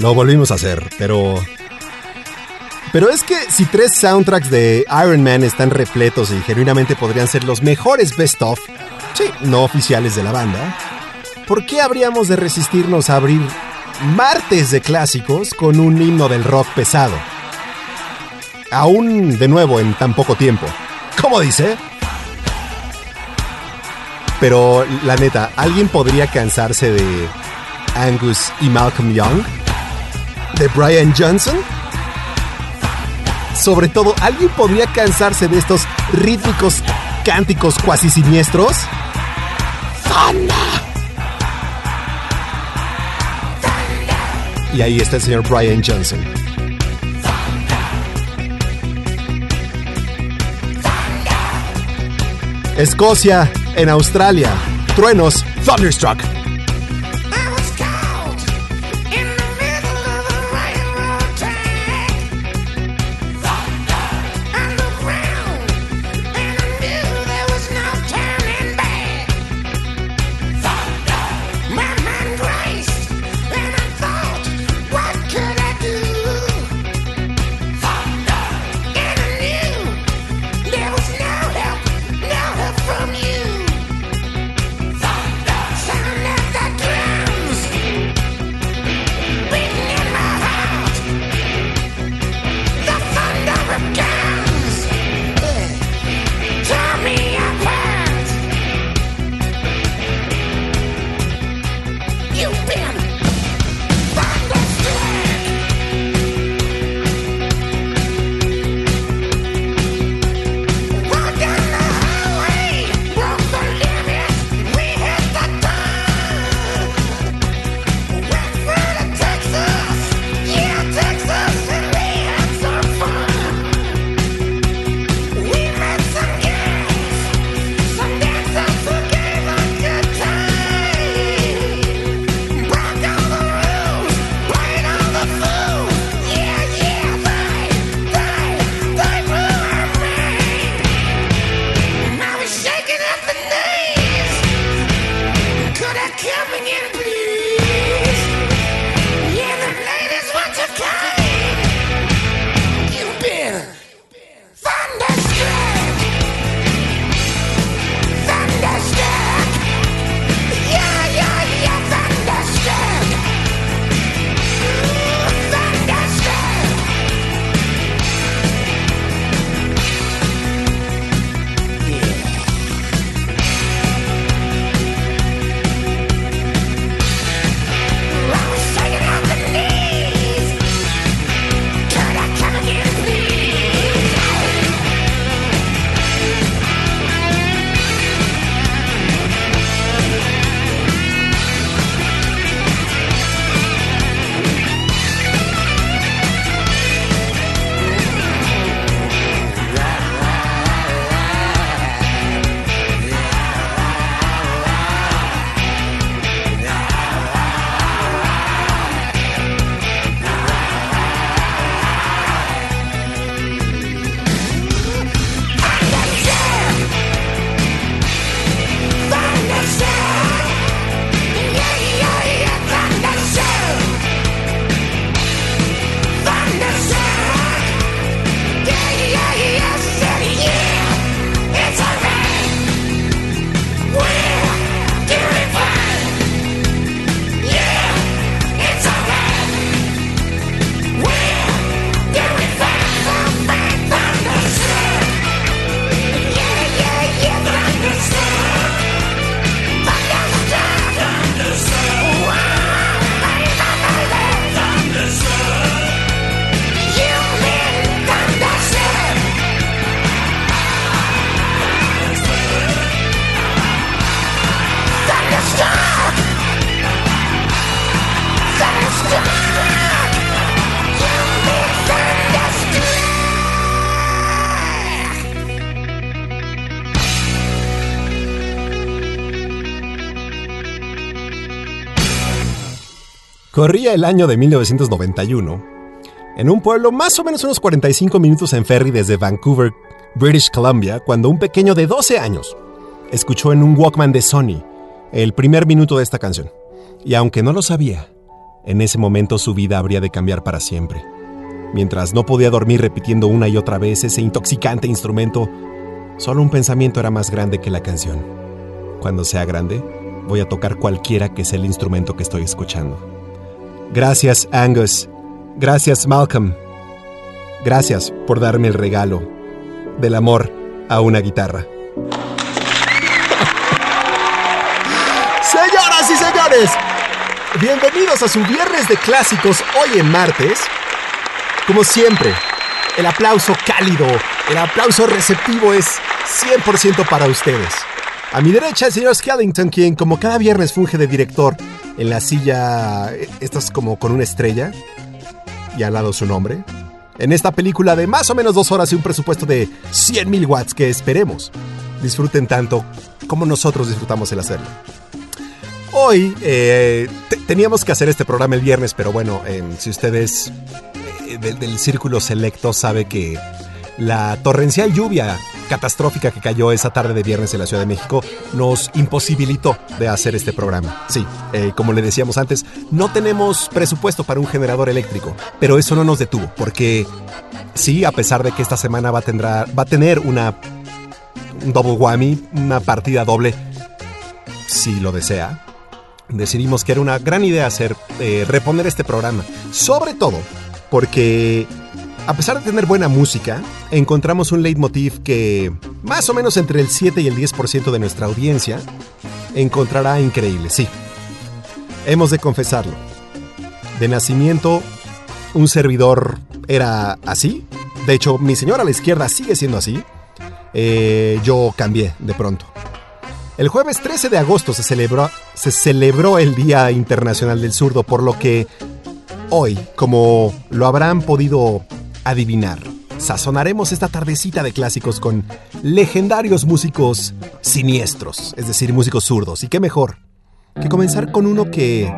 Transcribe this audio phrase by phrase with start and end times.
[0.00, 1.34] Lo volvimos a hacer, pero...
[2.92, 7.44] Pero es que si tres soundtracks de Iron Man están repletos y genuinamente podrían ser
[7.44, 8.58] los mejores best of,
[9.14, 10.76] sí, no oficiales de la banda,
[11.46, 13.40] ¿por qué habríamos de resistirnos a abrir
[14.16, 17.14] martes de clásicos con un himno del rock pesado?
[18.72, 20.66] Aún de nuevo en tan poco tiempo.
[21.20, 21.76] ¿Cómo dice?
[24.40, 27.28] Pero la neta, ¿alguien podría cansarse de
[27.94, 29.42] Angus y Malcolm Young?
[30.58, 31.58] ¿De Brian Johnson?
[33.54, 35.82] Sobre todo, ¿alguien podría cansarse de estos
[36.14, 36.82] rítmicos
[37.24, 38.76] cánticos cuasi siniestros?
[44.72, 46.18] Y ahí está el señor Brian Johnson.
[52.78, 54.50] Escocia, en Australia.
[54.96, 56.39] Truenos, Thunderstruck.
[283.60, 285.62] Corría el año de 1991,
[286.38, 289.70] en un pueblo más o menos unos 45 minutos en ferry desde Vancouver,
[290.14, 292.56] British Columbia, cuando un pequeño de 12 años,
[293.12, 294.64] escuchó en un Walkman de Sony
[295.12, 296.50] el primer minuto de esta canción.
[297.04, 298.08] Y aunque no lo sabía,
[298.64, 301.04] en ese momento su vida habría de cambiar para siempre.
[301.74, 305.50] Mientras no podía dormir repitiendo una y otra vez ese intoxicante instrumento,
[306.16, 308.24] solo un pensamiento era más grande que la canción.
[309.00, 309.84] Cuando sea grande,
[310.26, 313.19] voy a tocar cualquiera que sea el instrumento que estoy escuchando.
[313.92, 315.08] Gracias, Angus.
[315.56, 316.54] Gracias, Malcolm.
[317.64, 319.20] Gracias por darme el regalo
[319.98, 320.52] del amor
[320.88, 321.66] a una guitarra.
[325.42, 326.70] Señoras y señores,
[327.60, 330.60] bienvenidos a su viernes de clásicos hoy en martes.
[331.66, 332.32] Como siempre,
[332.96, 334.06] el aplauso cálido,
[334.48, 335.98] el aplauso receptivo es
[336.44, 337.74] 100% para ustedes.
[338.32, 341.56] A mi derecha el señor Skellington, quien como cada viernes funge de director
[341.98, 344.70] en la silla, esta es como con una estrella,
[345.76, 346.62] y al lado su nombre,
[347.18, 350.46] en esta película de más o menos dos horas y un presupuesto de 100 mil
[350.46, 351.50] watts que esperemos
[352.02, 352.84] disfruten tanto
[353.26, 354.66] como nosotros disfrutamos el hacerlo.
[355.92, 357.08] Hoy eh,
[357.48, 359.42] teníamos que hacer este programa el viernes, pero bueno,
[359.78, 360.52] si ustedes
[361.26, 363.38] eh, del círculo selecto sabe que
[364.00, 365.38] la torrencial lluvia
[365.68, 368.24] catastrófica que cayó esa tarde de viernes en la Ciudad de México
[368.54, 371.04] nos imposibilitó de hacer este programa.
[371.08, 375.94] Sí, eh, como le decíamos antes, no tenemos presupuesto para un generador eléctrico, pero eso
[375.94, 377.06] no nos detuvo, porque
[377.74, 380.56] sí, a pesar de que esta semana va a, tener una
[381.62, 383.54] un double whammy, una partida doble,
[384.66, 385.64] si lo desea,
[386.28, 390.38] decidimos que era una gran idea hacer eh, reponer este programa, sobre todo
[390.90, 391.66] porque
[392.26, 395.72] a pesar de tener buena música, encontramos un leitmotiv que
[396.02, 398.80] más o menos entre el 7 y el 10% de nuestra audiencia
[399.54, 400.86] encontrará increíble, sí.
[402.06, 402.92] Hemos de confesarlo.
[403.98, 404.82] De nacimiento,
[405.54, 406.38] un servidor
[406.68, 407.66] era así.
[408.06, 410.02] De hecho, mi señora a la izquierda sigue siendo así.
[410.72, 412.66] Eh, yo cambié de pronto.
[413.58, 418.22] El jueves 13 de agosto se celebró, se celebró el Día Internacional del Zurdo, por
[418.22, 418.66] lo que
[419.50, 421.82] hoy, como lo habrán podido
[422.30, 422.78] adivinar.
[423.18, 425.44] Sazonaremos esta tardecita de clásicos con
[425.82, 429.62] legendarios músicos siniestros, es decir, músicos zurdos.
[429.62, 430.18] Y qué mejor
[430.80, 432.12] que comenzar con uno que,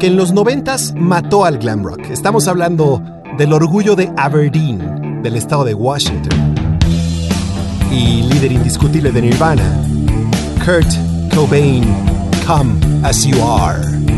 [0.00, 2.10] que en los noventas mató al glam rock.
[2.10, 3.02] Estamos hablando
[3.38, 6.56] del orgullo de Aberdeen, del estado de Washington.
[7.90, 9.84] Y líder indiscutible de Nirvana,
[10.64, 10.90] Kurt
[11.34, 11.84] Cobain,
[12.46, 12.74] Come
[13.04, 14.13] As You Are.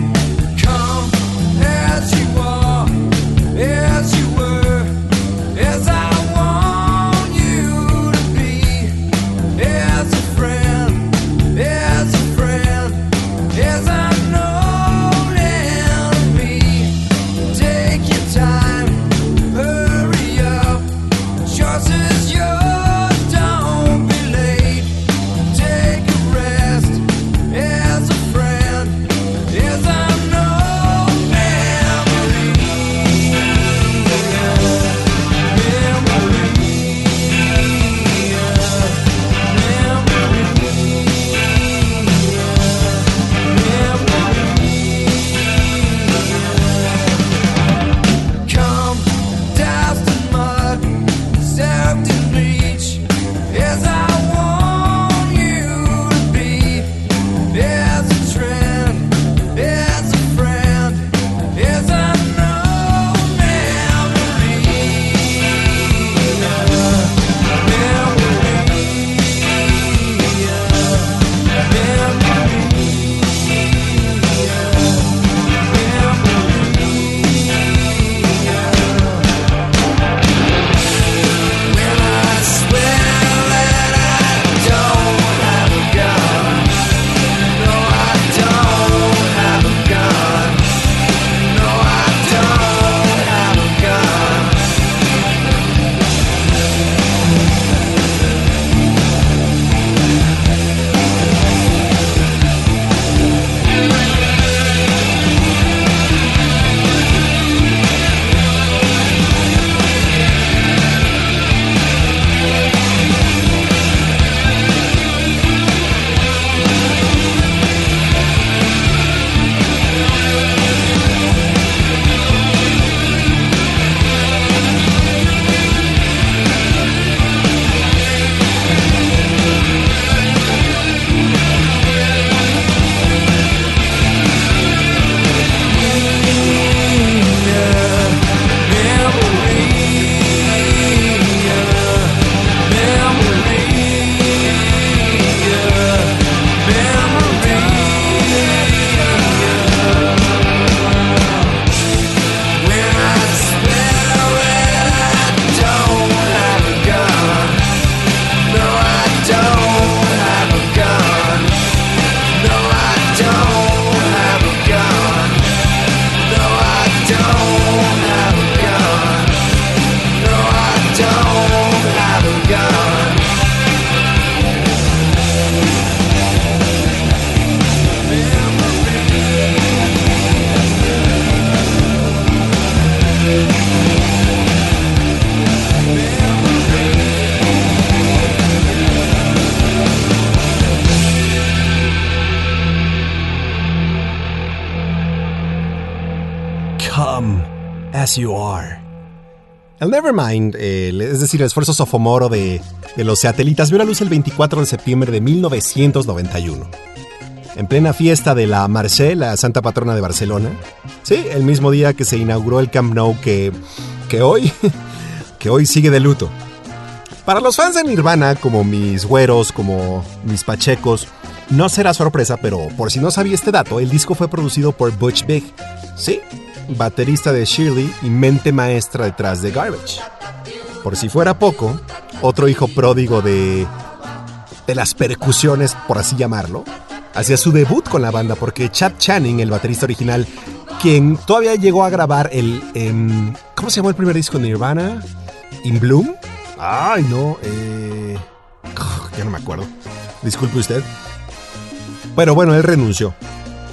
[200.12, 202.60] Nevermind, es decir, el esfuerzo sofomoro de,
[202.96, 206.70] los satelitas, vio la luz el 24 de septiembre de 1991.
[207.56, 210.50] En plena fiesta de la Marché, la santa patrona de Barcelona.
[211.02, 213.52] Sí, el mismo día que se inauguró el Camp Nou que,
[214.08, 214.52] que hoy,
[215.38, 216.28] que hoy sigue de luto.
[217.24, 221.08] Para los fans de Nirvana, como mis güeros, como mis pachecos,
[221.50, 224.96] no será sorpresa, pero por si no sabía este dato, el disco fue producido por
[224.96, 225.44] Butch Big.
[226.68, 230.00] Baterista de Shirley y mente maestra detrás de Garbage.
[230.82, 231.78] Por si fuera poco,
[232.22, 233.66] otro hijo pródigo de.
[234.66, 236.64] de las percusiones, por así llamarlo,
[237.14, 240.26] hacía su debut con la banda porque Chad Channing, el baterista original,
[240.80, 242.62] quien todavía llegó a grabar el.
[242.74, 245.02] Em, ¿Cómo se llamó el primer disco de Nirvana?
[245.64, 246.14] ¿In Bloom?
[246.58, 248.16] Ay, no, eh.
[249.16, 249.64] Ya no me acuerdo.
[250.22, 250.82] Disculpe usted.
[252.14, 253.14] Pero bueno, él renunció.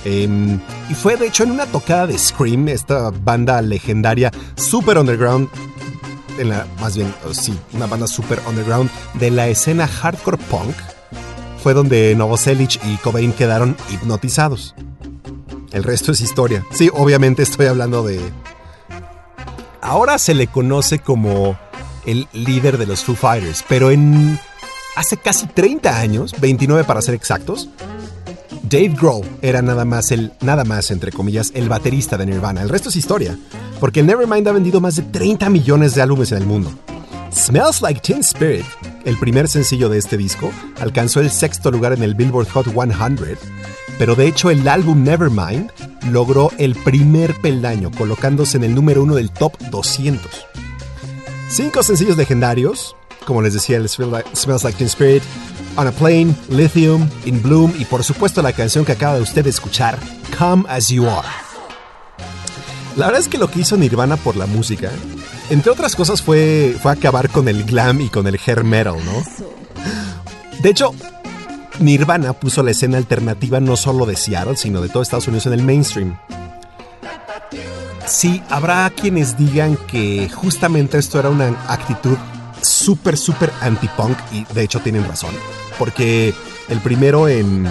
[0.06, 0.60] Em,
[0.90, 5.50] y fue de hecho en una tocada de Scream, esta banda legendaria, super underground,
[6.38, 10.76] en la, más bien, oh, sí, una banda super underground de la escena hardcore punk,
[11.62, 14.76] fue donde Novoselic y Cobain quedaron hipnotizados.
[15.72, 16.66] El resto es historia.
[16.72, 18.20] Sí, obviamente estoy hablando de...
[19.82, 21.58] Ahora se le conoce como
[22.06, 24.40] el líder de los Foo Fighters, pero en...
[24.96, 27.70] Hace casi 30 años, 29 para ser exactos,
[28.74, 32.64] Dave Grohl era nada más el, nada más, entre comillas, el baterista de Nirvana.
[32.64, 33.38] El resto es historia,
[33.80, 36.72] porque Nevermind ha vendido más de 30 millones de álbumes en el mundo.
[37.32, 38.66] Smells Like Teen Spirit,
[39.06, 40.52] el primer sencillo de este disco,
[40.82, 43.20] alcanzó el sexto lugar en el Billboard Hot 100,
[44.00, 45.70] pero de hecho el álbum Nevermind
[46.10, 50.48] logró el primer peldaño, colocándose en el número uno del top 200.
[51.48, 52.96] Cinco sencillos legendarios,
[53.28, 55.22] como les decía, el Smells Like Teen Spirit,
[55.76, 59.46] On a Plane, Lithium, In Bloom y por supuesto la canción que acaba de usted
[59.48, 59.98] escuchar,
[60.38, 61.28] Come As You Are.
[62.96, 64.92] La verdad es que lo que hizo Nirvana por la música,
[65.50, 69.24] entre otras cosas, fue, fue acabar con el glam y con el hair metal, ¿no?
[70.62, 70.94] De hecho,
[71.80, 75.54] Nirvana puso la escena alternativa no solo de Seattle, sino de todo Estados Unidos en
[75.54, 76.20] el mainstream.
[78.06, 82.18] Sí, habrá quienes digan que justamente esto era una actitud
[82.62, 85.34] súper, súper anti-punk y de hecho tienen razón
[85.78, 86.34] porque
[86.70, 87.70] el primero en,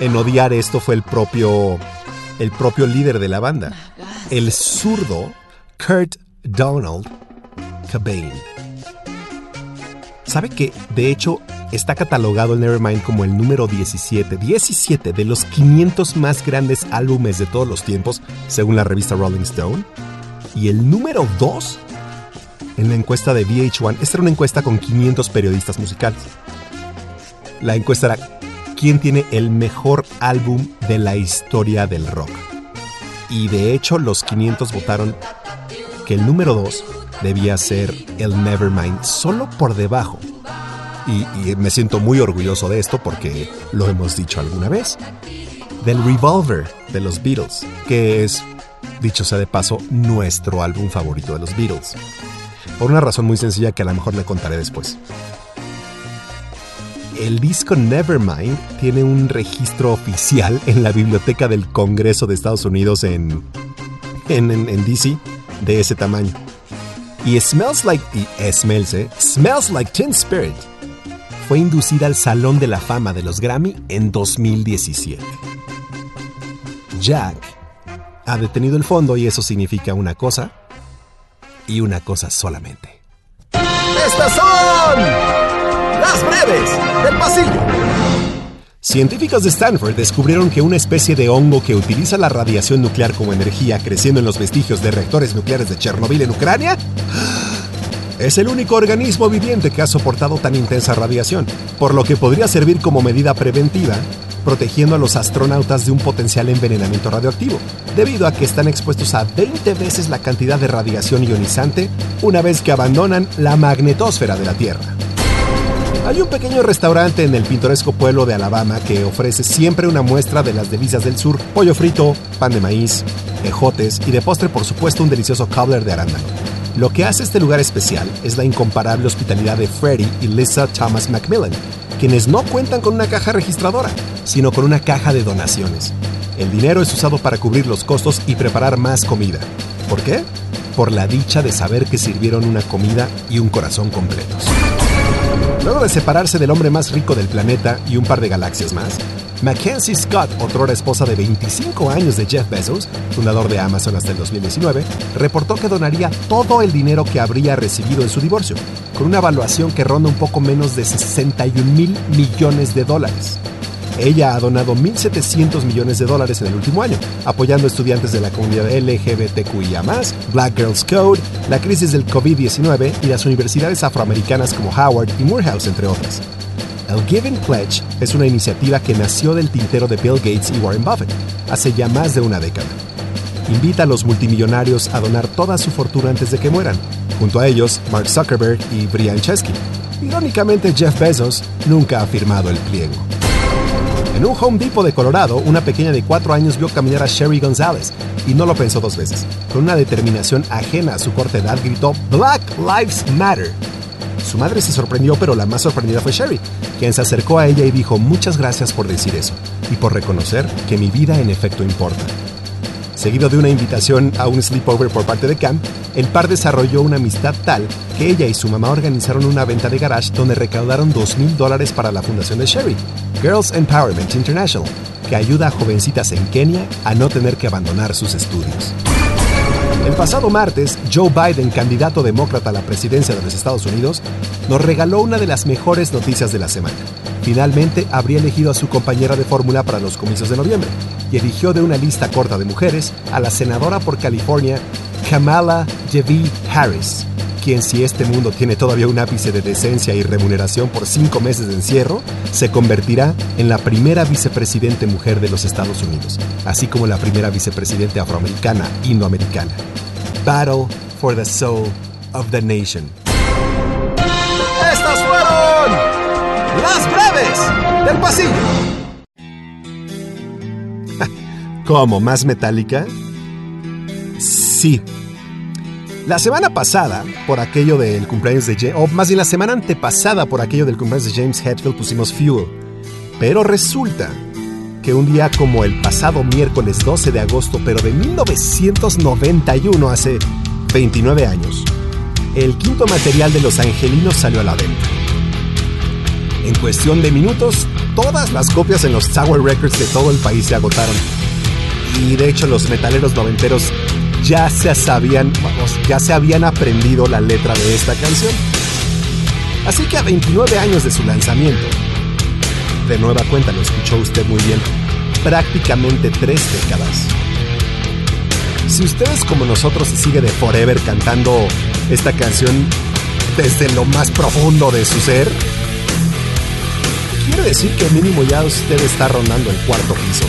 [0.00, 1.78] en odiar esto fue el propio,
[2.38, 3.72] el propio líder de la banda,
[4.30, 5.32] el zurdo
[5.84, 7.08] Kurt Donald
[7.90, 8.32] Cobain.
[10.24, 15.44] ¿Sabe que, de hecho, está catalogado el Nevermind como el número 17, 17 de los
[15.44, 19.84] 500 más grandes álbumes de todos los tiempos, según la revista Rolling Stone?
[20.54, 21.78] Y el número 2
[22.76, 23.96] en la encuesta de VH1.
[24.00, 26.18] Esta era una encuesta con 500 periodistas musicales.
[27.64, 28.40] La encuesta era
[28.78, 32.28] quién tiene el mejor álbum de la historia del rock.
[33.30, 35.16] Y de hecho los 500 votaron
[36.04, 36.84] que el número 2
[37.22, 40.18] debía ser el Nevermind, solo por debajo.
[41.06, 44.98] Y, me siento muy orgulloso de esto porque lo hemos dicho alguna vez.
[45.86, 48.44] Del Revolver de los Beatles, que es,
[49.00, 51.94] dicho sea de paso, nuestro álbum favorito de los Beatles.
[52.78, 54.98] Por una razón muy sencilla que a lo mejor le contaré después
[57.20, 63.04] el disco Nevermind tiene un registro oficial en la Biblioteca del Congreso de Estados Unidos
[63.04, 63.42] en,
[64.28, 65.16] en, DC
[65.62, 66.32] de ese tamaño.
[67.24, 70.54] Y Smells Like, y Smells, eh, Smells Like Teen Spirit
[71.48, 75.22] fue inducida al Salón de la Fama de los Grammy en 2017.
[77.00, 77.36] Jack
[78.26, 80.52] ha detenido el fondo y eso significa una cosa
[81.66, 83.00] y una cosa solamente.
[83.52, 85.43] ¡Estas son!
[88.80, 93.32] Científicos de Stanford descubrieron que una especie de hongo que utiliza la radiación nuclear como
[93.32, 96.76] energía creciendo en los vestigios de reactores nucleares de Chernobyl en Ucrania
[98.18, 101.46] es el único organismo viviente que ha soportado tan intensa radiación,
[101.78, 103.96] por lo que podría servir como medida preventiva,
[104.44, 107.58] protegiendo a los astronautas de un potencial envenenamiento radioactivo,
[107.96, 111.88] debido a que están expuestos a 20 veces la cantidad de radiación ionizante
[112.22, 114.94] una vez que abandonan la magnetosfera de la Tierra.
[116.06, 120.42] Hay un pequeño restaurante en el pintoresco pueblo de Alabama que ofrece siempre una muestra
[120.42, 123.02] de las delicias del sur, pollo frito, pan de maíz,
[123.42, 126.24] ejotes y de postre por supuesto un delicioso cobbler de arándano.
[126.76, 131.08] Lo que hace este lugar especial es la incomparable hospitalidad de Freddie y Lisa Thomas
[131.08, 131.52] Macmillan,
[131.98, 133.88] quienes no cuentan con una caja registradora,
[134.24, 135.94] sino con una caja de donaciones.
[136.38, 139.38] El dinero es usado para cubrir los costos y preparar más comida.
[139.88, 140.22] ¿Por qué?
[140.76, 144.44] Por la dicha de saber que sirvieron una comida y un corazón completos.
[145.64, 148.98] Luego de separarse del hombre más rico del planeta y un par de galaxias más,
[149.42, 154.16] Mackenzie Scott, otrora esposa de 25 años de Jeff Bezos, fundador de Amazon hasta el
[154.16, 154.82] 2019,
[155.16, 158.56] reportó que donaría todo el dinero que habría recibido en su divorcio,
[158.96, 163.38] con una evaluación que ronda un poco menos de 61 mil millones de dólares.
[163.98, 168.20] Ella ha donado 1.700 millones de dólares en el último año, apoyando a estudiantes de
[168.20, 169.82] la comunidad LGBTQIA,
[170.32, 175.66] Black Girls Code, la crisis del COVID-19 y las universidades afroamericanas como Howard y Morehouse,
[175.66, 176.20] entre otras.
[176.88, 180.84] El Giving Pledge es una iniciativa que nació del tintero de Bill Gates y Warren
[180.84, 181.10] Buffett
[181.50, 182.66] hace ya más de una década.
[183.48, 186.76] Invita a los multimillonarios a donar toda su fortuna antes de que mueran,
[187.18, 189.52] junto a ellos Mark Zuckerberg y Brian Chesky.
[190.02, 192.94] Irónicamente, Jeff Bezos nunca ha firmado el pliego.
[194.14, 197.40] En un Home Depot de Colorado, una pequeña de cuatro años vio caminar a Sherry
[197.40, 197.92] González
[198.28, 199.26] y no lo pensó dos veces.
[199.52, 203.50] Con una determinación ajena a su corta edad, gritó Black Lives Matter.
[204.24, 206.38] Su madre se sorprendió, pero la más sorprendida fue Sherry,
[206.78, 209.34] quien se acercó a ella y dijo muchas gracias por decir eso
[209.70, 212.04] y por reconocer que mi vida en efecto importa.
[213.04, 215.60] Seguido de una invitación a un sleepover por parte de Cam,
[215.94, 217.68] el par desarrolló una amistad tal
[217.98, 221.70] que ella y su mamá organizaron una venta de garage donde recaudaron 2 mil dólares
[221.70, 222.74] para la fundación de Sherry,
[223.20, 224.66] Girls Empowerment International,
[225.06, 228.72] que ayuda a jovencitas en Kenia a no tener que abandonar sus estudios.
[229.86, 234.00] El pasado martes, Joe Biden, candidato demócrata a la presidencia de los Estados Unidos,
[234.48, 236.78] nos regaló una de las mejores noticias de la semana.
[237.24, 240.68] Finalmente habría elegido a su compañera de fórmula para los comicios de noviembre
[241.10, 244.58] y eligió de una lista corta de mujeres a la senadora por California,
[245.08, 247.06] Kamala Jevi Harris,
[247.44, 251.46] quien si este mundo tiene todavía un ápice de decencia y remuneración por cinco meses
[251.46, 256.86] de encierro, se convertirá en la primera vicepresidente mujer de los Estados Unidos, así como
[256.86, 259.52] la primera vicepresidente afroamericana indoamericana.
[260.24, 260.66] Battle
[261.00, 261.68] for the Soul
[262.12, 262.84] of the Nation.
[264.72, 265.72] Estas fueron
[266.62, 266.86] las
[267.86, 268.30] del pasillo.
[271.66, 272.00] ¿Cómo?
[272.00, 272.86] ¿Más metálica?
[274.18, 274.82] Sí,
[276.06, 280.26] la semana pasada, por aquello del cumpleaños de James, o más bien la semana antepasada,
[280.26, 282.44] por aquello del cumpleaños de James Hetfield, pusimos Fuel.
[283.18, 284.10] Pero resulta
[284.82, 290.18] que un día como el pasado miércoles 12 de agosto, pero de 1991, hace
[290.74, 291.64] 29 años,
[292.34, 295.03] el quinto material de Los Angelinos salió a la venta.
[296.44, 300.44] En cuestión de minutos, todas las copias en los Tower Records de todo el país
[300.44, 300.94] se agotaron.
[302.02, 303.72] Y de hecho los metaleros noventeros
[304.22, 305.32] ya se sabían,
[305.88, 308.32] ya se habían aprendido la letra de esta canción.
[309.66, 311.66] Así que a 29 años de su lanzamiento,
[312.88, 314.60] de nueva cuenta lo escuchó usted muy bien,
[315.22, 317.06] prácticamente tres décadas.
[318.68, 321.48] Si ustedes como nosotros se sigue de Forever cantando
[321.90, 322.66] esta canción
[323.38, 325.26] desde lo más profundo de su ser,
[327.24, 330.24] quiere decir que mínimo ya usted está rondando el cuarto piso.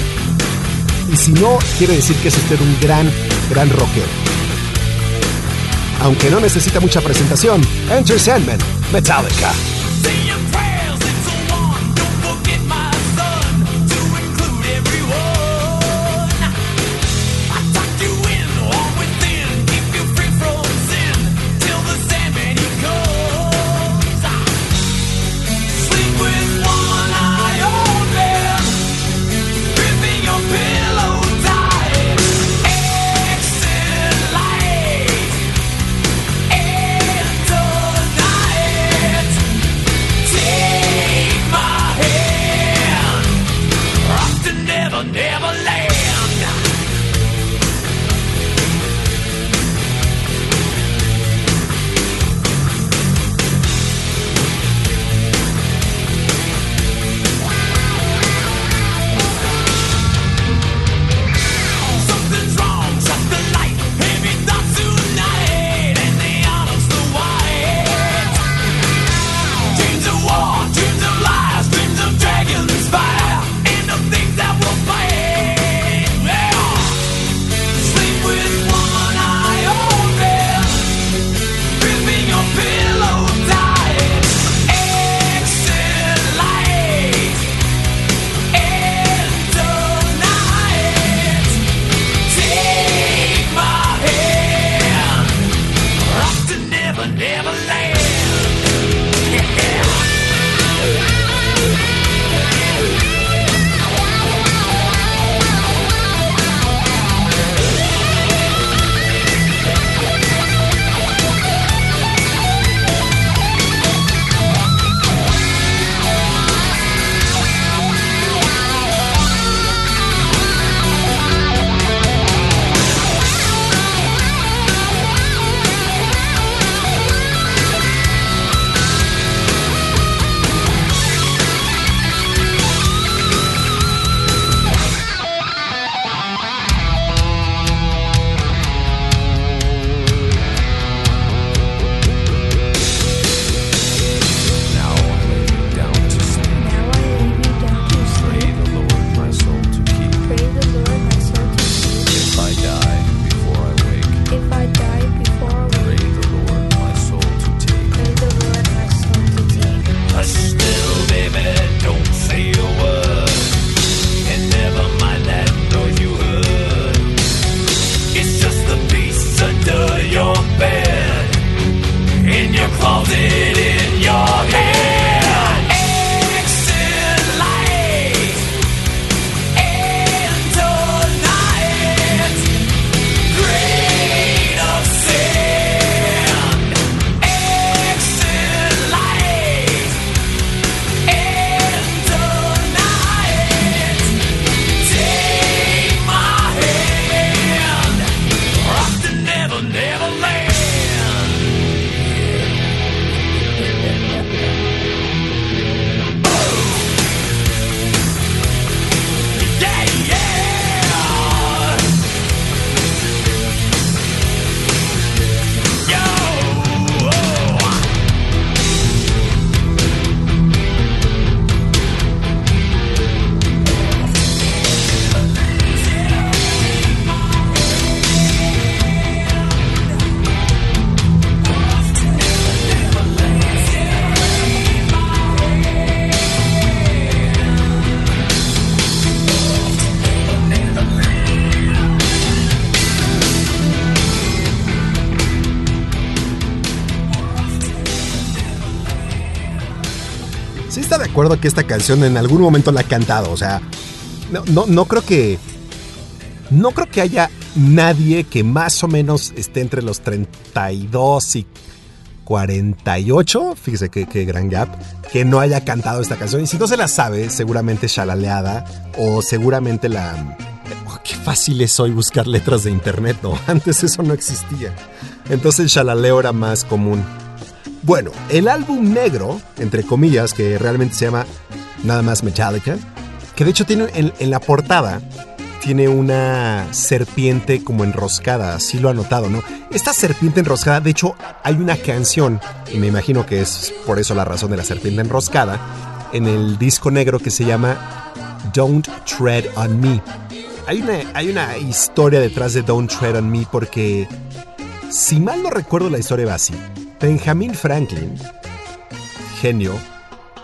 [1.11, 3.11] Y si no, quiere decir que es usted un gran,
[3.49, 4.07] gran rockero.
[6.01, 8.59] Aunque no necesita mucha presentación, Enter Sandman,
[8.91, 9.51] Metallica.
[45.03, 45.74] never let
[251.39, 253.31] que esta canción en algún momento la he cantado.
[253.31, 253.61] O sea,
[254.31, 255.37] no, no, no creo que.
[256.51, 261.47] No creo que haya nadie que más o menos esté entre los 32 y
[262.25, 264.69] 48, fíjese qué, gran gap,
[265.11, 266.41] que no haya cantado esta canción.
[266.41, 268.65] Y si no se la sabe, seguramente shalaleada
[268.97, 270.37] o seguramente la...
[270.87, 273.39] Oh, qué fácil es hoy buscar letras de internet, ¿no?
[273.47, 274.75] Antes eso no existía.
[275.29, 277.03] Entonces shalaleo era más común.
[277.85, 281.25] Bueno, el álbum negro, entre comillas, que realmente se llama
[281.83, 282.77] nada más Metallica,
[283.35, 285.01] que de hecho tiene en la portada
[285.65, 289.41] tiene una serpiente como enroscada, así lo ha notado, ¿no?
[289.71, 292.39] Esta serpiente enroscada, de hecho, hay una canción,
[292.71, 295.59] y me imagino que es por eso la razón de la serpiente enroscada,
[296.13, 298.13] en el disco negro que se llama
[298.53, 300.03] Don't Tread on Me.
[300.67, 304.07] Hay una, hay una historia detrás de Don't Tread on Me porque,
[304.91, 306.53] si mal no recuerdo la historia va así,
[306.99, 308.17] Benjamin Franklin,
[309.41, 309.73] genio,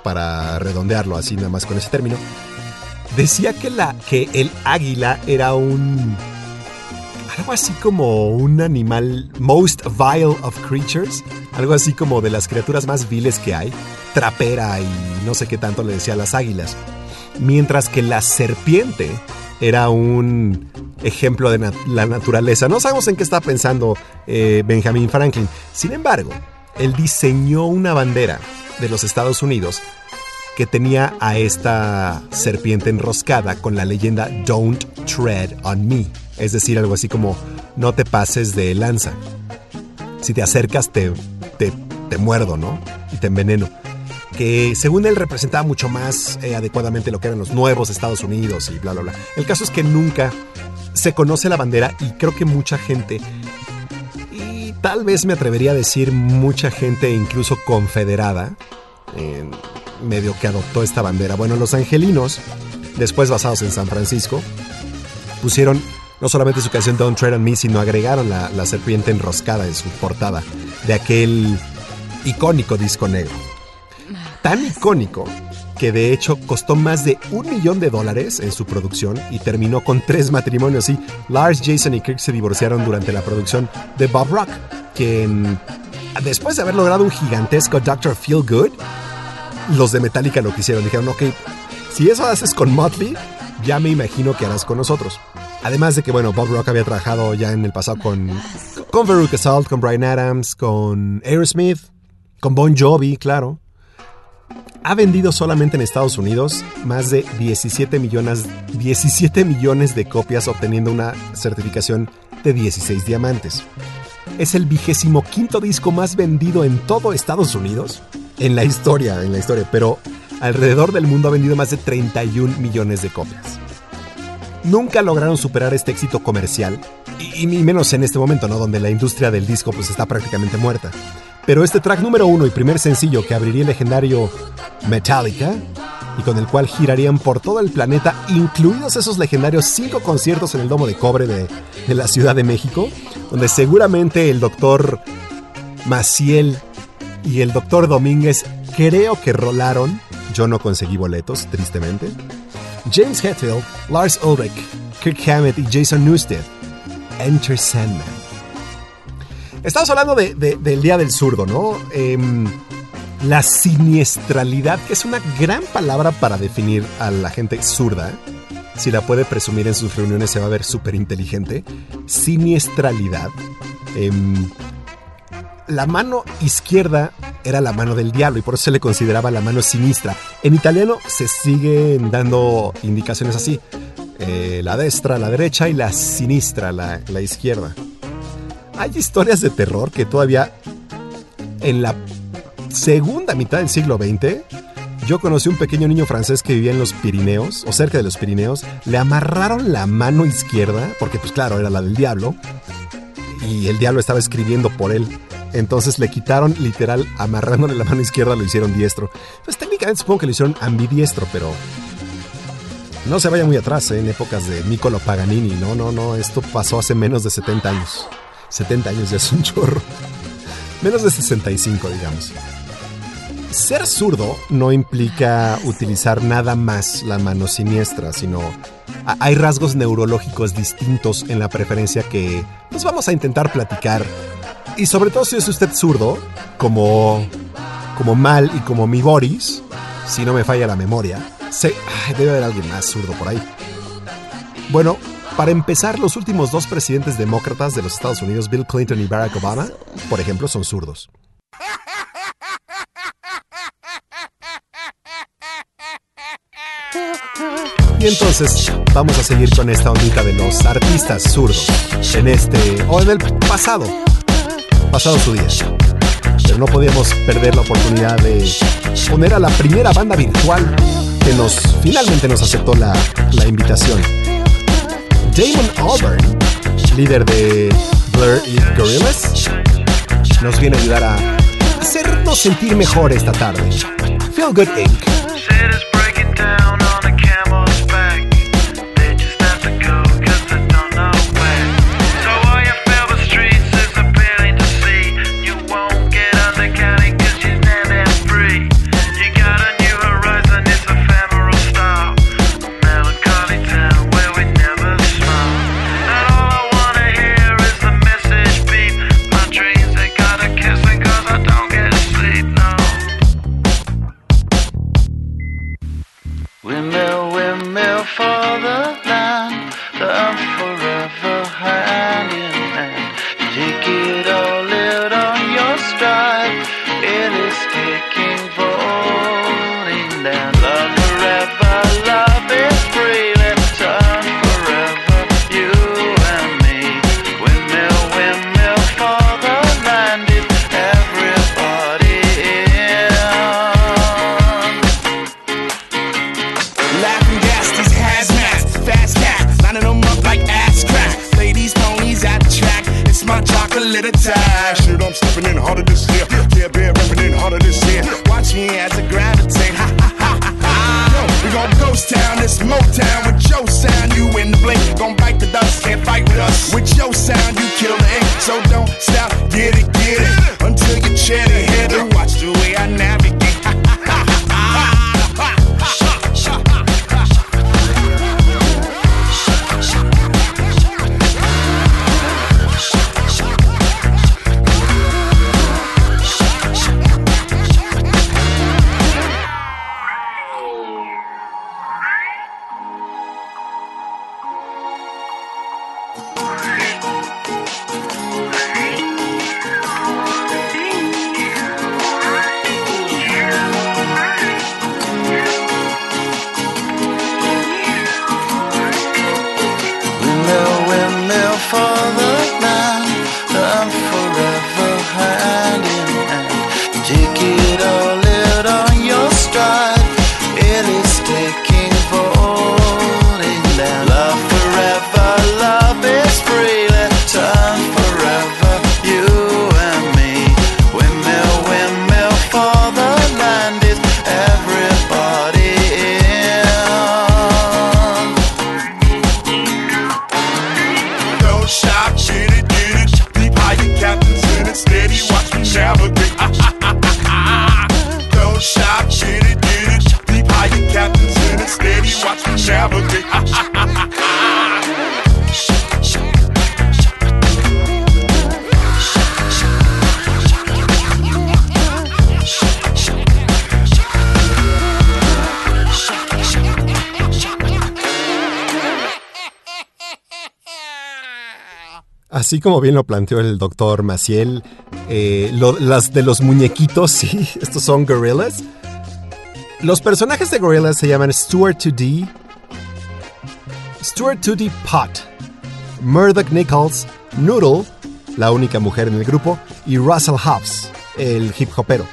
[0.04, 2.18] para redondearlo así nada más con ese término,
[3.16, 6.16] decía que, la, que el águila era un...
[7.38, 11.24] Algo así como un animal most vile of creatures.
[11.54, 13.72] Algo así como de las criaturas más viles que hay.
[14.14, 14.88] Trapera y
[15.26, 16.76] no sé qué tanto le decía a las águilas.
[17.40, 19.10] Mientras que la serpiente
[19.62, 20.69] era un
[21.04, 22.67] ejemplo de la naturaleza.
[22.67, 23.95] No sabemos en qué está pensando
[24.28, 25.47] eh, Benjamin Franklin.
[25.71, 26.32] Sin embargo,
[26.78, 28.39] él diseñó una bandera
[28.80, 29.82] de los Estados Unidos
[30.58, 36.78] que tenía a esta serpiente enroscada con la leyenda Don't Tread on Me, es decir,
[36.78, 37.38] algo así como
[37.78, 39.13] no te pases de lanza.
[40.21, 41.12] Si te acercas te,
[41.58, 42.80] te, muerdo, ¿no?
[43.12, 43.69] Y te enveneno.
[44.38, 48.72] Que según él representaba mucho más eh, adecuadamente lo que eran los nuevos Estados Unidos
[48.74, 49.13] y bla, bla, bla.
[49.36, 50.32] El caso es que nunca
[50.94, 53.22] se conoce la bandera y creo que mucha gente
[54.32, 58.56] y tal vez me atrevería a decir mucha gente incluso confederada,
[60.04, 61.36] medio que adoptó esta bandera.
[61.36, 62.39] Bueno, los angelinos,
[62.98, 64.41] después basados en San Francisco,
[65.41, 65.82] pusieron
[66.20, 69.74] no solamente su canción Don't Tread on Me, sino agregaron la, la serpiente enroscada en
[69.74, 70.44] su portada
[70.88, 71.58] de aquel
[72.26, 73.51] icónico disco negro.
[74.41, 75.25] Tan icónico
[75.77, 79.84] que de hecho costó más de un millón de dólares en su producción y terminó
[79.84, 80.89] con tres matrimonios.
[80.89, 84.49] Y Lars, Jason y Kirk se divorciaron durante la producción de Bob Rock,
[84.93, 85.60] quien
[86.23, 88.15] después de haber logrado un gigantesco Dr.
[88.15, 88.73] Feel Good,
[89.75, 90.84] los de Metallica lo quisieron.
[90.84, 91.23] Dijeron, ok,
[91.91, 93.15] si eso haces con Motley,
[93.65, 95.19] ya me imagino que harás con nosotros.
[95.63, 98.30] Además de que, bueno, Bob Rock había trabajado ya en el pasado con,
[98.91, 101.80] con Veruca Salt, con Brian Adams, con Aerosmith,
[102.39, 103.60] con Bon Jovi, claro.
[104.84, 110.91] Ha vendido solamente en Estados Unidos más de 17 millones, 17 millones de copias, obteniendo
[110.91, 112.10] una certificación
[112.44, 113.63] de 16 diamantes.
[114.39, 118.02] Es el vigésimo quinto disco más vendido en todo Estados Unidos
[118.39, 120.00] en la historia, en la historia, pero
[120.39, 123.60] alrededor del mundo ha vendido más de 31 millones de copias.
[124.63, 126.80] Nunca lograron superar este éxito comercial,
[127.36, 128.58] y, menos en este momento, ¿no?
[128.58, 130.89] Donde la industria del disco pues está prácticamente muerta.
[131.45, 134.30] Pero este track número uno y primer sencillo que abriría el legendario
[134.88, 135.54] Metallica,
[136.17, 140.62] y con el cual girarían por todo el planeta, incluidos esos legendarios cinco conciertos en
[140.62, 141.47] el Domo de Cobre de,
[141.88, 142.89] la Ciudad de México,
[143.30, 144.99] donde seguramente el doctor
[145.86, 146.58] Maciel
[147.23, 149.99] y el doctor Domínguez creo que rolaron.
[150.34, 152.10] Yo no conseguí boletos, tristemente.
[152.91, 154.54] James Hetfield, Lars Ulrich,
[155.04, 156.41] Kirk Hammett y Jason Newsted.
[157.19, 158.21] Enter Sandman.
[159.63, 161.78] Estamos hablando del Día del Zurdo, ¿no?
[161.93, 162.47] Em,
[163.28, 168.12] la siniestralidad, que es una gran palabra para definir a la gente zurda.
[168.76, 171.63] Si la puede presumir en sus reuniones se va a ver súper inteligente.
[172.08, 173.30] Siniestralidad.
[173.95, 174.50] Em,
[175.67, 177.12] la mano izquierda
[177.43, 180.15] era la mano del diablo y por eso se le consideraba la mano sinistra.
[180.41, 183.60] En italiano se siguen dando indicaciones así.
[184.17, 187.76] Eh, la destra, la derecha y la sinistra, la, la izquierda.
[188.82, 190.52] Hay historias de terror que todavía
[191.60, 191.94] en la
[192.70, 194.38] segunda mitad del siglo XX
[195.06, 198.17] yo conocí un pequeño niño francés que vivía en los Pirineos, o cerca de los
[198.17, 198.65] Pirineos.
[198.86, 202.34] Le amarraron la mano izquierda, porque pues claro, era la del diablo.
[203.48, 205.08] Y el diablo estaba escribiendo por él.
[205.54, 209.12] Entonces le quitaron literal amarrándole la mano izquierda, lo hicieron diestro.
[209.46, 211.52] Pues técnicamente supongo que lo hicieron ambidiestro, pero
[213.06, 214.00] no se vaya muy atrás, ¿eh?
[214.00, 215.52] en épocas de Niccolo Paganini.
[215.52, 218.08] No, no, no, esto pasó hace menos de 70 años.
[218.52, 219.82] 70 años ya es un chorro.
[220.84, 222.32] Menos de 65, digamos.
[223.50, 228.40] Ser zurdo no implica utilizar nada más la mano siniestra, sino
[229.20, 234.06] hay rasgos neurológicos distintos en la preferencia que nos vamos a intentar platicar
[234.78, 236.18] y sobre todo si es usted zurdo,
[236.58, 237.26] como,
[237.98, 239.62] como Mal y como mi Boris,
[240.08, 241.20] si no me falla la memoria.
[241.50, 241.70] Sí,
[242.18, 243.42] debe haber alguien más zurdo por ahí.
[244.70, 244.98] Bueno,
[245.38, 249.36] para empezar, los últimos dos presidentes demócratas de los Estados Unidos, Bill Clinton y Barack
[249.38, 249.67] Obama,
[250.10, 251.10] por ejemplo, son zurdos.
[258.00, 261.67] Y entonces vamos a seguir con esta ondita de los artistas zurdos
[262.15, 263.17] en este o en el
[263.48, 263.86] pasado,
[264.91, 265.46] pasado su día.
[266.44, 268.52] Pero no podíamos perder la oportunidad de
[269.08, 270.76] poner a la primera banda virtual
[271.24, 272.91] que nos finalmente nos aceptó la,
[273.34, 274.02] la invitación.
[275.36, 276.38] Damon Albarn,
[276.98, 277.74] líder de
[278.12, 279.50] Blur y Gorillaz,
[280.41, 281.38] nos viene a ayudar a
[281.80, 283.62] hacernos sentir mejor esta tarde.
[284.36, 285.21] Feel Good Inc.
[472.52, 474.62] Así como bien lo planteó el doctor Maciel,
[475.08, 478.62] eh, las de los muñequitos, sí, estos son gorillas.
[479.80, 482.30] Los personajes de Gorillaz se llaman Stuart 2D,
[484.04, 485.22] Stuart 2D Pot,
[486.02, 487.86] Murdoch Nichols, Noodle,
[488.36, 492.06] la única mujer en el grupo, y Russell Hobbs, el hip hopero.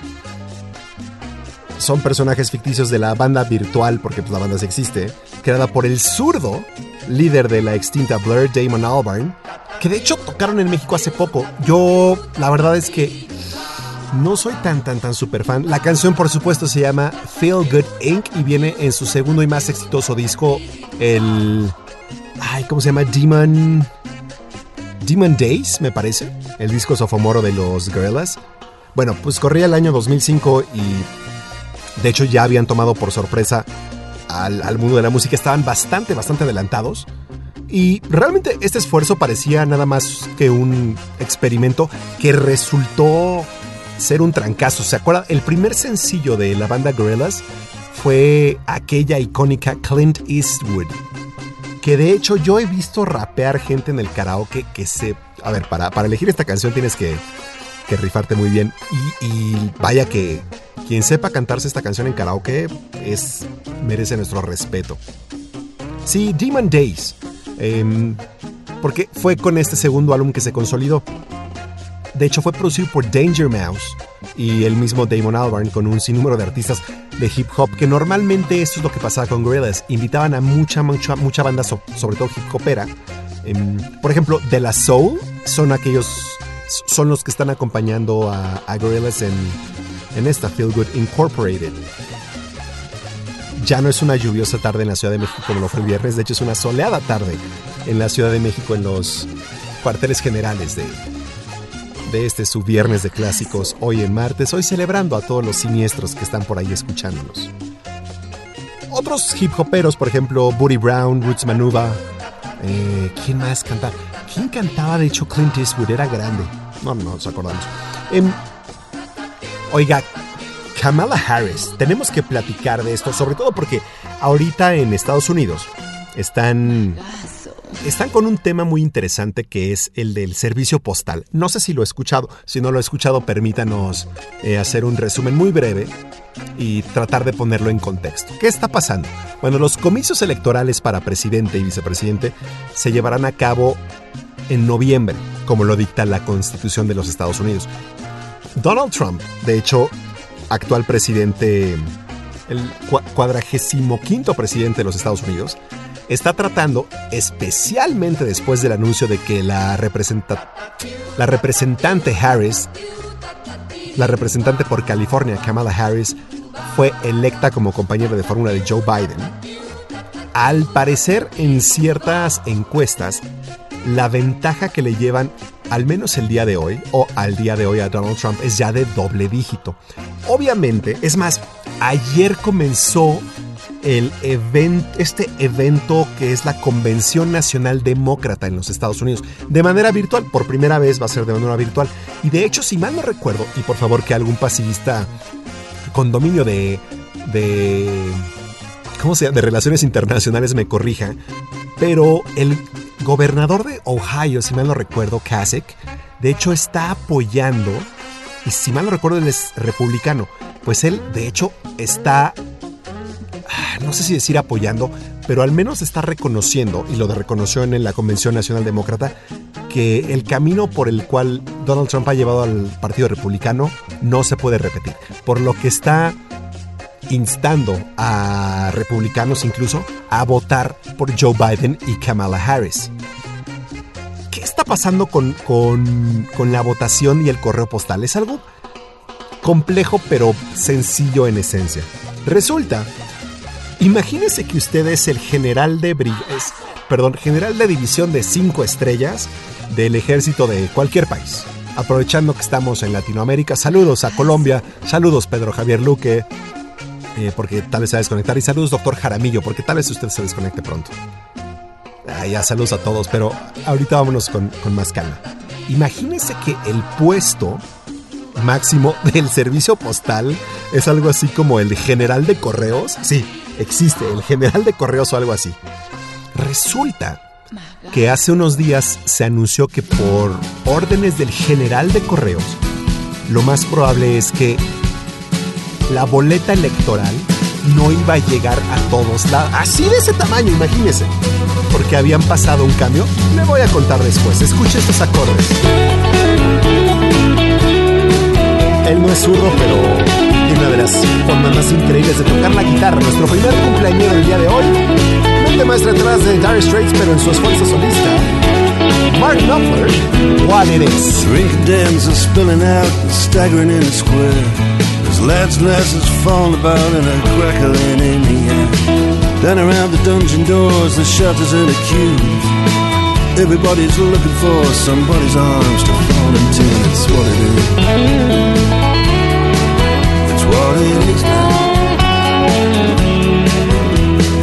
[1.78, 5.10] Son personajes ficticios de la banda virtual, porque pues, la banda sí existe,
[5.42, 6.62] creada por el zurdo,
[7.08, 9.34] líder de la extinta Blur, Damon Albarn,
[9.80, 11.44] que de hecho tocaron en México hace poco.
[11.64, 13.28] Yo, la verdad es que
[14.14, 15.68] no soy tan, tan, tan super fan.
[15.68, 18.26] La canción, por supuesto, se llama Feel Good Inc.
[18.36, 20.60] y viene en su segundo y más exitoso disco,
[20.98, 21.70] el.
[22.40, 23.04] Ay, ¿cómo se llama?
[23.04, 23.86] Demon.
[25.04, 26.32] Demon Days, me parece.
[26.58, 28.36] El disco sophomoro de los Gorillaz.
[28.94, 32.02] Bueno, pues corría el año 2005 y.
[32.02, 33.64] De hecho, ya habían tomado por sorpresa
[34.28, 35.36] al, al mundo de la música.
[35.36, 37.06] Estaban bastante, bastante adelantados.
[37.68, 43.44] Y realmente este esfuerzo parecía nada más que un experimento que resultó
[43.98, 44.82] ser un trancazo.
[44.82, 45.24] ¿Se acuerdan?
[45.28, 47.42] El primer sencillo de la banda Gorillaz
[48.02, 50.86] fue aquella icónica Clint Eastwood.
[51.82, 55.16] Que de hecho yo he visto rapear gente en el karaoke que se...
[55.42, 57.16] A ver, para, para elegir esta canción tienes que,
[57.88, 58.72] que rifarte muy bien.
[59.20, 60.40] Y, vaya que
[60.86, 62.68] quien sepa cantarse esta canción en karaoke
[63.04, 63.46] es,
[63.86, 64.96] merece nuestro respeto.
[66.04, 67.14] Sí, Demon Days.
[67.58, 68.14] Eh,
[68.80, 71.02] porque fue con este segundo álbum que se consolidó.
[72.14, 73.96] De hecho, fue producido por Danger Mouse
[74.36, 76.82] y el mismo Damon Albarn con un sinnúmero de artistas
[77.18, 79.84] de hip hop, que normalmente esto es lo que pasaba con Gorillaz.
[79.88, 82.86] Invitaban a mucha, mucha, mucha banda, sobre todo hip hopera.
[83.44, 86.06] Em, por ejemplo, De La Soul son aquellos,
[86.86, 89.32] son los que están acompañando a, a Gorillaz en,
[90.16, 91.72] en esta Feel Good Incorporated.
[93.64, 95.86] Ya no es una lluviosa tarde en la Ciudad de México como lo fue el
[95.86, 97.36] viernes, de hecho es una soleada tarde
[97.86, 99.26] en la Ciudad de México en los
[99.82, 100.84] cuarteles generales de,
[102.12, 106.14] de este su viernes de clásicos, hoy en martes, hoy celebrando a todos los siniestros
[106.14, 107.50] que están por ahí escuchándonos.
[108.90, 111.92] Otros hip hoperos, por ejemplo, Buddy Brown, Roots Manuva,
[112.62, 113.94] eh, ¿quién más cantaba?
[114.38, 114.98] ¿Quién cantaba?
[114.98, 116.44] De hecho, Clint Eastwood era grande.
[116.84, 117.60] No, no nos acordamos.
[118.12, 118.22] Eh,
[119.72, 120.00] oiga,
[120.80, 123.82] Kamala Harris, tenemos que platicar de esto, sobre todo porque
[124.20, 125.66] ahorita en Estados Unidos
[126.14, 126.96] están
[127.84, 131.24] están con un tema muy interesante que es el del servicio postal.
[131.32, 134.06] No sé si lo he escuchado, si no lo he escuchado permítanos
[134.44, 135.88] eh, hacer un resumen muy breve
[136.56, 138.32] y tratar de ponerlo en contexto.
[138.38, 139.08] ¿Qué está pasando?
[139.42, 142.32] Bueno, los comicios electorales para presidente y vicepresidente
[142.72, 143.76] se llevarán a cabo
[144.48, 147.68] en noviembre, como lo dicta la Constitución de los Estados Unidos.
[148.54, 149.88] Donald Trump, de hecho,
[150.48, 151.76] actual presidente,
[152.48, 152.70] el
[153.14, 155.56] cuadragésimo quinto presidente de los Estados Unidos,
[156.08, 159.78] está tratando, especialmente después del anuncio de que la,
[161.18, 162.68] la representante Harris,
[163.96, 166.16] la representante por California, Kamala Harris,
[166.76, 169.18] fue electa como compañera de fórmula de Joe Biden.
[170.32, 173.20] Al parecer, en ciertas encuestas,
[173.86, 175.30] la ventaja que le llevan,
[175.70, 178.58] al menos el día de hoy, o al día de hoy a Donald Trump, es
[178.58, 179.76] ya de doble dígito.
[180.26, 181.40] Obviamente, es más,
[181.80, 183.20] ayer comenzó
[183.84, 184.12] el
[184.98, 190.24] este evento que es la Convención Nacional Demócrata en los Estados Unidos de manera virtual.
[190.24, 191.88] Por primera vez va a ser de manera virtual.
[192.22, 195.06] Y de hecho, si mal no recuerdo, y por favor que algún pasivista
[195.92, 196.78] con dominio de,
[197.32, 197.88] de
[199.00, 201.14] ¿cómo se de relaciones internacionales me corrija,
[201.78, 202.58] pero el
[203.02, 205.64] gobernador de Ohio, si mal no recuerdo, Kasich,
[206.20, 207.72] de hecho está apoyando,
[208.46, 210.28] y si mal no recuerdo, él es republicano,
[210.64, 212.34] pues él de hecho está
[213.84, 214.90] no sé si decir apoyando,
[215.26, 219.12] pero al menos está reconociendo, y lo reconoció en la Convención Nacional Demócrata,
[219.68, 223.70] que el camino por el cual Donald Trump ha llevado al Partido Republicano
[224.02, 224.94] no se puede repetir.
[225.24, 226.14] Por lo que está
[227.10, 232.90] instando a republicanos incluso a votar por Joe Biden y Kamala Harris.
[234.30, 238.04] ¿Qué está pasando con, con, la votación y el correo postal?
[238.04, 238.40] Es algo
[239.42, 241.82] complejo pero sencillo en esencia.
[242.26, 242.84] Resulta
[243.80, 245.94] Imagínese que usted es el general de
[246.88, 249.28] perdón, general de división de 5 estrellas
[249.76, 251.44] del ejército de cualquier país.
[251.76, 256.24] Aprovechando que estamos en Latinoamérica, saludos a Colombia, saludos Pedro Javier Luque,
[257.18, 259.90] eh, porque tal vez se va a desconectar, y saludos doctor Jaramillo, porque tal vez
[259.90, 260.90] usted se desconecte pronto.
[262.08, 263.32] Ah, ya saludos a todos, pero
[263.66, 265.18] ahorita vámonos con, con más calma.
[265.68, 267.58] Imagínese que el puesto
[268.42, 270.36] máximo del servicio postal
[270.72, 272.96] es algo así como el general de correos.
[273.02, 273.24] Sí,
[273.58, 275.52] existe, el general de correos o algo así.
[276.34, 277.20] Resulta
[277.92, 280.32] que hace unos días se anunció que por
[280.66, 282.42] órdenes del general de correos,
[283.30, 284.56] lo más probable es que
[285.90, 287.14] la boleta electoral
[287.74, 289.50] no iba a llegar a todos lados.
[289.54, 291.04] Así de ese tamaño, imagínese.
[291.72, 293.04] Porque habían pasado un cambio.
[293.36, 294.40] Le voy a contar después.
[294.40, 295.46] Escuche estos acordes.
[298.88, 300.92] Él no es zurdo, pero una de las
[301.26, 303.00] formas más increíbles de tocar la guitarra.
[303.00, 304.64] Nuestro primer cumpleaños del día de hoy.
[305.44, 308.10] Mente maestra atrás de Dire Straits, pero en su esfuerzo solista.
[309.20, 309.90] Mark Knopfler,
[310.46, 311.24] What It Is.
[311.26, 314.97] Drinking dams are spilling out staggering in the square.
[315.08, 318.68] There's lads' glasses falling about and a crackling in the air.
[319.42, 322.44] Down around the dungeon doors, the shutters and the queues.
[323.40, 326.64] Everybody's looking for somebody's arms to fall into.
[326.84, 328.68] That's what it is
[330.50, 331.48] what it is now.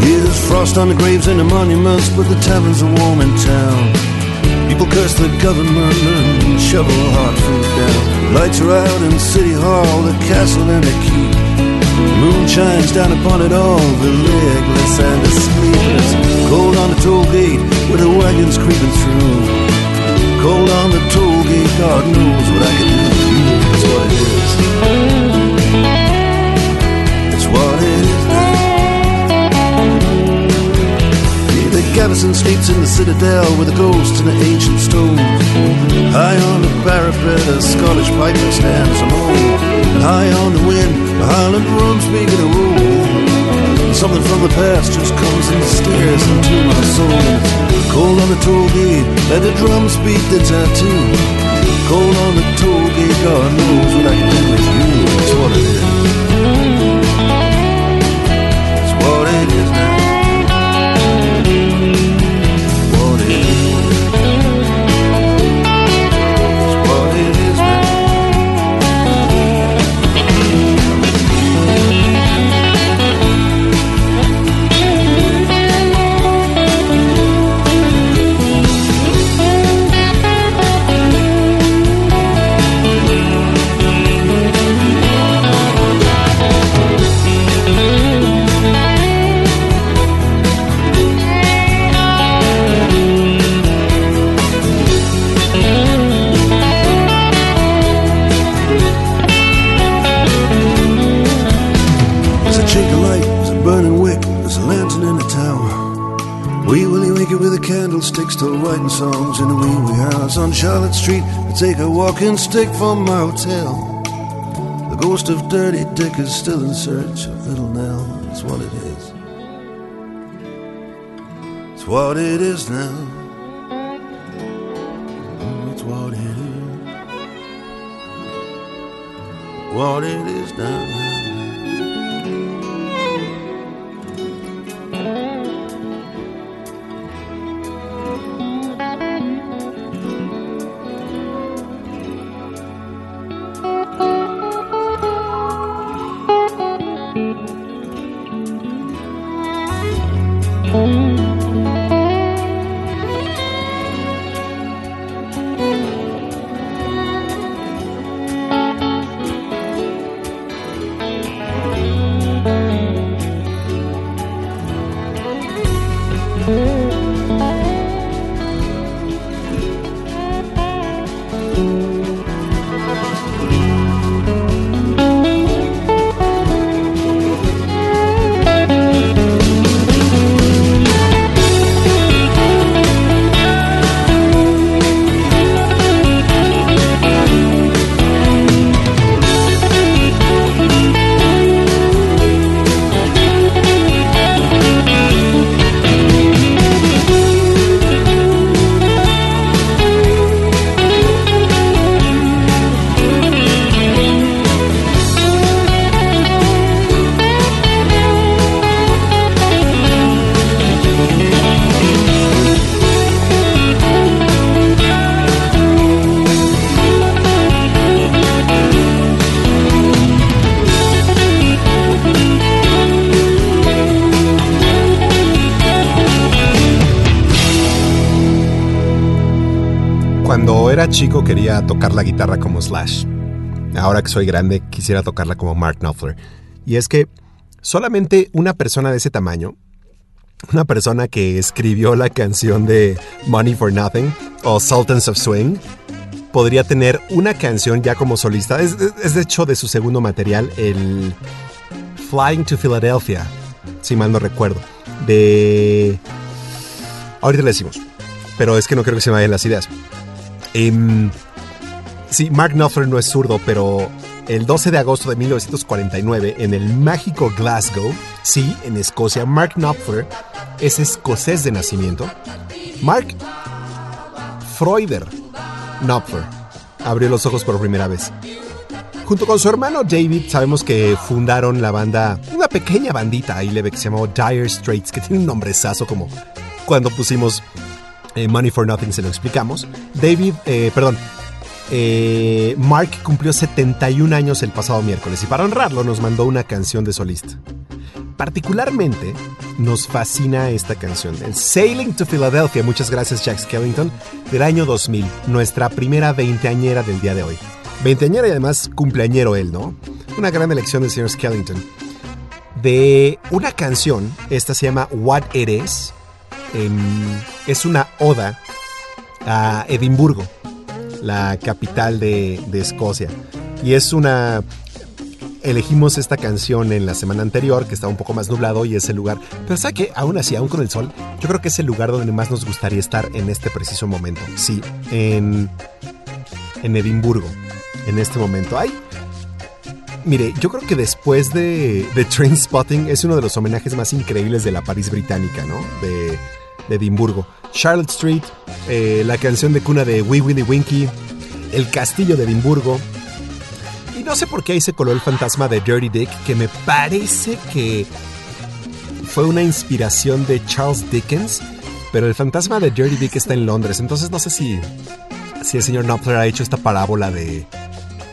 [0.01, 4.14] Here's frost on the graves and the monuments, but the taverns are warm in town.
[4.76, 8.34] People curse the government and shovel hot food down.
[8.34, 11.32] Lights are out in City Hall, the castle, and the keep.
[12.19, 16.49] moon shines down upon it all, the legless and the sleepless.
[16.49, 19.47] Cold on the toll gate where the wagon's creeping through.
[20.43, 23.05] Cold on the toll gate, God knows what I can do
[31.95, 35.15] Garrison sleeps in the citadel with the ghosts and the ancient stones.
[36.11, 39.39] High on the parapet, a Scottish piper stands alone.
[39.95, 43.95] And high on the wind, the Highland drums begin to roll.
[43.95, 47.15] Something from the past just comes and stares into my soul.
[47.95, 50.99] Cold on the toll gate, let the drums beat the tattoo.
[51.87, 54.83] Cold on the toll gate, God knows what I can do with you.
[55.15, 55.79] That's what it is.
[58.83, 59.94] It's what it is now.
[111.06, 111.22] Street.
[111.22, 114.01] I take a walking stick from my hotel.
[114.89, 118.32] The ghost of Dirty Dick is still in search of Little Nell.
[118.32, 119.14] It's what it is.
[121.76, 122.89] It's what it is now.
[125.38, 126.95] Mm, It's what it is.
[129.76, 131.05] What it is now.
[231.26, 233.05] Quería tocar la guitarra como Slash.
[233.76, 236.15] Ahora que soy grande quisiera tocarla como Mark Knopfler.
[236.67, 237.07] Y es que
[237.61, 239.55] solamente una persona de ese tamaño,
[240.53, 244.13] una persona que escribió la canción de Money for Nothing
[244.43, 245.55] o Sultans of Swing,
[246.32, 248.61] podría tener una canción ya como solista.
[248.61, 251.11] Es, es de hecho de su segundo material, el
[252.11, 253.26] Flying to Philadelphia,
[253.82, 254.61] si mal no recuerdo.
[255.07, 255.97] De...
[257.21, 257.80] Ahorita le decimos,
[258.38, 259.67] pero es que no creo que se me vayan las ideas.
[260.58, 261.12] Em,
[262.10, 263.89] sí, Mark Knopfler no es zurdo, pero
[264.30, 267.93] el 12 de agosto de 1949, en el mágico Glasgow,
[268.24, 270.08] sí, en Escocia, Mark Knopfler
[270.62, 272.10] es escocés de nacimiento.
[272.82, 273.08] Mark
[274.58, 275.06] Freuder
[275.82, 276.24] Knopfler
[276.86, 278.14] abrió los ojos por primera vez.
[279.03, 283.72] Junto con su hermano David, sabemos que fundaron la banda, una pequeña bandita ahí leve
[283.72, 286.08] que se llamó Dire Straits, que tiene un nombrezazo como
[286.66, 287.43] cuando pusimos
[288.16, 289.68] eh, Money for Nothing, se lo explicamos.
[289.93, 290.97] David, eh, perdón,
[291.72, 296.84] eh, Mark cumplió 71 años el pasado miércoles y para honrarlo nos mandó una canción
[296.84, 297.39] de solista.
[298.18, 299.13] Particularmente
[299.57, 303.91] nos fascina esta canción, Sailing to Philadelphia, muchas gracias Jack Skellington,
[304.32, 307.38] del año 2000, nuestra primera veinteañera del día de hoy.
[307.84, 309.76] Veinteañera y además cumpleañero él, ¿no?
[310.18, 311.61] Una gran elección del señor Skellington.
[312.61, 314.11] de una canción.
[314.30, 315.93] Esta se llama What It Is.
[317.47, 318.39] Es una oda
[319.26, 320.26] a Edimburgo,
[321.01, 323.10] la capital de, de Escocia.
[323.64, 324.43] Y es una
[325.45, 328.89] elegimos esta canción en la semana anterior, que estaba un poco más nublado y es
[328.89, 329.20] el lugar.
[329.43, 330.91] Pero ¿sabe que Aún así, aún con el sol,
[331.22, 334.22] yo creo que es el lugar donde más nos gustaría estar en este preciso momento.
[334.36, 335.49] Sí, en,
[336.64, 337.28] en Edimburgo,
[337.88, 338.58] en este momento.
[338.58, 338.74] Ay,
[340.03, 343.93] mire, yo creo que después de, de Train Spotting es uno de los homenajes más
[343.93, 345.64] increíbles de la París británica, ¿no?
[345.82, 346.18] De,
[346.70, 347.28] de Edimburgo.
[347.51, 348.24] Charlotte Street,
[348.68, 350.88] eh, la canción de cuna de Wee Willie Winky,
[351.53, 352.80] el castillo de Edimburgo,
[354.05, 357.38] no sé por qué ahí se coló el fantasma de Dirty Dick, que me parece
[357.51, 357.88] que
[359.07, 361.41] fue una inspiración de Charles Dickens,
[361.91, 364.59] pero el fantasma de Dirty Dick está en Londres, entonces no sé si,
[365.43, 367.47] si el señor Knopfler ha hecho esta parábola de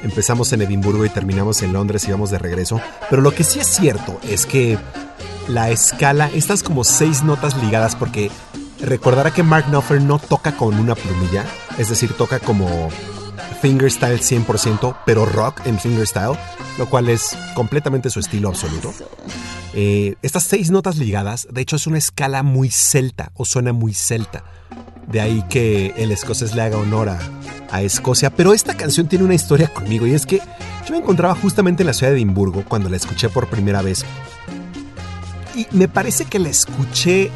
[0.03, 2.81] empezamos en Edimburgo y terminamos en Londres y vamos de regreso,
[3.11, 4.79] pero lo que sí es cierto es que
[5.49, 8.31] la escala, estas como seis notas ligadas, porque
[8.81, 11.45] recordará que Mark Knopfler no toca con una plumilla,
[11.79, 12.91] es decir, toca como
[13.61, 16.39] fingerstyle 100%, pero rock en fingerstyle,
[16.79, 18.93] lo cual es completamente su estilo absoluto.
[19.75, 23.95] Eh, estas seis notas ligadas, de hecho, es una escala muy celta o suena muy
[23.95, 24.45] celta.
[25.07, 27.19] De ahí que el escocés le haga honor a,
[27.73, 28.31] a Escocia.
[28.31, 30.41] Pero esta canción tiene una historia conmigo y es que
[30.87, 34.05] yo me encontraba justamente en la ciudad de Edimburgo cuando la escuché por primera vez.
[35.55, 37.31] Y me parece que la escuché,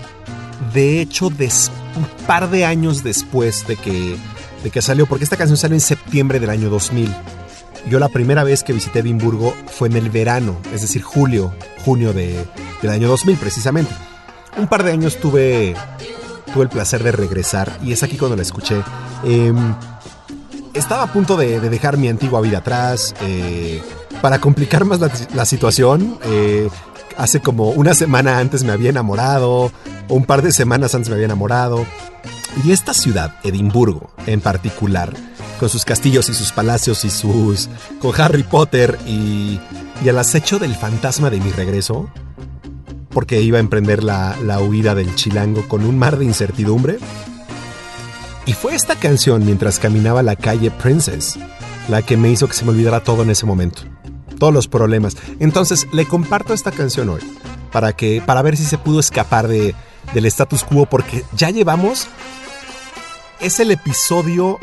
[0.72, 4.16] de hecho, un par de años después de que
[4.62, 7.14] de que salió, porque esta canción salió en septiembre del año 2000.
[7.88, 11.54] Yo la primera vez que visité Edimburgo fue en el verano, es decir, julio,
[11.84, 12.44] junio de,
[12.82, 13.92] del año 2000 precisamente.
[14.56, 15.76] Un par de años tuve,
[16.52, 18.82] tuve el placer de regresar y es aquí cuando la escuché.
[19.24, 19.74] Em,
[20.74, 23.14] estaba a punto de, dejar mi antigua vida atrás.
[23.22, 23.80] Eh,
[24.20, 26.68] para complicar más la, situación, eh,
[27.16, 29.72] hace como una semana antes me había enamorado,
[30.08, 31.86] o un par de semanas antes me había enamorado.
[32.64, 35.12] Y esta ciudad, Edimburgo en particular,
[35.60, 37.68] con sus castillos y sus palacios y sus...
[38.00, 39.60] con Harry Potter y,
[40.04, 42.08] y el acecho del fantasma de mi regreso,
[43.10, 46.98] porque iba a emprender la, la huida del chilango con un mar de incertidumbre.
[48.46, 51.38] Y fue esta canción mientras caminaba la calle Princess
[51.88, 53.82] la que me hizo que se me olvidara todo en ese momento.
[54.38, 55.16] Todos los problemas.
[55.40, 57.20] Entonces le comparto esta canción hoy
[57.72, 59.74] para que para ver si se pudo escapar de,
[60.14, 62.08] del status quo porque ya llevamos
[63.40, 64.58] es el episodio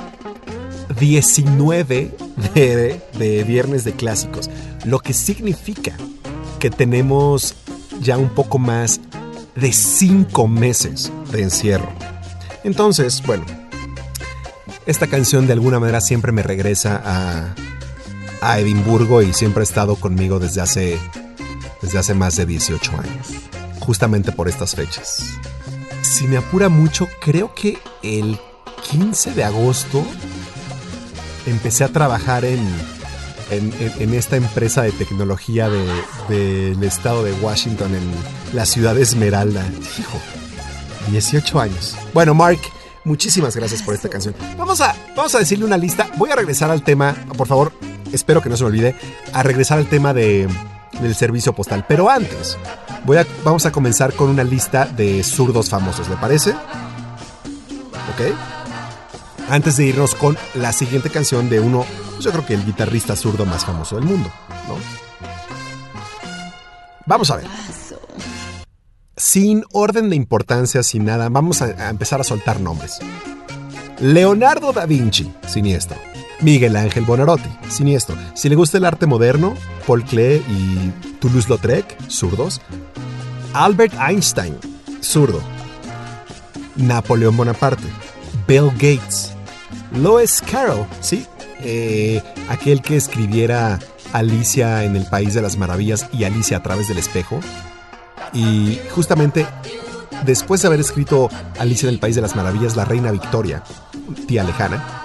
[0.99, 2.15] 19
[2.53, 4.49] de, Viernes de Clásicos,
[4.85, 5.95] lo que significa
[6.59, 7.55] que tenemos
[7.99, 8.99] ya un poco más
[9.55, 11.91] de 5 meses de encierro.
[12.63, 13.45] Entonces, bueno,
[14.85, 17.55] esta canción de alguna manera siempre me regresa a,
[18.43, 20.99] a Edimburgo y siempre ha estado conmigo desde hace,
[21.81, 23.27] desde hace más de 18 años,
[23.79, 25.23] justamente por estas fechas.
[26.01, 28.37] Si me apura mucho, creo que el
[28.91, 30.05] 15 de agosto
[31.45, 32.67] empecé a trabajar en,
[33.49, 35.69] en, esta empresa de tecnología
[36.27, 38.11] del estado de Washington, en
[38.55, 39.65] la ciudad de Esmeralda.
[39.99, 40.19] Hijo,
[41.11, 41.95] 18 años.
[42.13, 42.59] Bueno, Mark,
[43.05, 44.35] muchísimas gracias por esta canción.
[44.57, 46.09] Vamos a, vamos a decirle una lista.
[46.17, 47.71] Voy a regresar al tema, por favor,
[48.13, 48.95] espero que no se me olvide,
[49.33, 50.47] a regresar al tema de,
[51.01, 51.85] del servicio postal.
[51.87, 52.57] Pero antes,
[53.43, 56.51] vamos a comenzar con una lista de zurdos famosos, ¿le parece?
[58.11, 58.33] ¿Ok?
[59.49, 61.85] antes de irnos con la siguiente canción de uno,
[62.19, 64.31] yo creo que el guitarrista zurdo más famoso del mundo,
[64.67, 64.75] ¿no?
[67.05, 67.47] Vamos a ver.
[69.15, 72.99] Sin orden de importancia, sin nada, vamos a, empezar a soltar nombres.
[73.99, 75.97] Leonardo da Vinci, siniestro.
[76.41, 78.15] Miguel Ángel Bonarotti, siniestro.
[78.33, 79.55] Si le gusta el arte moderno,
[79.87, 82.61] Paul Klee y Toulouse-Lautrec, zurdos.
[83.53, 84.57] Albert Einstein,
[85.01, 85.41] zurdo.
[86.75, 87.87] Napoleón Bonaparte.
[88.47, 89.31] Bill Gates,
[89.95, 91.25] Lois Carroll, sí,
[91.61, 93.79] eh, aquel que escribiera
[94.11, 97.39] Alicia en el País de las Maravillas y Alicia a través del espejo.
[98.33, 99.45] Y justamente
[100.25, 101.29] después de haber escrito
[101.59, 103.63] Alicia en el País de las Maravillas, la reina Victoria,
[104.27, 105.02] tía lejana,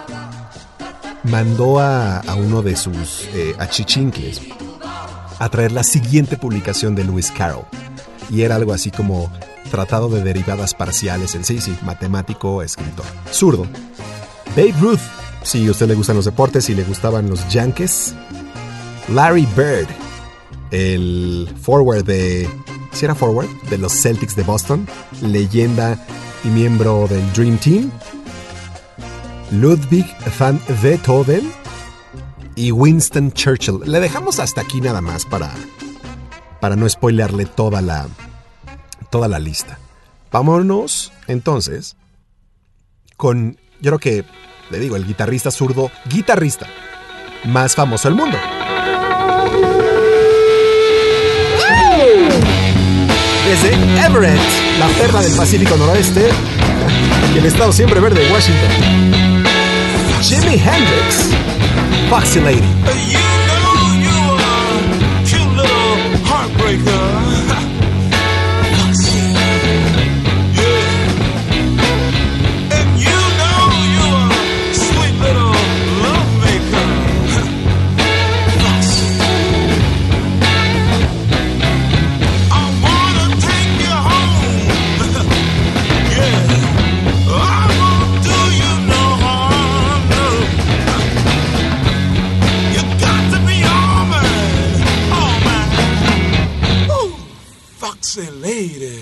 [1.31, 3.55] mandó a, uno de sus eh,
[5.39, 7.65] a traer la siguiente publicación de Lewis Carroll.
[8.31, 9.31] Y era algo así como
[9.71, 13.05] Tratado de Derivadas Parciales en sí, sí, matemático, escritor.
[13.33, 13.67] Zurdo.
[14.57, 15.01] Babe Ruth,
[15.43, 18.15] si a usted le gustan los deportes y le gustaban los Yankees.
[19.09, 19.89] Larry Bird,
[20.71, 22.49] el forward de.
[22.93, 23.49] ¿Si era forward?
[23.71, 24.87] De los Celtics de Boston,
[25.23, 25.99] leyenda
[26.45, 27.91] y miembro del Dream Team.
[29.51, 30.07] Ludwig
[30.39, 31.53] van Beethoven
[32.55, 33.81] y Winston Churchill.
[33.85, 35.51] Le dejamos hasta aquí nada más para
[36.61, 38.07] para no spoilearle toda la,
[39.11, 39.79] toda la lista.
[40.31, 41.97] Vámonos entonces
[43.17, 44.25] con, yo creo que,
[44.71, 46.67] le digo, el guitarrista zurdo, guitarrista
[47.45, 48.37] más famoso del mundo.
[53.47, 53.73] Desde
[54.05, 54.41] Everett,
[54.79, 56.29] la perla del Pacífico Noroeste,
[57.37, 58.71] el estado siempre verde de Washington.
[60.23, 61.31] Jimi Hendrix,
[66.25, 67.08] heartbreaker.
[98.09, 98.98] Foxy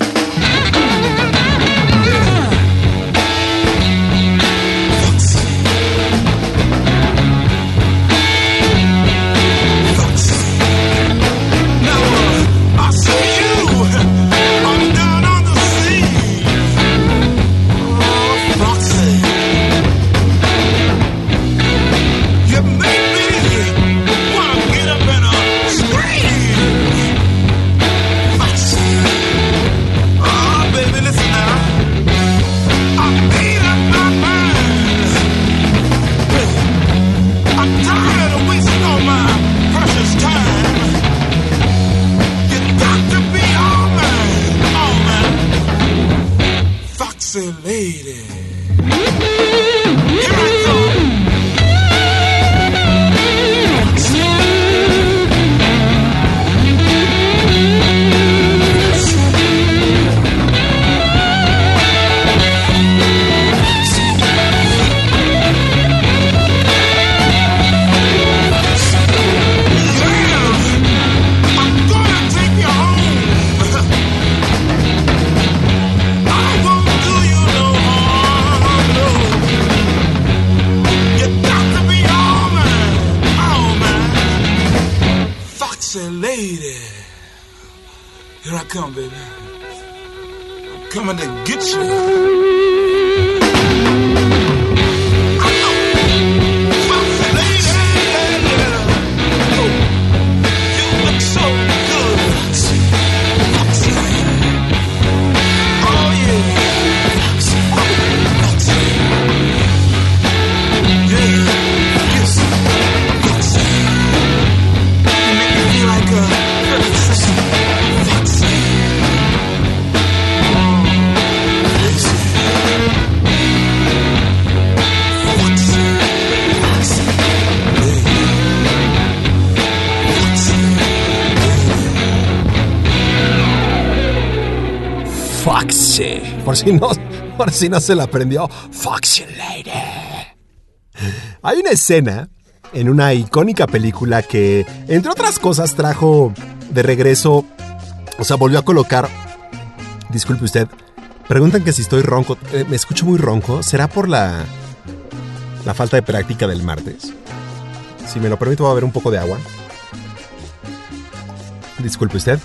[91.06, 92.55] coming to get you.
[136.46, 136.90] Por si no,
[137.36, 138.48] por si no se la aprendió.
[138.70, 139.72] Foxy Lady.
[141.42, 142.28] Hay una escena
[142.72, 146.32] en una icónica película que, entre otras cosas, trajo
[146.70, 147.44] de regreso,
[148.16, 149.08] o sea, volvió a colocar.
[150.10, 150.68] Disculpe usted.
[151.26, 152.38] Preguntan que si estoy ronco.
[152.52, 153.64] Eh, me escucho muy ronco.
[153.64, 154.44] ¿Será por la
[155.64, 157.12] la falta de práctica del martes?
[158.06, 159.38] Si me lo permito, voy a beber un poco de agua.
[161.82, 162.38] Disculpe usted.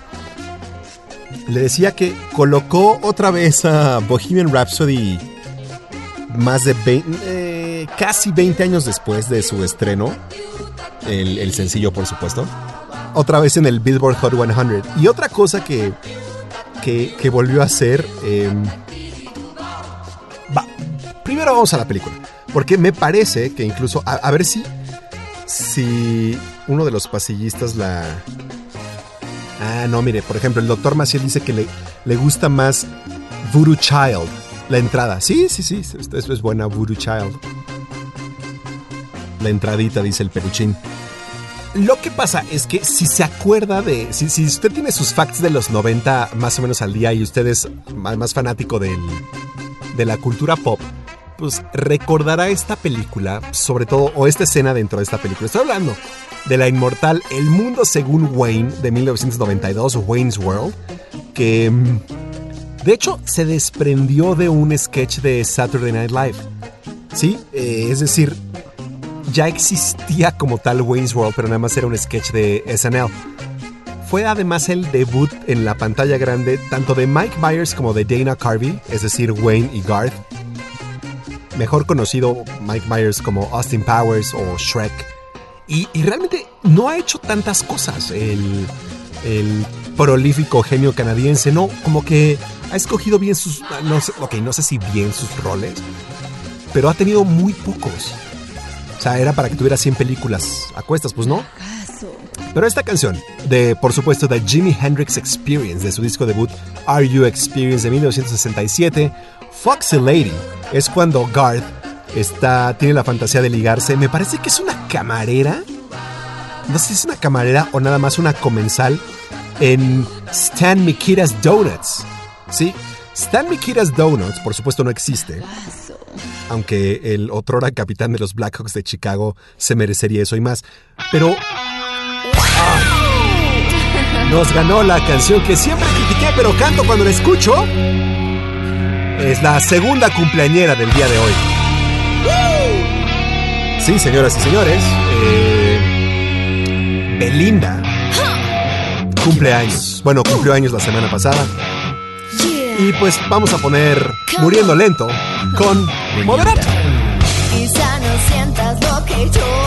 [1.52, 5.20] Le decía que colocó otra vez a Bohemian Rhapsody
[6.38, 10.16] más de 20, eh, casi 20 años después de su estreno.
[11.06, 12.46] El, el sencillo, por supuesto.
[13.16, 14.82] Otra vez en el Billboard Hot 100.
[15.02, 15.92] Y otra cosa que,
[16.82, 18.08] que, que volvió a hacer...
[18.24, 18.50] eh,
[20.56, 20.66] va,
[21.22, 22.16] primero vamos a la película.
[22.54, 24.02] Porque me parece que incluso...
[24.06, 24.64] A ver si...
[25.48, 26.38] Si
[26.68, 28.06] uno de los pasillistas la...
[29.62, 31.68] Ah, no, mire, por ejemplo, el doctor Maciel dice que le,
[32.06, 32.88] le gusta más
[33.54, 34.28] Voodoo Child,
[34.70, 35.22] la entrada.
[35.22, 37.38] Sí, sí, sí, eso es buena, Voodoo Child.
[39.42, 40.76] La entradita, dice el peluchín.
[41.76, 44.12] Lo que pasa es que si se acuerda de.
[44.12, 47.24] Si, si usted tiene sus facts de los 90 más o menos al día y
[47.24, 49.00] usted es más, más fanático del,
[49.96, 50.80] de la cultura pop,
[51.42, 55.48] pues recordará esta película, sobre todo, o esta escena dentro de esta película.
[55.48, 55.98] Estoy hablando
[56.46, 60.74] de la inmortal El Mundo según Wayne de 1992, Wayne's World,
[61.34, 66.36] que mm, de hecho se desprendió de un sketch de Saturday Night Live.
[67.14, 68.36] Sí, eh, es decir,
[69.34, 73.12] ya existía como tal Wayne's World, pero nada más era un sketch de SNL.
[74.08, 78.36] fue además el debut en la pantalla grande tanto de Mike Myers como de Dana
[78.36, 80.14] Carvey, es decir, Wayne y Garth.
[81.62, 84.92] Mejor conocido Mike Myers como Austin Powers o Shrek.
[85.68, 88.66] Y, y realmente no ha hecho tantas cosas el,
[89.24, 89.64] el
[89.96, 91.70] prolífico genio canadiense, ¿no?
[91.84, 92.40] Como que
[92.72, 93.62] ha escogido bien sus...
[93.84, 95.76] No sé, ok, no sé si bien sus roles,
[96.74, 98.12] pero ha tenido muy pocos.
[98.98, 101.44] O sea, era para que tuviera 100 películas a cuestas, pues no.
[102.56, 106.50] Pero esta canción, de por supuesto de Jimi Hendrix Experience, de su disco debut
[106.88, 109.14] Are You Experience de 1967,
[109.52, 110.34] Foxy Lady,
[110.72, 111.64] es cuando Garth
[112.16, 113.98] está, tiene la fantasía de ligarse.
[113.98, 115.62] Me parece que es una camarera.
[116.68, 119.00] No sé si es una camarera o nada más una comensal
[119.60, 122.06] en Stan Mikita's Donuts.
[122.50, 122.74] Sí,
[123.14, 125.42] Stan Mikita's Donuts, por supuesto, no existe.
[126.50, 130.64] Aunque el otrora capitán de los Blackhawks de Chicago se merecería eso y más.
[131.12, 131.36] Pero
[134.30, 137.54] nos ganó la canción que siempre critiqué, pero canto cuando la escucho.
[139.24, 141.32] Es la segunda cumpleañera del día de hoy.
[143.80, 144.84] Sí, señoras y señores.
[145.24, 147.82] Eh, Belinda
[149.24, 150.02] cumpleaños.
[150.04, 151.46] Bueno, cumplió años la semana pasada.
[152.80, 155.08] Y pues vamos a poner Muriendo Lento
[155.58, 155.86] con
[156.26, 156.68] Moderato.
[157.52, 159.61] Quizá no sientas lo que yo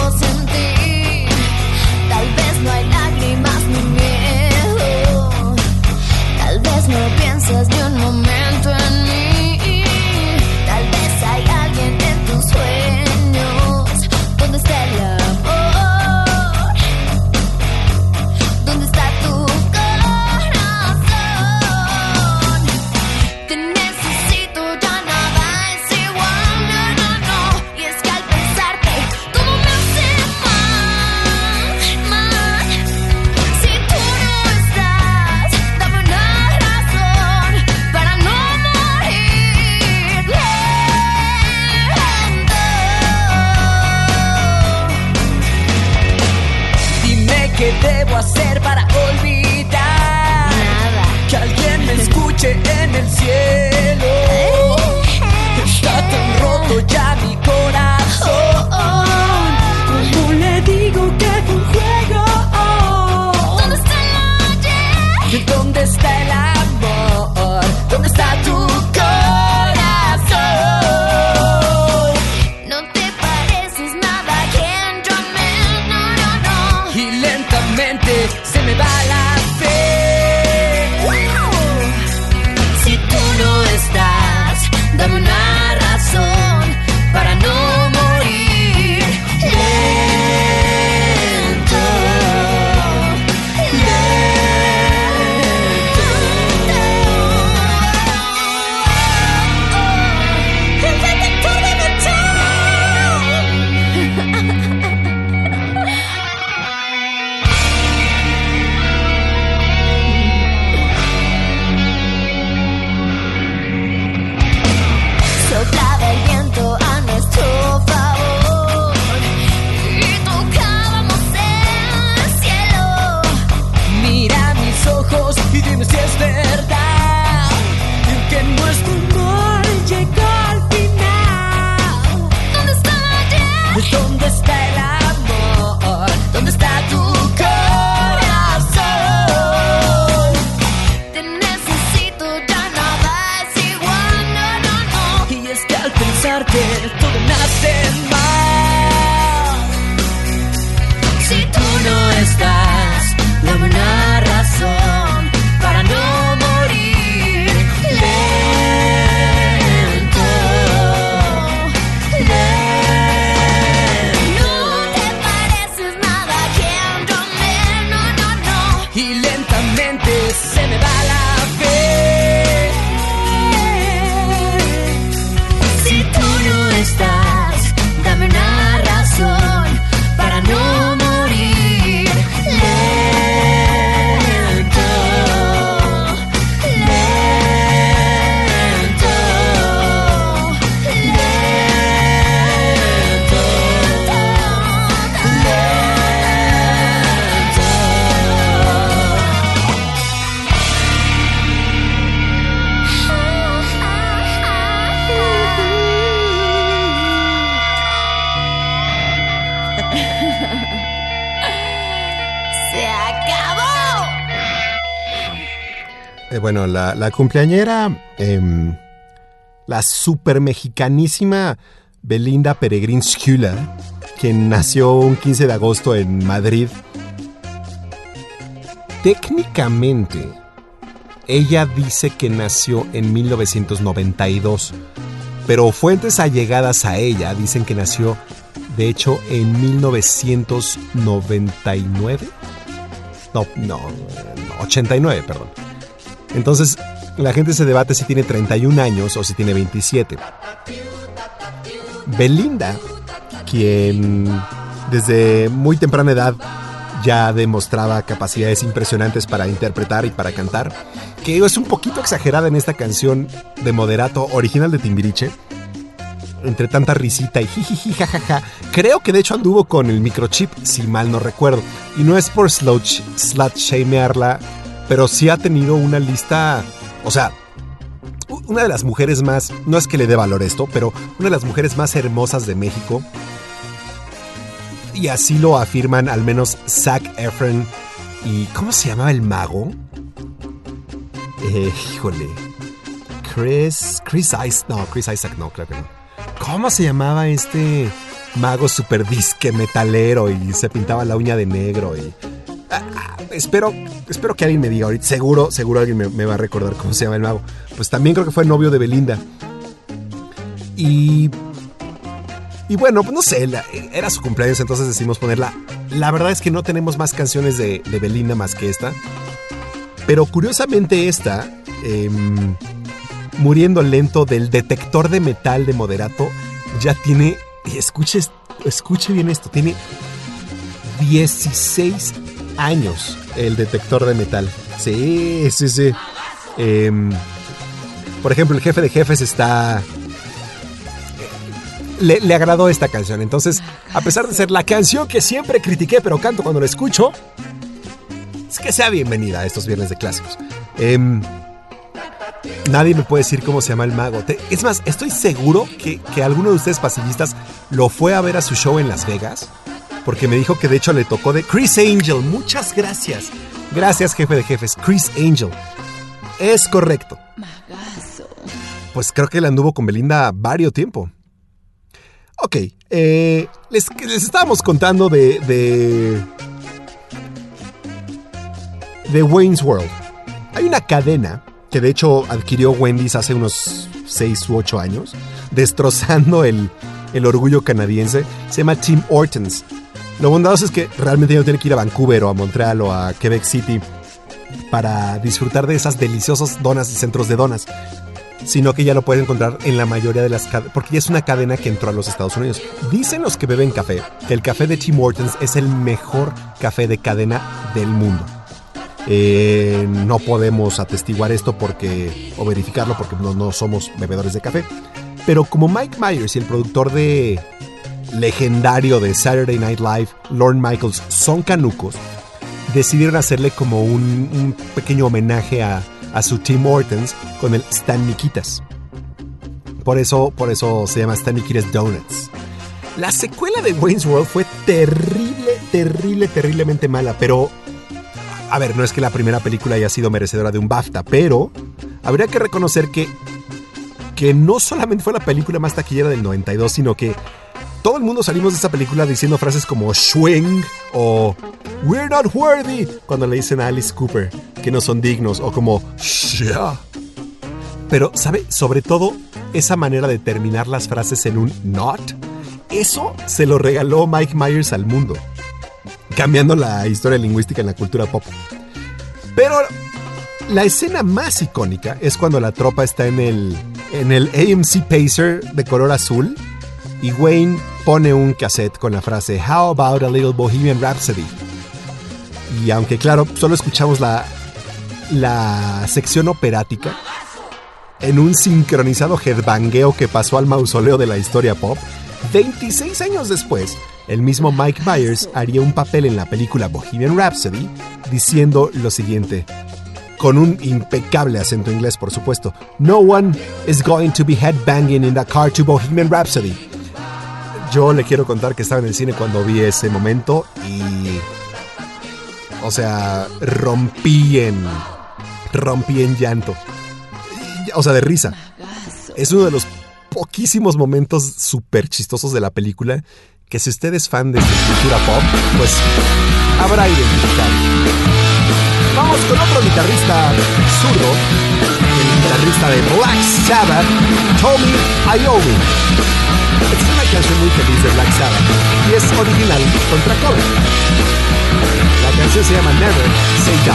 [216.45, 218.76] bueno, la, la cumpleañera, em,
[219.66, 221.57] la super mexicanísima
[222.03, 223.57] Belinda Peregrín Schüler,
[224.20, 226.68] quien nació un 15 de agosto en Madrid.
[229.03, 230.28] Técnicamente,
[231.28, 234.74] ella dice que nació en 1992,
[235.47, 238.18] pero fuentes allegadas a ella dicen que nació,
[238.76, 242.28] de hecho, en 1999.
[243.32, 245.63] No, no, no, 89, perdón.
[246.35, 246.76] Entonces,
[247.16, 250.16] la gente se debate si tiene 31 años o si tiene 27.
[252.07, 252.76] Belinda,
[253.51, 254.28] quien
[254.91, 256.35] desde muy temprana edad
[257.05, 260.72] ya demostraba capacidades impresionantes para interpretar y para cantar,
[261.24, 263.28] que es un poquito exagerada en esta canción
[263.62, 265.30] de moderato original de Timbiriche.
[266.43, 270.82] Entre tanta risita y jijiji jajaja, creo que de hecho anduvo con el microchip, si
[270.82, 271.62] mal no recuerdo.
[271.97, 272.85] Y no es por slut
[273.55, 274.41] shamearla,
[274.89, 276.62] pero sí ha tenido una lista,
[277.05, 277.32] o sea,
[278.47, 281.30] una de las mujeres más, no es que le dé valor esto, pero una de
[281.30, 283.03] las mujeres más hermosas de México.
[284.95, 287.66] Y así lo afirman al menos Zac Efron
[288.24, 289.70] y ¿cómo se llamaba el mago?
[291.43, 292.28] Eh, híjole.
[293.35, 295.87] Chris, Chris Isaac, no, Chris Isaac no, creo que no.
[296.39, 297.91] ¿Cómo se llamaba este
[298.37, 302.14] mago super disque metalero y se pintaba la uña de negro y
[302.75, 303.72] Ah, ah, espero,
[304.09, 305.05] espero que alguien me diga ahorita.
[305.05, 307.43] Seguro, seguro alguien me, va a recordar cómo se llama el mago.
[307.77, 309.18] Pues también creo que fue novio de Belinda.
[310.77, 311.31] Y.
[312.66, 313.47] Y bueno, pues no sé,
[313.93, 315.53] era su cumpleaños, entonces decidimos ponerla.
[315.91, 318.93] La verdad es que no tenemos más canciones de, Belinda más que esta.
[320.07, 321.47] Pero curiosamente esta,
[321.85, 322.57] em,
[323.39, 326.29] muriendo lento del detector de metal de moderato,
[326.81, 327.37] ya tiene.
[327.77, 328.20] Escuche,
[328.64, 329.75] escuche bien esto, tiene
[331.01, 332.14] 16
[332.57, 334.48] años el detector de metal.
[334.78, 335.92] Sí, sí, sí.
[336.57, 337.11] Em,
[338.22, 339.82] por ejemplo, el jefe de jefes está...
[342.00, 343.22] Le, le agradó esta canción.
[343.22, 347.12] Entonces, a pesar de ser la canción que siempre critiqué, pero canto cuando la escucho,
[348.50, 350.38] es que sea bienvenida a estos viernes de clásicos.
[350.78, 351.22] Em,
[352.70, 354.22] nadie me puede decir cómo se llama el mago.
[354.50, 357.36] Es más, estoy seguro que, que alguno de ustedes pasillistas
[357.70, 359.48] lo fue a ver a su show en Las Vegas.
[360.05, 362.16] Porque me dijo que de hecho le tocó de Chris Angel.
[362.16, 363.30] Muchas gracias.
[363.74, 364.76] Gracias, jefe de jefes.
[364.84, 365.50] Chris Angel.
[366.38, 367.18] Es correcto.
[368.92, 371.11] Pues creo que él anduvo con Belinda varios tiempo.
[372.42, 372.57] Ok,
[372.90, 376.22] eh, les, les estábamos contando de, de.
[379.12, 379.88] de Wayne's World.
[380.55, 385.14] Hay una cadena que de hecho adquirió Wendy's hace unos 6 u 8 años,
[385.50, 386.70] destrozando el,
[387.14, 388.24] el orgullo canadiense.
[388.50, 389.64] Se llama Tim Hortons.
[390.20, 392.80] Lo bondadoso es que realmente ya no tiene que ir a Vancouver o a Montreal
[392.82, 393.80] o a Quebec City
[394.70, 397.66] para disfrutar de esas deliciosas donas y centros de donas,
[398.44, 401.08] sino que ya lo puedes encontrar en la mayoría de las cadenas, porque ya es
[401.08, 402.62] una cadena que entró a los Estados Unidos.
[402.92, 406.86] Dicen los que beben café que el café de Tim Hortons es el mejor café
[406.86, 408.24] de cadena del mundo.
[409.06, 414.64] Eh, no podemos atestiguar esto porque o verificarlo porque no, no somos bebedores de café.
[415.26, 417.40] Pero como Mike Myers y el productor de
[418.18, 421.94] legendario de Saturday Night Live, Lorne Michaels, son canucos,
[422.74, 428.62] decidieron hacerle como un, pequeño homenaje a, a su Tim Hortons con el Stan Nikitas.
[429.84, 432.30] Por eso, por eso se llama Stan Nikitas Donuts.
[432.96, 437.50] La secuela de Wayne's World fue terrible, terrible, terriblemente mala, pero
[438.50, 441.50] a ver, no es que la primera película haya sido merecedora de un BAFTA, pero
[442.04, 443.08] habría que reconocer que,
[444.14, 447.14] que no solamente fue la película más taquillera del 92, sino que
[447.82, 450.62] todo el mundo salimos de esa película diciendo frases como swing
[450.92, 451.36] o
[451.84, 454.30] we're not worthy cuando le dicen a Alice Cooper
[454.62, 455.82] que no son dignos o como
[456.38, 456.78] yeah.
[457.90, 458.44] Pero, ¿sabe?
[458.48, 459.12] Sobre todo,
[459.52, 462.00] esa manera de terminar las frases en un not,
[462.70, 465.14] eso se lo regaló Mike Myers al mundo
[466.14, 468.22] cambiando la historia lingüística en la cultura pop.
[469.34, 469.56] Pero
[470.50, 473.56] la escena más icónica es cuando la tropa está en el,
[473.95, 476.34] en el AMC Pacer de color azul
[477.01, 481.24] y Wayne pone un cassette con la frase How about a little Bohemian Rhapsody?
[482.64, 484.24] Y aunque claro, solo escuchamos la,
[485.12, 486.97] la sección operática,
[488.01, 491.78] en un sincronizado headbangueo que pasó al mausoleo de la historia pop,
[492.32, 493.76] 26 años después,
[494.09, 497.68] el mismo Mike Myers haría un papel en la película Bohemian Rhapsody
[498.11, 499.47] diciendo lo siguiente,
[500.25, 505.12] con un impecable acento inglés por supuesto, No one is going to be headbanging in
[505.12, 506.57] the car to Bohemian Rhapsody.
[507.70, 511.18] Yo le quiero contar que estaba en el cine cuando vi ese momento y...
[512.62, 514.57] O sea, rompí en
[515.53, 516.55] rompí en llanto.
[517.75, 518.33] O sea, de risa.
[519.16, 519.66] Es uno de los
[520.09, 523.05] poquísimos momentos súper chistosos de la película
[523.51, 525.22] que si usted es fan de cultura pop,
[525.59, 525.77] pues
[526.61, 528.24] habrá identificado.
[529.05, 530.32] Vamos con otro guitarrista
[530.80, 533.84] zurdo, el guitarrista de Black Sabbath,
[534.40, 534.72] Tommy
[535.22, 535.57] Iommi.
[536.72, 538.40] Es una canción muy feliz de Black Sabbath
[538.88, 540.42] y es original contra cover.
[542.02, 543.07] La canción se llama Never
[543.44, 543.72] Say Die.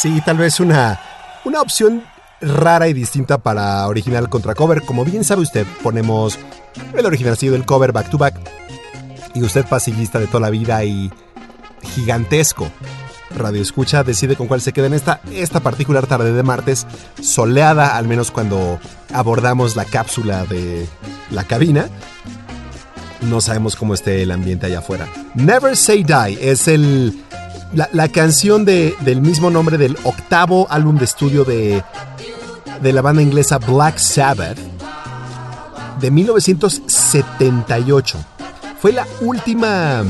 [0.00, 0.98] Sí, tal vez una,
[1.44, 2.02] una opción
[2.40, 4.80] rara y distinta para original contra cover.
[4.80, 6.38] Como bien sabe usted, ponemos
[6.96, 8.34] el original sido el cover back to back.
[9.34, 11.10] Y usted pasillista de toda la vida y
[11.82, 12.70] gigantesco.
[13.36, 16.86] Radio Escucha decide con cuál se queda en esta, esta particular tarde de martes,
[17.20, 18.80] soleada, al menos cuando
[19.12, 20.88] abordamos la cápsula de
[21.30, 21.90] la cabina.
[23.20, 25.06] No sabemos cómo esté el ambiente allá afuera.
[25.34, 27.22] Never Say Die es el,
[27.74, 31.82] la, la canción de, del mismo nombre del octavo álbum de estudio de,
[32.82, 34.58] de la banda inglesa Black Sabbath
[36.00, 38.18] de 1978.
[38.80, 40.02] Fue la última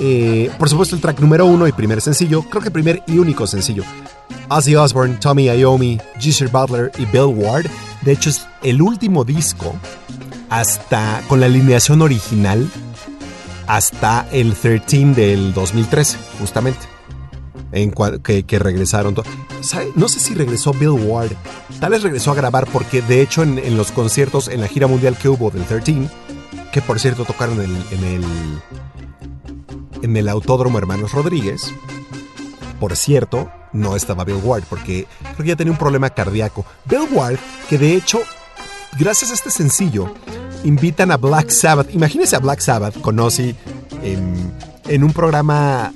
[0.00, 3.46] eh, por supuesto, el track número uno y primer sencillo, creo que primer y único
[3.46, 3.84] sencillo.
[4.48, 7.66] Ozzy Osbourne, Tommy Iommi, Geezer Butler y Bill Ward.
[8.02, 9.74] De hecho, es el último disco
[10.50, 12.70] hasta con la alineación original
[13.68, 16.80] hasta el 13 del 2013, justamente.
[17.70, 17.92] En
[18.22, 19.14] que, que, regresaron.
[19.94, 21.32] No sé si regresó Bill Ward.
[21.78, 24.86] Tal vez regresó a grabar porque de hecho en, en los conciertos, en la gira
[24.86, 26.08] mundial que hubo del 13,
[26.72, 28.24] que por cierto tocaron en en el
[30.02, 31.74] en el Autódromo Hermanos Rodríguez.
[32.80, 36.64] Por cierto, no estaba Bill Ward porque creo que ya tenía un problema cardíaco.
[36.84, 37.38] Bill Ward,
[37.68, 38.20] que de hecho,
[38.98, 40.14] gracias a este sencillo,
[40.64, 41.94] invitan a Black Sabbath.
[41.94, 43.18] Imagínense a Black Sabbath con
[44.02, 45.92] en, un programa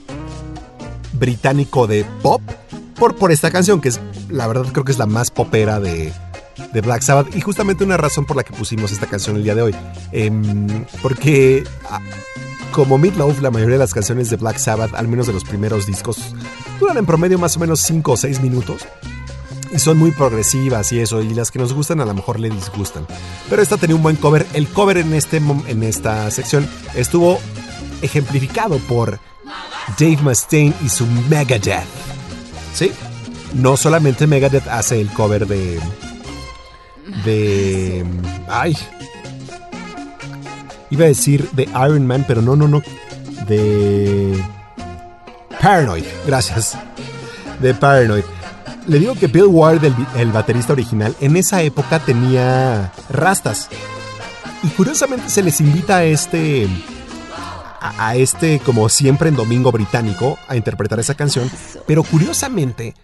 [1.13, 2.43] británico de pop
[2.99, 6.13] por, por esta canción, que es la verdad creo que es la más popera de,
[6.73, 9.55] de Black Sabbath y justamente una razón por la que pusimos esta canción el día
[9.55, 9.75] de hoy.
[10.13, 10.31] Eh,
[11.03, 12.01] porque ah,
[12.73, 15.87] como Meatloaf, la mayoría de las canciones de Black Sabbath, al menos de los primeros
[15.87, 16.35] discos,
[16.81, 18.87] duran en promedio más o menos 5 o 6 minutos.
[19.73, 22.51] Y son muy progresivas y eso, y las que nos gustan a lo mejor le
[22.51, 23.07] disgustan.
[23.49, 24.47] Pero esta tenía un buen cover.
[24.53, 27.41] El cover en, este, en esta sección estuvo
[28.03, 29.19] ejemplificado por
[29.99, 31.85] Dave Mustaine y su Megadeth.
[32.75, 32.93] ¿Sí?
[33.55, 35.81] No solamente Megadeth hace el cover de...
[37.25, 38.05] De...
[38.49, 38.77] Ay,
[40.93, 42.83] Iba a decir de Iron Man, pero no, no, no.
[43.49, 44.39] De.
[45.59, 46.05] Paranoid.
[46.27, 46.77] Gracias.
[47.63, 48.25] De Paranoid.
[48.87, 49.81] Le digo que Bill Ward,
[50.17, 53.69] el, baterista original, en esa época tenía rastas.
[54.63, 56.69] Y curiosamente se les invita a este.
[57.81, 61.51] A, a este, como siempre en Domingo Británico, a interpretar esa canción.
[61.87, 62.95] Pero curiosamente,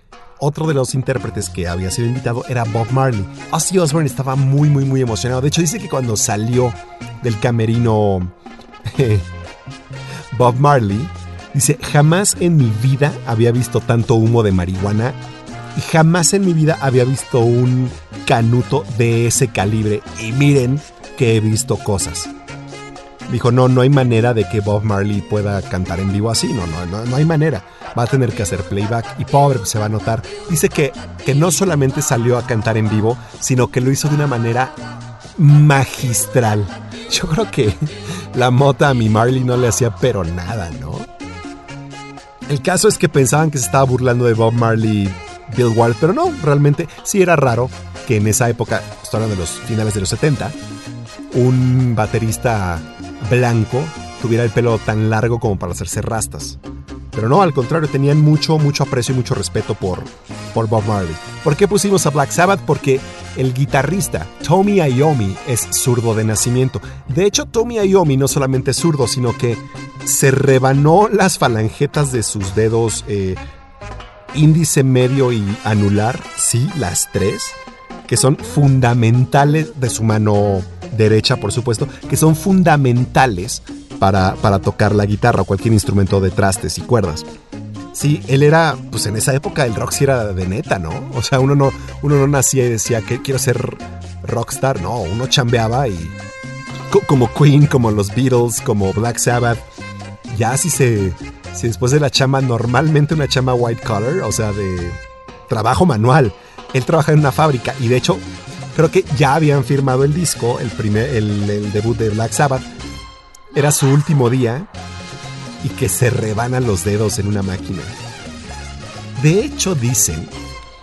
[0.41, 3.27] otro de los intérpretes que había sido invitado era Bob Marley.
[3.51, 5.41] Ozzy Osbourne estaba muy, muy, muy emocionado.
[5.41, 6.73] De hecho, dice que cuando salió
[7.23, 8.33] del camerino
[10.39, 11.09] Bob Marley,
[11.55, 15.13] dice, jamás en mi vida había visto tanto humo de marihuana
[15.81, 17.91] jamás en mi vida había visto un
[18.27, 20.03] canuto de ese calibre.
[20.21, 20.81] Y miren
[21.17, 22.29] que he visto cosas.
[23.31, 26.67] Dijo, no, no hay manera de que Bob Marley pueda cantar en vivo así, no,
[26.67, 27.63] no, no, no hay manera.
[27.97, 30.23] Va a tener que hacer playback y pobre, se va a notar.
[30.49, 30.93] Dice que,
[31.25, 34.73] que no solamente salió a cantar en vivo, sino que lo hizo de una manera
[35.37, 36.67] magistral.
[37.11, 37.75] Yo creo que
[38.35, 40.99] la mota a mi Marley no le hacía pero nada, ¿no?
[42.49, 45.09] El caso es que pensaban que se estaba burlando de Bob Marley
[45.57, 47.69] Bill Ward, pero no, realmente sí era raro
[48.07, 50.51] que en esa época, estoy de los finales de los 70,
[51.35, 52.81] un baterista
[53.31, 53.83] blanco
[54.23, 56.59] tuviera el pelo tan largo como para hacerse rastas.
[57.11, 60.03] Pero no, al contrario, tenían mucho, mucho aprecio y mucho respeto por,
[60.55, 61.16] por Bob Marley.
[61.43, 62.61] ¿Por qué pusimos a Black Sabbath?
[62.61, 63.01] Porque
[63.37, 66.81] el guitarrista Tommy Iommi es zurdo de nacimiento.
[67.09, 69.57] De hecho, Tommy Iommi no solamente es zurdo, sino que
[70.05, 73.35] se rebanó las falangetas de sus dedos eh,
[74.35, 77.45] índice, medio y anular, sí, las tres,
[78.07, 80.63] que son fundamentales de su mano
[80.97, 83.63] derecha, por supuesto, que son fundamentales
[83.99, 87.25] para, para tocar la guitarra o cualquier instrumento de trastes y cuerdas.
[87.93, 90.91] Sí, él era, pues en esa época el rock sí era de neta, ¿no?
[91.15, 91.73] O sea, uno no,
[92.03, 93.77] uno no nacía y decía que quiero ser
[94.23, 95.99] rockstar, no, uno chambeaba y
[97.07, 99.59] como Queen, como los Beatles, como Black Sabbath,
[100.37, 101.13] ya si se,
[101.55, 104.91] si después de la chamba, normalmente una chamba white collar, o sea, de
[105.49, 106.33] trabajo manual,
[106.75, 108.19] él trabaja en una fábrica y de hecho
[108.77, 112.62] creo que ya habían firmado el disco, el, primer, el debut de Black Sabbath,
[113.55, 114.69] era su último día
[115.65, 117.83] y que se rebanan los dedos en una máquina.
[119.23, 120.29] De hecho, dicen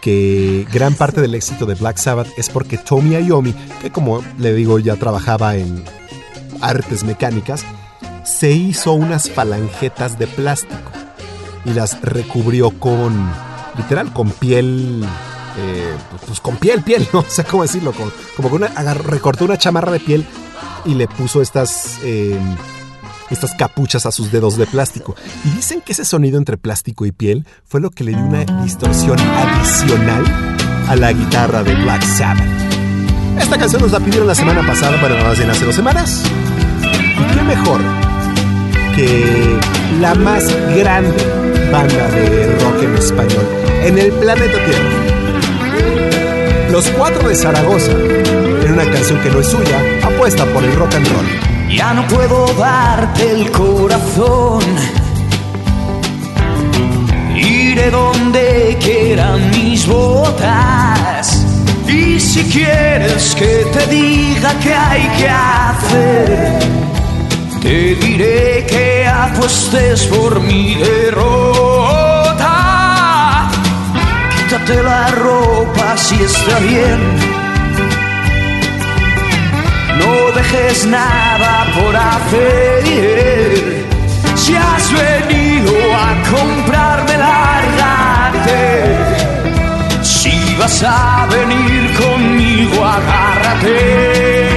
[0.02, 4.54] que gran parte del éxito de Black Sabbath es porque Tommy Iommi, que como le
[4.54, 5.84] digo ya trabajaba en
[6.62, 7.64] artes mecánicas,
[8.26, 10.92] se hizo unas falangetas de plástico
[11.64, 13.32] y las recubrió con,
[13.78, 15.04] literal, con piel,
[15.58, 15.94] eh,
[16.26, 17.94] pues con piel, piel, no sé cómo decirlo,
[18.36, 20.26] como que recortó una chamarra de piel
[20.86, 22.38] y le puso estas eh,
[23.32, 25.16] estas capuchas a sus dedos de plástico.
[25.44, 28.46] Y dicen que ese sonido entre plástico y piel fue lo que le dio una
[28.64, 30.24] distorsión adicional
[30.88, 32.46] a la guitarra de Black Sabbath.
[33.40, 36.24] Esta canción nos la pidieron la semana pasada, bueno, más bien hace dos semanas.
[36.82, 38.05] ¿Y qué mejor
[38.96, 39.58] que
[40.00, 40.46] la más
[40.76, 41.18] grande
[41.72, 43.46] banda de rock en español
[43.84, 45.16] en el planeta Tierra?
[46.72, 50.96] Los Cuatro de Zaragoza, en una canción que no es suya, apuesta por el rock
[50.96, 51.26] and roll.
[51.70, 54.64] Ya no puedo darte el corazón.
[57.36, 61.46] Iré donde quieran mis botas.
[61.88, 66.85] Y si quieres que te diga qué hay que hacer,
[67.66, 72.46] te diré que apuestes por mi derrota.
[74.36, 77.36] Quítate la ropa si está bien
[80.06, 83.86] no dejes nada por hacer.
[84.36, 88.64] Si has venido a comprarme, lárgate.
[90.04, 94.55] Si vas a venir conmigo, agárrate.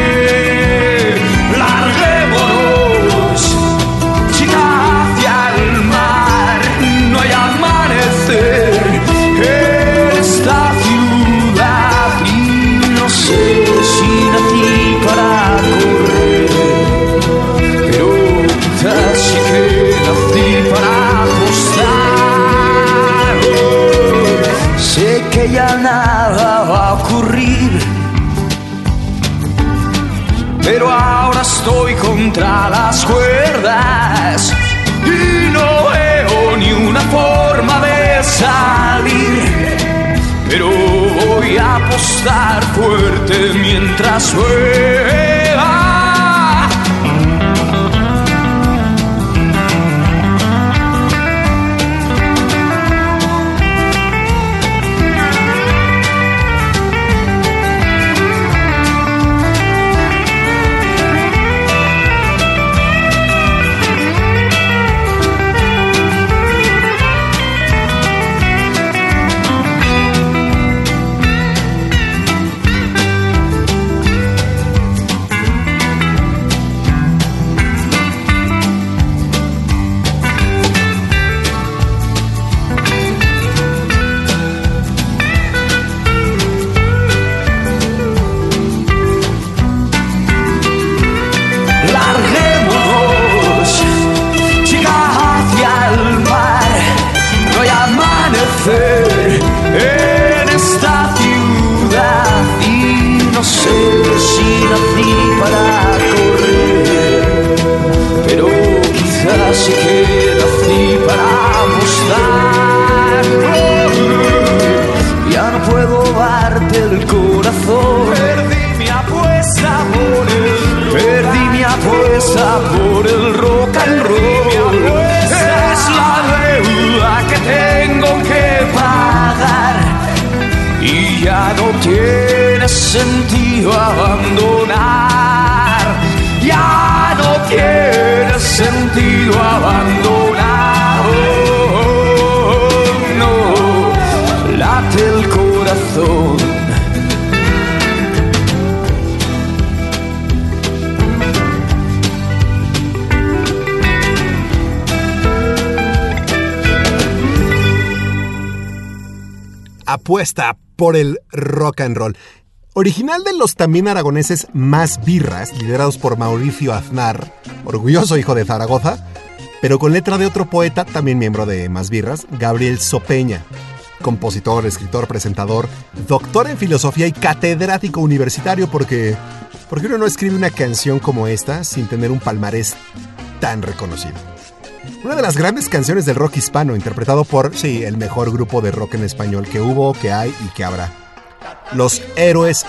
[25.58, 27.72] Ya nada va a ocurrir,
[30.62, 34.54] pero ahora estoy contra las cuerdas
[35.04, 39.42] y no veo ni una forma de salir
[40.48, 40.68] pero
[41.26, 45.27] voy a apostar fuerte mientras juega.
[116.72, 118.10] El corazón.
[118.14, 124.74] Perdí mi apuesta por el Perdí mi apuesta por el rock and roll.
[125.22, 129.76] Es la deuda que tengo que pagar.
[130.80, 135.38] Y ya no tiene sentido abandonar.
[136.42, 141.02] Ya no tiene sentido abandonar.
[141.74, 142.58] Oh,
[143.18, 143.34] no,
[144.56, 146.27] late el corazón.
[160.08, 162.16] Apuesta por el rock and roll.
[162.72, 167.30] Original de los también aragoneses Más Birras, liderados por Mauricio Aznar,
[167.66, 169.06] orgulloso hijo de Zaragoza,
[169.60, 173.44] pero con letra de otro poeta, también miembro de Más Birras, Gabriel Sopeña,
[174.00, 175.68] compositor, escritor, presentador,
[176.08, 179.14] doctor en filosofía y catedrático universitario porque
[179.68, 182.76] porque uno no escribe una canción como esta sin tener un palmarés
[183.40, 184.37] tan reconocido.
[185.04, 188.72] Una de las grandes canciones del rock hispano, interpretado por, sí, el mejor grupo de
[188.72, 190.92] rock en español que hubo, que hay y que habrá.
[191.72, 192.66] Los Héroes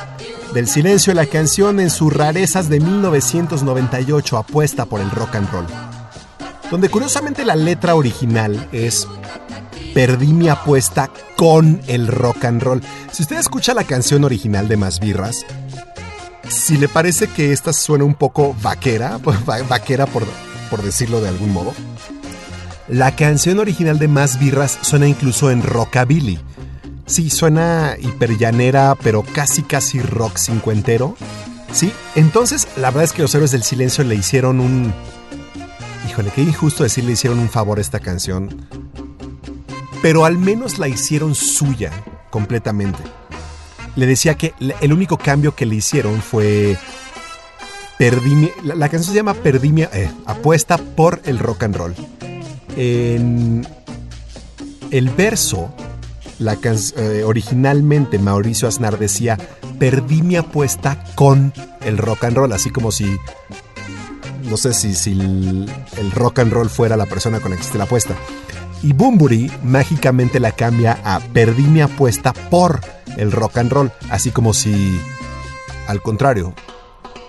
[0.54, 5.66] del Silencio, la canción en sus rarezas de 1998 apuesta por el rock and roll.
[6.70, 9.08] Donde curiosamente la letra original es
[9.94, 12.82] Perdí mi apuesta con el rock and roll.
[13.12, 15.46] Si usted escucha la canción original de Más Birras,
[16.48, 19.20] si le parece que esta suena un poco vaquera,
[19.68, 20.24] vaquera por,
[20.70, 21.74] por decirlo de algún modo,
[22.88, 26.40] la canción original de Más Birras suena incluso en rockabilly.
[27.06, 31.16] Sí, suena hiperllanera, pero casi casi rock cincuentero.
[31.72, 34.94] Sí, entonces la verdad es que los héroes del silencio le hicieron un
[36.08, 38.68] híjole, qué injusto decirle hicieron un favor a esta canción.
[40.02, 41.91] Pero al menos la hicieron suya
[42.30, 43.00] completamente.
[43.96, 46.78] Le decía que el único cambio que le hicieron fue
[47.99, 51.93] Perdí la, canción se llama Perdí mi eh, apuesta por el rock and roll.
[52.77, 53.67] En
[54.89, 55.69] el verso,
[56.39, 59.38] la eh, originalmente Mauricio Aznar decía
[59.80, 61.51] Perdí mi apuesta con
[61.81, 63.17] el rock and roll, así como si
[64.43, 67.63] no sé si, si el, el, rock and roll fuera la persona con la que
[67.63, 68.15] hiciste la apuesta.
[68.81, 72.80] Y Bumburi mágicamente la cambia a Perdí mi apuesta por
[73.17, 74.97] el rock and roll, así como si
[75.85, 76.53] al contrario,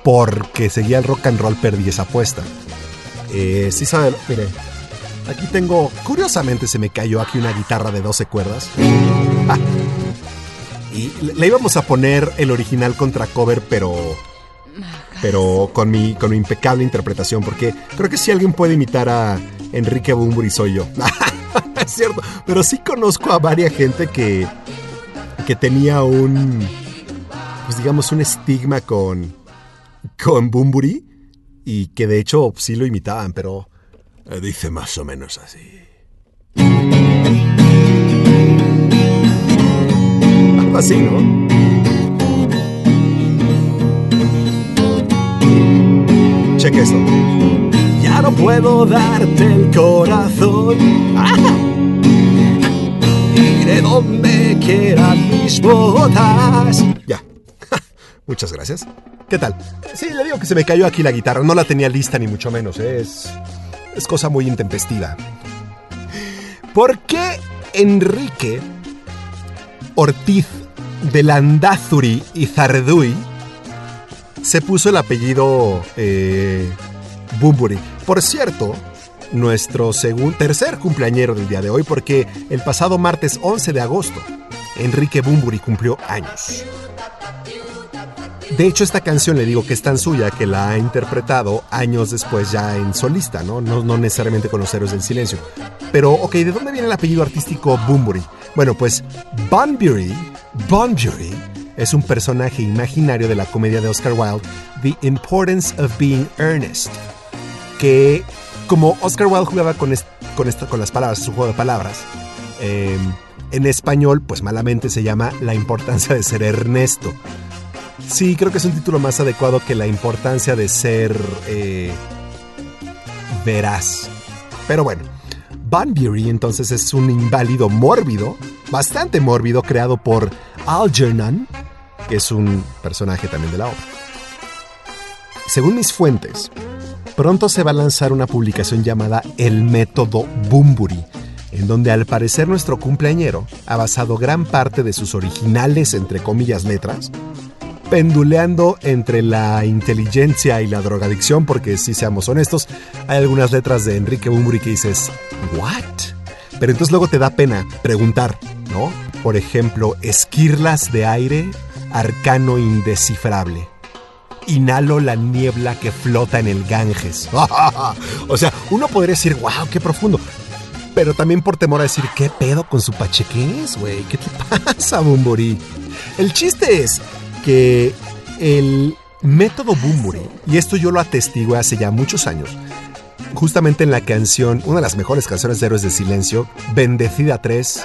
[0.02, 2.42] porque seguía el rock and roll perdí esa apuesta.
[3.32, 4.48] Eh, sí sabe, mire,
[5.28, 8.68] aquí tengo, curiosamente se me cayó aquí una guitarra de 12 cuerdas.
[9.48, 9.58] Ah,
[10.92, 13.94] y le íbamos a poner el original contra cover, pero
[15.22, 19.38] pero con mi, con impecable interpretación, porque creo que si alguien puede imitar a
[19.72, 20.86] Enrique Bumburi soy yo.
[21.84, 24.46] es cierto, pero sí conozco a varias gente que,
[25.46, 26.66] que tenía un,
[27.66, 29.34] pues digamos, un estigma con,
[30.22, 31.04] con Bumburi
[31.64, 33.68] y que de hecho sí lo imitaban, pero
[34.26, 35.58] eh, dice más o menos así.
[40.58, 41.40] Algo así, ¿no?
[46.56, 46.96] Cheque esto.
[48.02, 50.76] Ya no puedo darte el corazón.
[53.34, 56.84] Iré donde quieran mis botas.
[57.06, 57.22] Ya.
[58.26, 58.86] Muchas gracias.
[59.30, 59.54] ¿Qué tal?
[59.94, 61.44] Sí, le digo que se me cayó aquí la guitarra.
[61.44, 62.80] No la tenía lista ni mucho menos.
[62.80, 63.30] Es,
[63.94, 65.16] es cosa muy intempestiva.
[66.74, 67.38] ¿Por qué
[67.72, 68.60] Enrique
[69.94, 70.46] Ortiz
[71.12, 73.14] de Landazuri y Zarduy
[74.42, 76.68] se puso el apellido eh,
[77.38, 77.78] Bumburi?
[78.04, 78.74] Por cierto,
[79.30, 79.92] nuestro
[80.36, 84.20] tercer cumpleañero del día de hoy, porque el pasado martes 11 de agosto,
[84.76, 86.64] Enrique Bumburi cumplió años.
[88.56, 92.10] De hecho, esta canción le digo que es tan suya que la ha interpretado años
[92.10, 93.60] después ya en solista, ¿no?
[93.60, 95.38] No, necesariamente con los héroes del silencio.
[95.92, 98.22] Pero, ok, ¿de dónde viene el apellido artístico Boombury?
[98.56, 99.04] Bueno, pues
[99.50, 100.12] Bunbury,
[100.68, 101.32] Bunbury
[101.76, 104.46] es un personaje imaginario de la comedia de Oscar Wilde,
[104.82, 106.90] The Importance of Being Earnest,
[107.78, 108.24] que
[108.66, 109.94] como Oscar Wilde jugaba con,
[110.36, 112.00] con, con las palabras, su juego de palabras,
[112.60, 113.12] em,
[113.52, 117.12] en español, pues malamente se llama La importancia de ser Ernesto.
[118.08, 121.16] Sí, creo que es un título más adecuado que la importancia de ser
[121.46, 121.92] eh,
[123.44, 124.08] veraz.
[124.66, 125.02] Pero bueno,
[125.70, 128.36] Bunbury entonces es un inválido mórbido,
[128.70, 130.30] bastante mórbido, creado por
[130.66, 131.46] Algernon,
[132.08, 133.78] que es un personaje también de la obra.
[135.46, 136.50] Según mis fuentes,
[137.16, 141.04] pronto se va a lanzar una publicación llamada El Método Bunbury,
[141.52, 146.64] en donde al parecer nuestro cumpleañero ha basado gran parte de sus originales, entre comillas,
[146.64, 147.10] letras
[147.90, 152.68] penduleando entre la inteligencia y la drogadicción, porque si seamos honestos,
[153.08, 155.10] hay algunas letras de Enrique Bumburi que dices,
[155.56, 155.84] ¿what?
[156.60, 158.38] Pero entonces luego te da pena preguntar,
[158.70, 158.92] ¿no?
[159.24, 161.50] Por ejemplo, esquirlas de aire,
[161.92, 163.68] arcano indescifrable.
[164.46, 167.28] Inhalo la niebla que flota en el Ganges.
[168.28, 170.20] o sea, uno podría decir, wow, qué profundo.
[170.94, 174.02] Pero también por temor a decir, ¿qué pedo con su pachequés, güey?
[174.04, 174.30] ¿Qué te
[174.60, 175.58] pasa, Bumburi?
[176.18, 177.00] El chiste es
[177.44, 177.94] que
[178.38, 182.50] el método Bumburi, y esto yo lo atestigué hace ya muchos años,
[183.34, 187.84] justamente en la canción, una de las mejores canciones de Héroes de Silencio, Bendecida 3,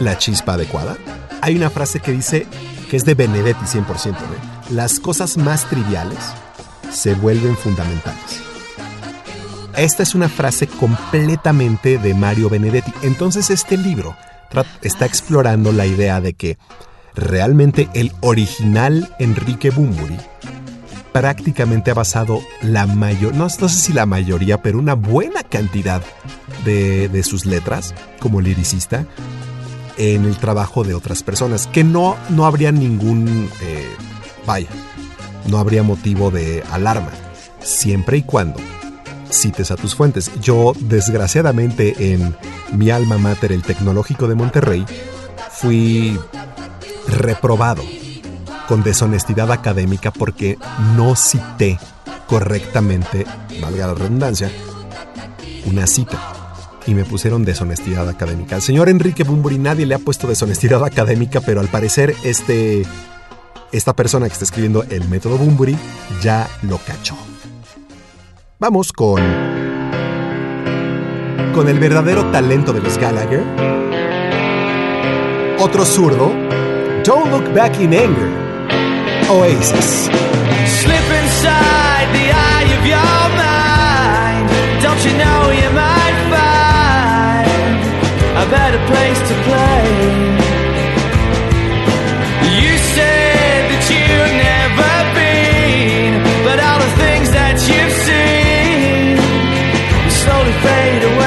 [0.00, 0.96] La Chispa Adecuada,
[1.40, 2.46] hay una frase que dice,
[2.90, 4.16] que es de Benedetti 100%,
[4.70, 6.18] las cosas más triviales
[6.90, 8.42] se vuelven fundamentales.
[9.76, 12.92] Esta es una frase completamente de Mario Benedetti.
[13.02, 14.16] Entonces este libro
[14.80, 16.56] está explorando la idea de que
[17.16, 20.16] realmente el original Enrique Bumburi
[21.12, 26.02] prácticamente ha basado la mayor, no, sé si la mayoría, pero una buena cantidad
[26.66, 29.06] de, sus letras como liricista
[29.96, 33.88] en el trabajo de otras personas, que no, no habría ningún, eh,
[34.46, 34.68] vaya,
[35.46, 37.12] no habría motivo de alarma,
[37.60, 38.60] siempre y cuando
[39.30, 40.30] cites a tus fuentes.
[40.42, 42.36] Yo, desgraciadamente, en
[42.72, 44.84] mi alma mater, el Tecnológico de Monterrey,
[45.50, 46.18] fui
[47.08, 47.82] reprobado
[48.68, 50.58] con deshonestidad académica porque
[50.96, 51.78] no cité
[52.26, 53.24] correctamente,
[53.60, 54.50] valga la redundancia,
[55.66, 56.18] una cita.
[56.86, 58.54] Y me pusieron deshonestidad académica.
[58.54, 62.86] Al señor Enrique Bumburi nadie le ha puesto deshonestidad académica, pero al parecer este,
[63.72, 65.76] esta persona que está escribiendo el método Bumburi
[66.22, 67.16] ya lo cachó.
[68.58, 69.20] Vamos con...
[71.54, 73.42] Con el verdadero talento de los Gallagher.
[75.58, 76.32] Otro zurdo
[77.06, 78.30] Don't Look Back in Anger.
[79.30, 80.06] Oasis.
[80.82, 84.50] Slip inside the eye of your mind.
[84.82, 87.78] Don't you know you might find
[88.42, 89.86] a better place to play?
[92.58, 96.12] You said that you've never been,
[96.42, 99.14] but all the things that you've seen
[100.10, 101.25] slowly fade away.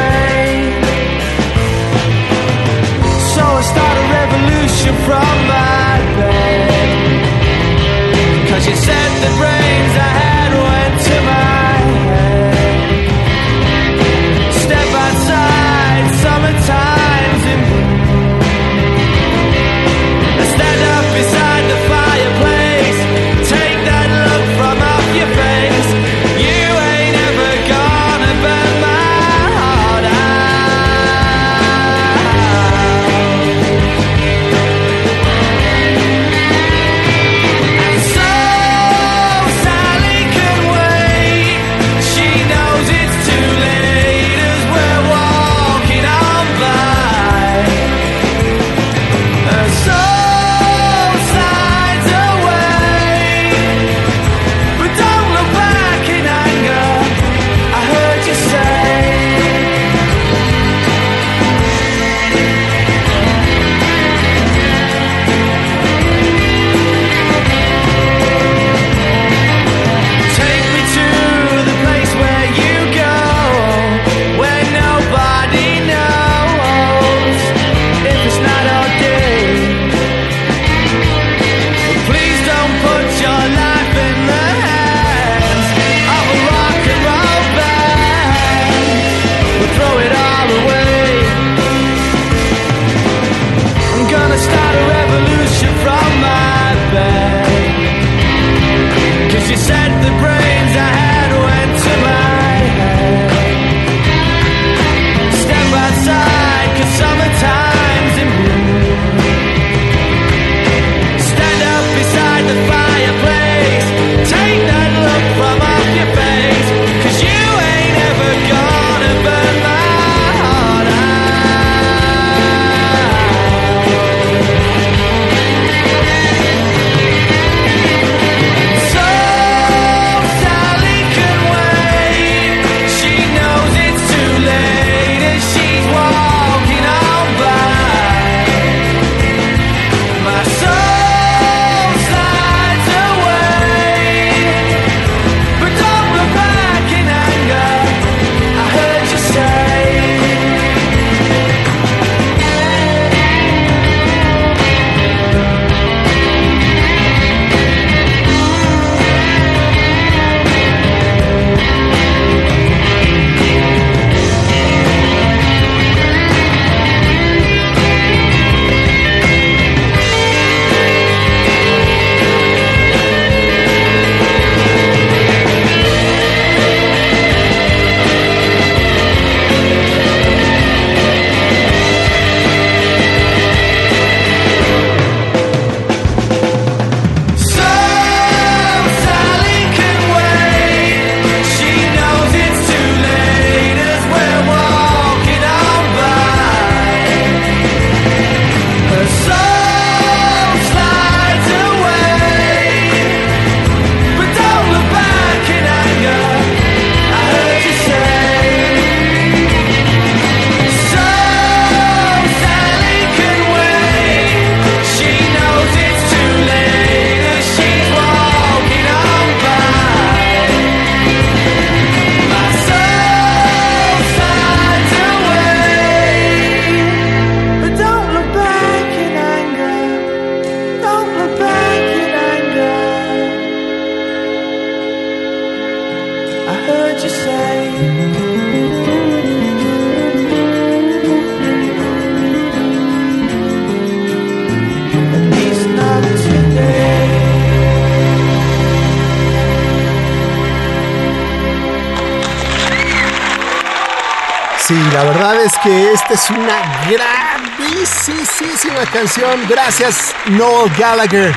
[254.69, 259.41] Sí, la verdad es que esta es una grandísima canción.
[259.49, 261.35] Gracias Noel Gallagher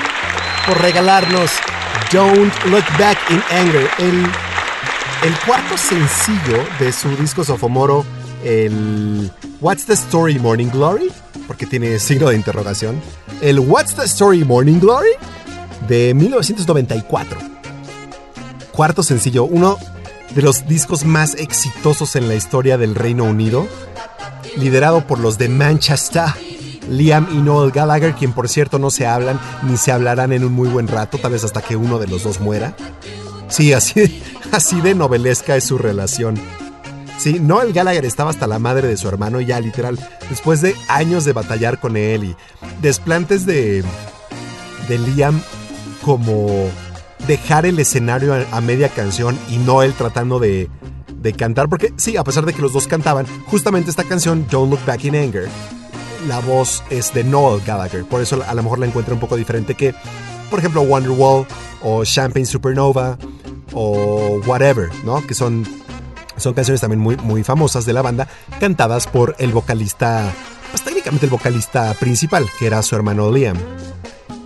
[0.66, 1.52] por regalarnos
[2.12, 3.90] Don't Look Back in Anger,
[5.22, 8.04] el cuarto sencillo de su disco Sofomoro,
[8.44, 9.30] el
[9.60, 11.12] What's the Story Morning Glory,
[11.46, 13.00] porque tiene signo de interrogación,
[13.40, 15.10] el What's the Story Morning Glory
[15.86, 17.38] de 1994.
[18.72, 19.78] Cuarto sencillo, uno
[20.34, 23.68] de los discos más exitosos en la historia del Reino Unido,
[24.56, 26.24] liderado por los de Manchester,
[26.88, 30.52] Liam y Noel Gallagher, quien por cierto no se hablan ni se hablarán en un
[30.52, 32.74] muy buen rato, tal vez hasta que uno de los dos muera.
[33.46, 34.20] Sí, así,
[34.56, 36.38] así de novelesca es su relación.
[37.18, 39.98] Sí, Noel Gallagher estaba hasta la madre de su hermano ya literal,
[40.28, 42.36] después de años de batallar con él y
[42.80, 43.84] desplantes de,
[44.88, 45.40] de Liam
[46.04, 46.68] como
[47.26, 50.68] dejar el escenario a, media canción y Noel tratando de,
[51.14, 54.70] de cantar, porque sí, a pesar de que los dos cantaban, justamente esta canción, Don't
[54.70, 55.48] Look Back in Anger,
[56.26, 59.36] la voz es de Noel Gallagher, por eso a lo mejor la encuentro un poco
[59.36, 59.94] diferente que,
[60.50, 61.46] por ejemplo, Wonderwall
[61.82, 63.16] o Champagne Supernova
[63.72, 65.26] o Whatever, ¿no?
[65.26, 65.66] Que son,
[66.36, 68.28] son canciones también muy, muy famosas de la banda,
[68.60, 70.32] cantadas por el vocalista,
[70.70, 73.56] pues técnicamente el vocalista principal, que era su hermano Liam.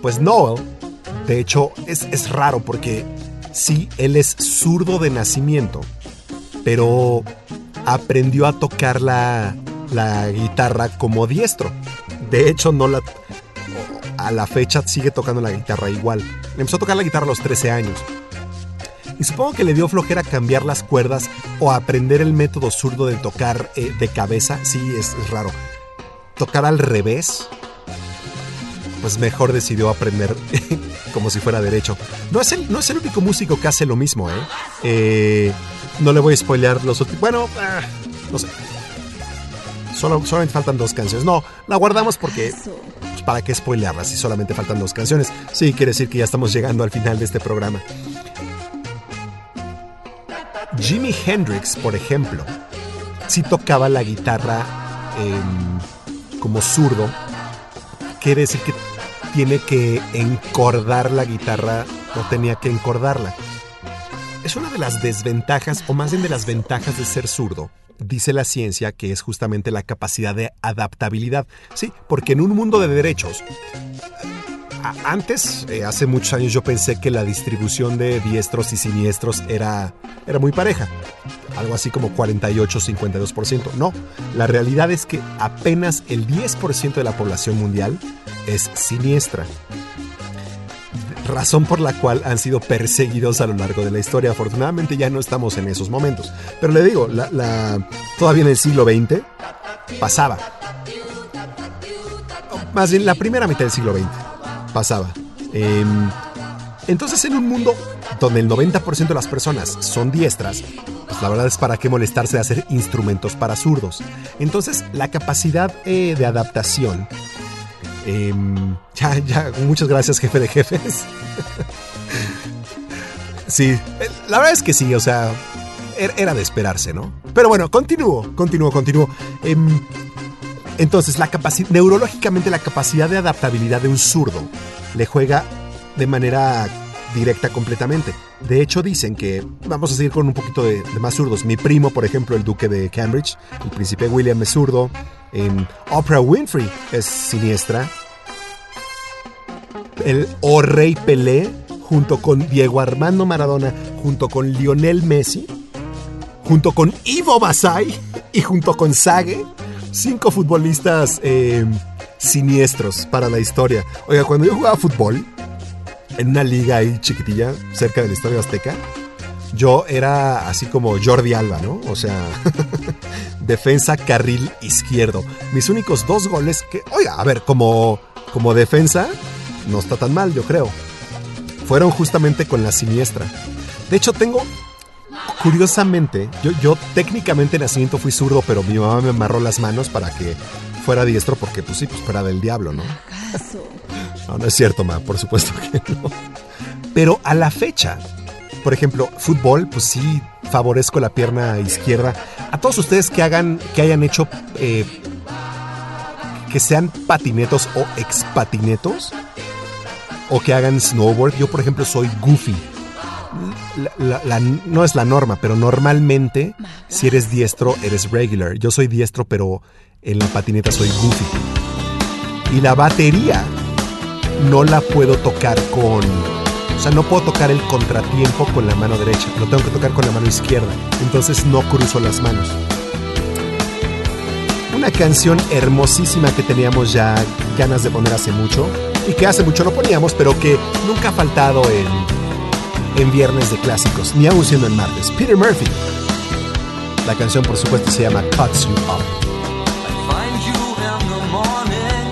[0.01, 0.63] Pues Noel,
[1.27, 3.05] de hecho, es, es raro porque
[3.51, 5.81] sí, él es zurdo de nacimiento,
[6.63, 7.23] pero
[7.85, 9.55] aprendió a tocar la,
[9.91, 11.71] la guitarra como diestro.
[12.29, 13.01] De hecho, no la.
[14.17, 16.23] A la fecha sigue tocando la guitarra igual.
[16.57, 17.99] Empezó a tocar la guitarra a los 13 años.
[19.19, 21.29] Y supongo que le dio flojera cambiar las cuerdas
[21.59, 24.59] o aprender el método zurdo de tocar eh, de cabeza.
[24.63, 25.51] Sí, es, es raro.
[26.35, 27.47] Tocar al revés.
[29.01, 30.35] Pues mejor decidió aprender
[31.13, 31.97] como si fuera derecho.
[32.31, 34.33] No es, el, no es el único músico que hace lo mismo, ¿eh?
[34.83, 35.53] eh
[35.99, 37.21] no le voy a spoilear los últimos.
[37.21, 37.81] Bueno, ah,
[38.31, 38.47] no sé.
[39.95, 41.25] Solo, solamente faltan dos canciones.
[41.25, 42.53] No, la guardamos porque.
[42.53, 45.31] Pues, ¿Para qué spoilearla si solamente faltan dos canciones?
[45.51, 47.81] Sí, quiere decir que ya estamos llegando al final de este programa.
[50.79, 52.45] Jimi Hendrix, por ejemplo,
[53.27, 54.65] sí tocaba la guitarra
[55.19, 57.09] eh, como zurdo.
[58.21, 58.73] Quiere decir que
[59.33, 61.85] tiene que encordar la guitarra,
[62.15, 63.33] no tenía que encordarla.
[64.43, 68.33] Es una de las desventajas, o más bien de las ventajas de ser zurdo, dice
[68.33, 71.47] la ciencia que es justamente la capacidad de adaptabilidad.
[71.73, 73.43] Sí, porque en un mundo de derechos,
[75.05, 79.93] antes, eh, hace muchos años, yo pensé que la distribución de diestros y siniestros era,
[80.25, 80.87] era muy pareja.
[81.57, 83.73] Algo así como 48-52%.
[83.77, 83.93] No,
[84.35, 87.97] la realidad es que apenas el 10% de la población mundial
[88.47, 89.45] es siniestra
[91.27, 94.31] razón por la cual han sido perseguidos a lo largo de la historia.
[94.31, 96.31] Afortunadamente ya no estamos en esos momentos.
[96.59, 97.85] Pero le digo, la,
[98.17, 99.21] todavía en el siglo XX
[99.99, 100.37] pasaba.
[102.73, 104.36] Más bien, la primera mitad del siglo XX
[104.73, 105.13] pasaba.
[105.53, 105.85] Eh,
[106.87, 107.75] entonces, en un mundo
[108.19, 110.63] donde el 90% de las personas son diestras,
[111.07, 114.01] pues la verdad es para qué molestarse de hacer instrumentos para zurdos.
[114.39, 117.07] Entonces, la capacidad eh, de adaptación
[118.07, 118.33] eh,
[118.95, 121.05] ya, ya, muchas gracias, jefe de jefes.
[123.47, 123.77] sí,
[124.29, 125.29] la verdad es que sí, o sea,
[125.97, 127.11] er, era de esperarse, ¿no?
[127.33, 129.09] Pero bueno, continúo, continúo, continúo.
[129.43, 129.55] Eh,
[130.77, 131.29] entonces, la
[131.69, 134.41] neurológicamente, la capacidad de adaptabilidad de un zurdo
[134.95, 135.43] le juega
[135.95, 136.67] de manera
[137.15, 138.13] directa completamente.
[138.41, 141.45] De hecho, dicen que vamos a seguir con un poquito de, de, más zurdos.
[141.45, 144.91] Mi primo, por ejemplo, el duque de Cambridge, el príncipe William es zurdo.
[145.33, 147.89] En Oprah Winfrey es siniestra.
[150.05, 151.49] El O Rey Pelé,
[151.89, 153.73] junto con Diego Armando Maradona,
[154.03, 155.47] junto con Lionel Messi,
[156.43, 157.93] junto con Ivo Basay
[158.31, 159.43] y junto con Sage,
[159.97, 161.65] cinco futbolistas eh,
[162.17, 163.83] siniestros para la historia.
[164.07, 165.25] Oiga, cuando yo jugaba fútbol,
[166.17, 168.75] en una liga ahí chiquitilla, cerca del Estadio Azteca,
[169.53, 171.81] yo era así como Jordi Alba, ¿no?
[171.87, 172.25] O sea,
[173.41, 175.23] defensa carril izquierdo.
[175.53, 177.99] Mis únicos dos goles que, oiga, a ver, como,
[178.33, 179.07] como defensa,
[179.67, 180.69] no está tan mal, yo creo.
[181.65, 183.25] Fueron justamente con la siniestra.
[183.89, 184.43] De hecho, tengo,
[185.43, 189.89] curiosamente, yo, yo técnicamente en nacimiento fui zurdo, pero mi mamá me amarró las manos
[189.89, 190.35] para que
[190.85, 192.83] fuera diestro, porque pues sí, pues fuera del diablo, ¿no?
[194.27, 196.09] No, no es cierto, ma, por supuesto que no.
[196.93, 197.97] Pero a la fecha,
[198.63, 200.21] por ejemplo, fútbol, pues sí
[200.51, 202.13] favorezco la pierna izquierda.
[202.51, 204.85] A todos ustedes que hagan, que hayan hecho, eh,
[206.51, 209.13] que sean patinetos o expatinetos,
[210.29, 211.37] o que hagan snowboard.
[211.37, 212.55] Yo, por ejemplo, soy goofy
[214.65, 216.55] no es la norma, pero normalmente
[216.87, 218.57] si eres diestro, eres regular.
[218.57, 219.61] Yo soy diestro, pero
[220.01, 221.25] en la patineta soy goofy.
[222.55, 223.43] Y la batería
[224.49, 226.01] no la puedo tocar con...
[226.75, 229.91] O sea, no puedo tocar el contratiempo con la mano derecha, lo tengo que tocar
[229.91, 230.71] con la mano izquierda.
[231.01, 232.47] Entonces no cruzo las manos.
[234.75, 237.15] Una canción hermosísima que teníamos ya
[237.57, 238.67] ganas de poner hace mucho
[239.07, 240.55] y que hace mucho no poníamos, pero que
[240.85, 242.16] nunca ha faltado en
[242.97, 245.11] en Viernes de Clásicos, ni aún siendo en martes.
[245.11, 245.65] Peter Murphy.
[247.05, 249.01] La canción, por supuesto, se llama Cuts You Up.
[249.01, 252.07] I find you in the morning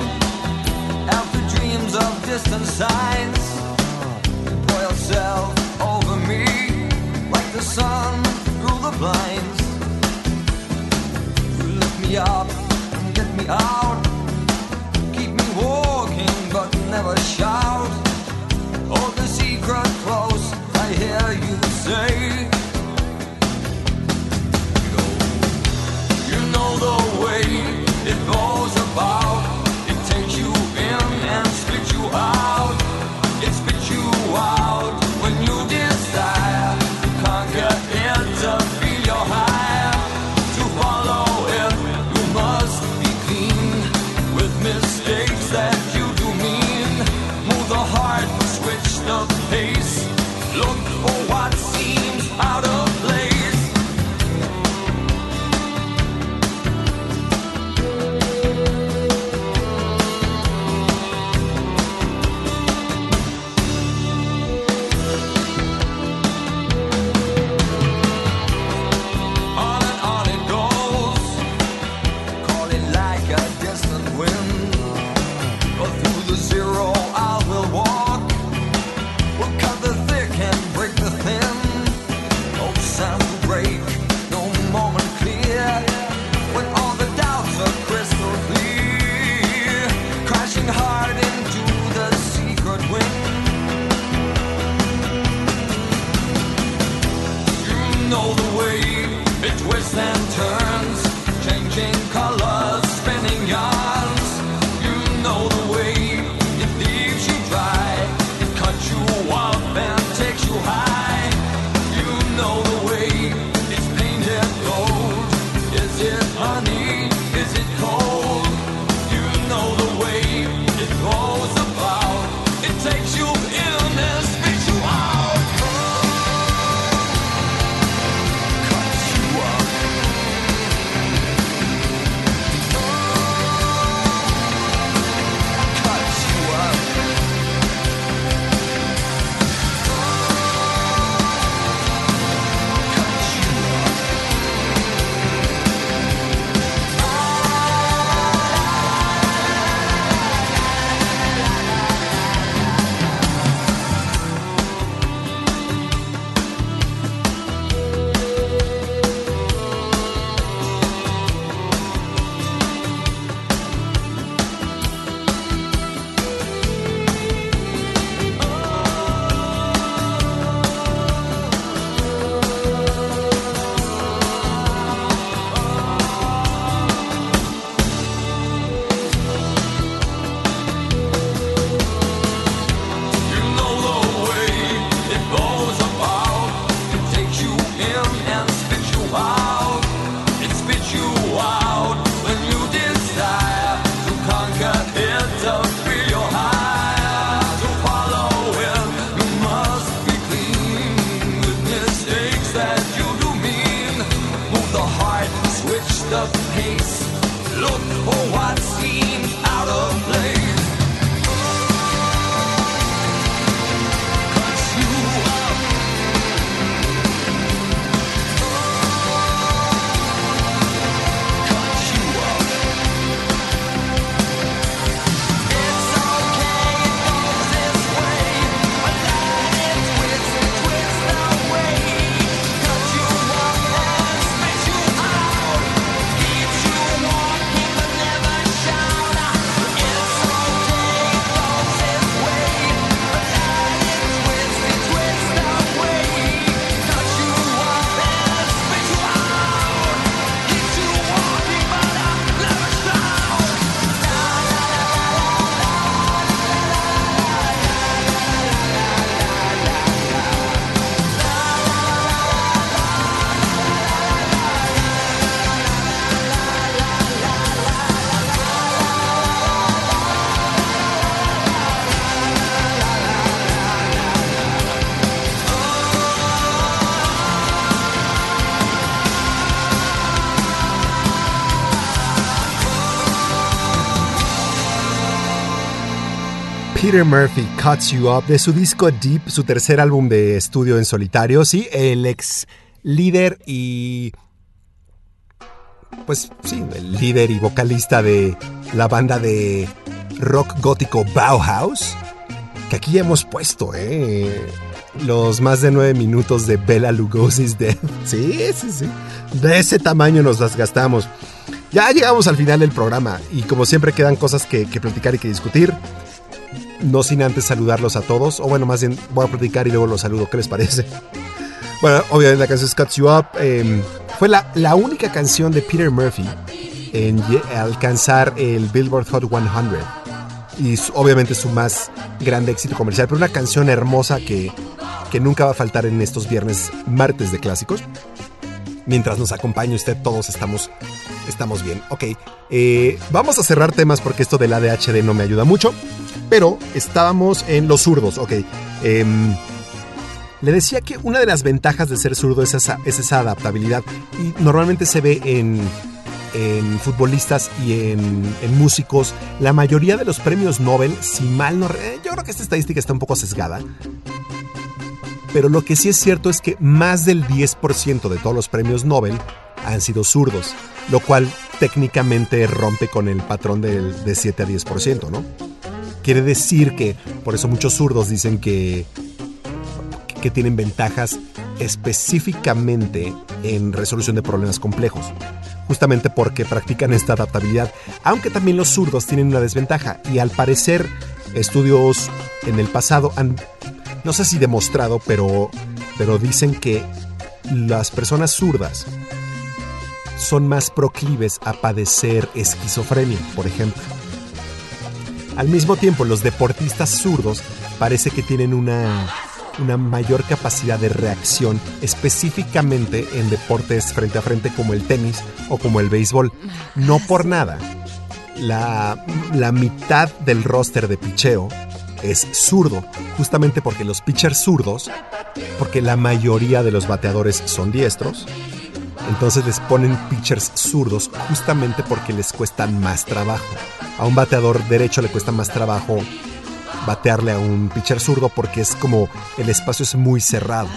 [1.09, 3.55] after dreams of distant signs
[4.67, 6.45] boil itself over me
[7.31, 8.23] like the sun
[8.59, 9.59] through the blinds.
[11.59, 12.47] You lift me up
[12.93, 14.01] and get me out.
[15.13, 17.89] Keep me walking, but never shout.
[18.87, 20.64] Hold the secret close.
[20.93, 22.09] hear you say.
[26.31, 27.41] You know the way
[28.11, 28.84] it.
[286.85, 290.85] Peter Murphy Cuts You Up de su disco Deep, su tercer álbum de estudio en
[290.85, 291.43] solitario.
[291.43, 292.45] Sí, el ex
[292.83, 294.13] líder y.
[296.05, 298.37] Pues sí, el líder y vocalista de
[298.75, 299.67] la banda de
[300.19, 301.95] rock gótico Bauhaus.
[302.69, 304.45] Que aquí ya hemos puesto, ¿eh?
[305.07, 307.79] Los más de nueve minutos de Bella Lugosi's Death.
[308.05, 308.85] Sí, sí, sí.
[309.41, 311.07] De ese tamaño nos las gastamos.
[311.71, 315.17] Ya llegamos al final del programa y como siempre quedan cosas que, que platicar y
[315.17, 315.73] que discutir.
[316.85, 319.87] No sin antes saludarlos a todos, o bueno, más bien voy a platicar y luego
[319.87, 320.85] los saludo, ¿qué les parece?
[321.81, 323.83] Bueno, obviamente la canción Cuts You Up eh,
[324.17, 326.25] fue la, la, única canción de Peter Murphy
[326.93, 327.21] en
[327.53, 329.45] alcanzar el Billboard Hot 100
[330.57, 334.51] y obviamente su más grande éxito comercial, pero una canción hermosa que,
[335.11, 337.83] que nunca va a faltar en estos viernes, martes de clásicos.
[338.85, 340.69] Mientras nos acompañe usted, todos estamos,
[341.27, 341.81] estamos bien.
[341.89, 342.03] Ok,
[342.49, 345.73] eh, vamos a cerrar temas porque esto del ADHD no me ayuda mucho,
[346.29, 348.31] pero estábamos en los zurdos, ok.
[348.83, 349.05] Eh,
[350.41, 353.83] le decía que una de las ventajas de ser zurdo es esa, es esa adaptabilidad
[354.19, 355.59] y normalmente se ve en,
[356.35, 359.13] en futbolistas y en, en, músicos.
[359.39, 361.67] La mayoría de los premios Nobel, si mal no...
[362.03, 363.59] Yo creo que esta estadística está un poco sesgada.
[365.33, 368.85] Pero lo que sí es cierto es que más del 10% de todos los premios
[368.85, 369.17] Nobel
[369.65, 370.53] han sido zurdos,
[370.91, 371.27] lo cual
[371.59, 375.54] técnicamente rompe con el patrón del, de 7 a 10%, ¿no?
[376.05, 378.85] Quiere decir que por eso muchos zurdos dicen que
[380.21, 381.19] que tienen ventajas
[381.59, 383.11] específicamente
[383.41, 385.05] en resolución de problemas complejos,
[385.67, 387.71] justamente porque practican esta adaptabilidad,
[388.03, 390.87] aunque también los zurdos tienen una desventaja y al parecer
[391.33, 392.09] estudios
[392.43, 393.35] en el pasado han,
[394.03, 395.49] no sé si demostrado, pero,
[395.97, 396.83] pero dicen que
[397.51, 398.85] las personas zurdas
[400.17, 403.94] son más proclives a padecer esquizofrenia, por ejemplo.
[405.35, 407.43] Al mismo tiempo, los deportistas zurdos
[407.77, 409.07] parece que tienen una
[409.59, 415.57] una mayor capacidad de reacción específicamente en deportes frente a frente como el tenis o
[415.57, 416.31] como el béisbol.
[416.75, 417.57] No por nada.
[418.37, 421.47] La, la mitad del roster de picheo
[422.03, 422.83] es zurdo,
[423.17, 424.91] justamente porque los pitchers zurdos,
[425.57, 428.27] porque la mayoría de los bateadores son diestros,
[429.09, 433.45] entonces les ponen pitchers zurdos justamente porque les cuestan más trabajo.
[433.97, 435.99] A un bateador derecho le cuesta más trabajo
[436.85, 440.69] batearle a un pitcher zurdo porque es como el espacio es muy cerrado.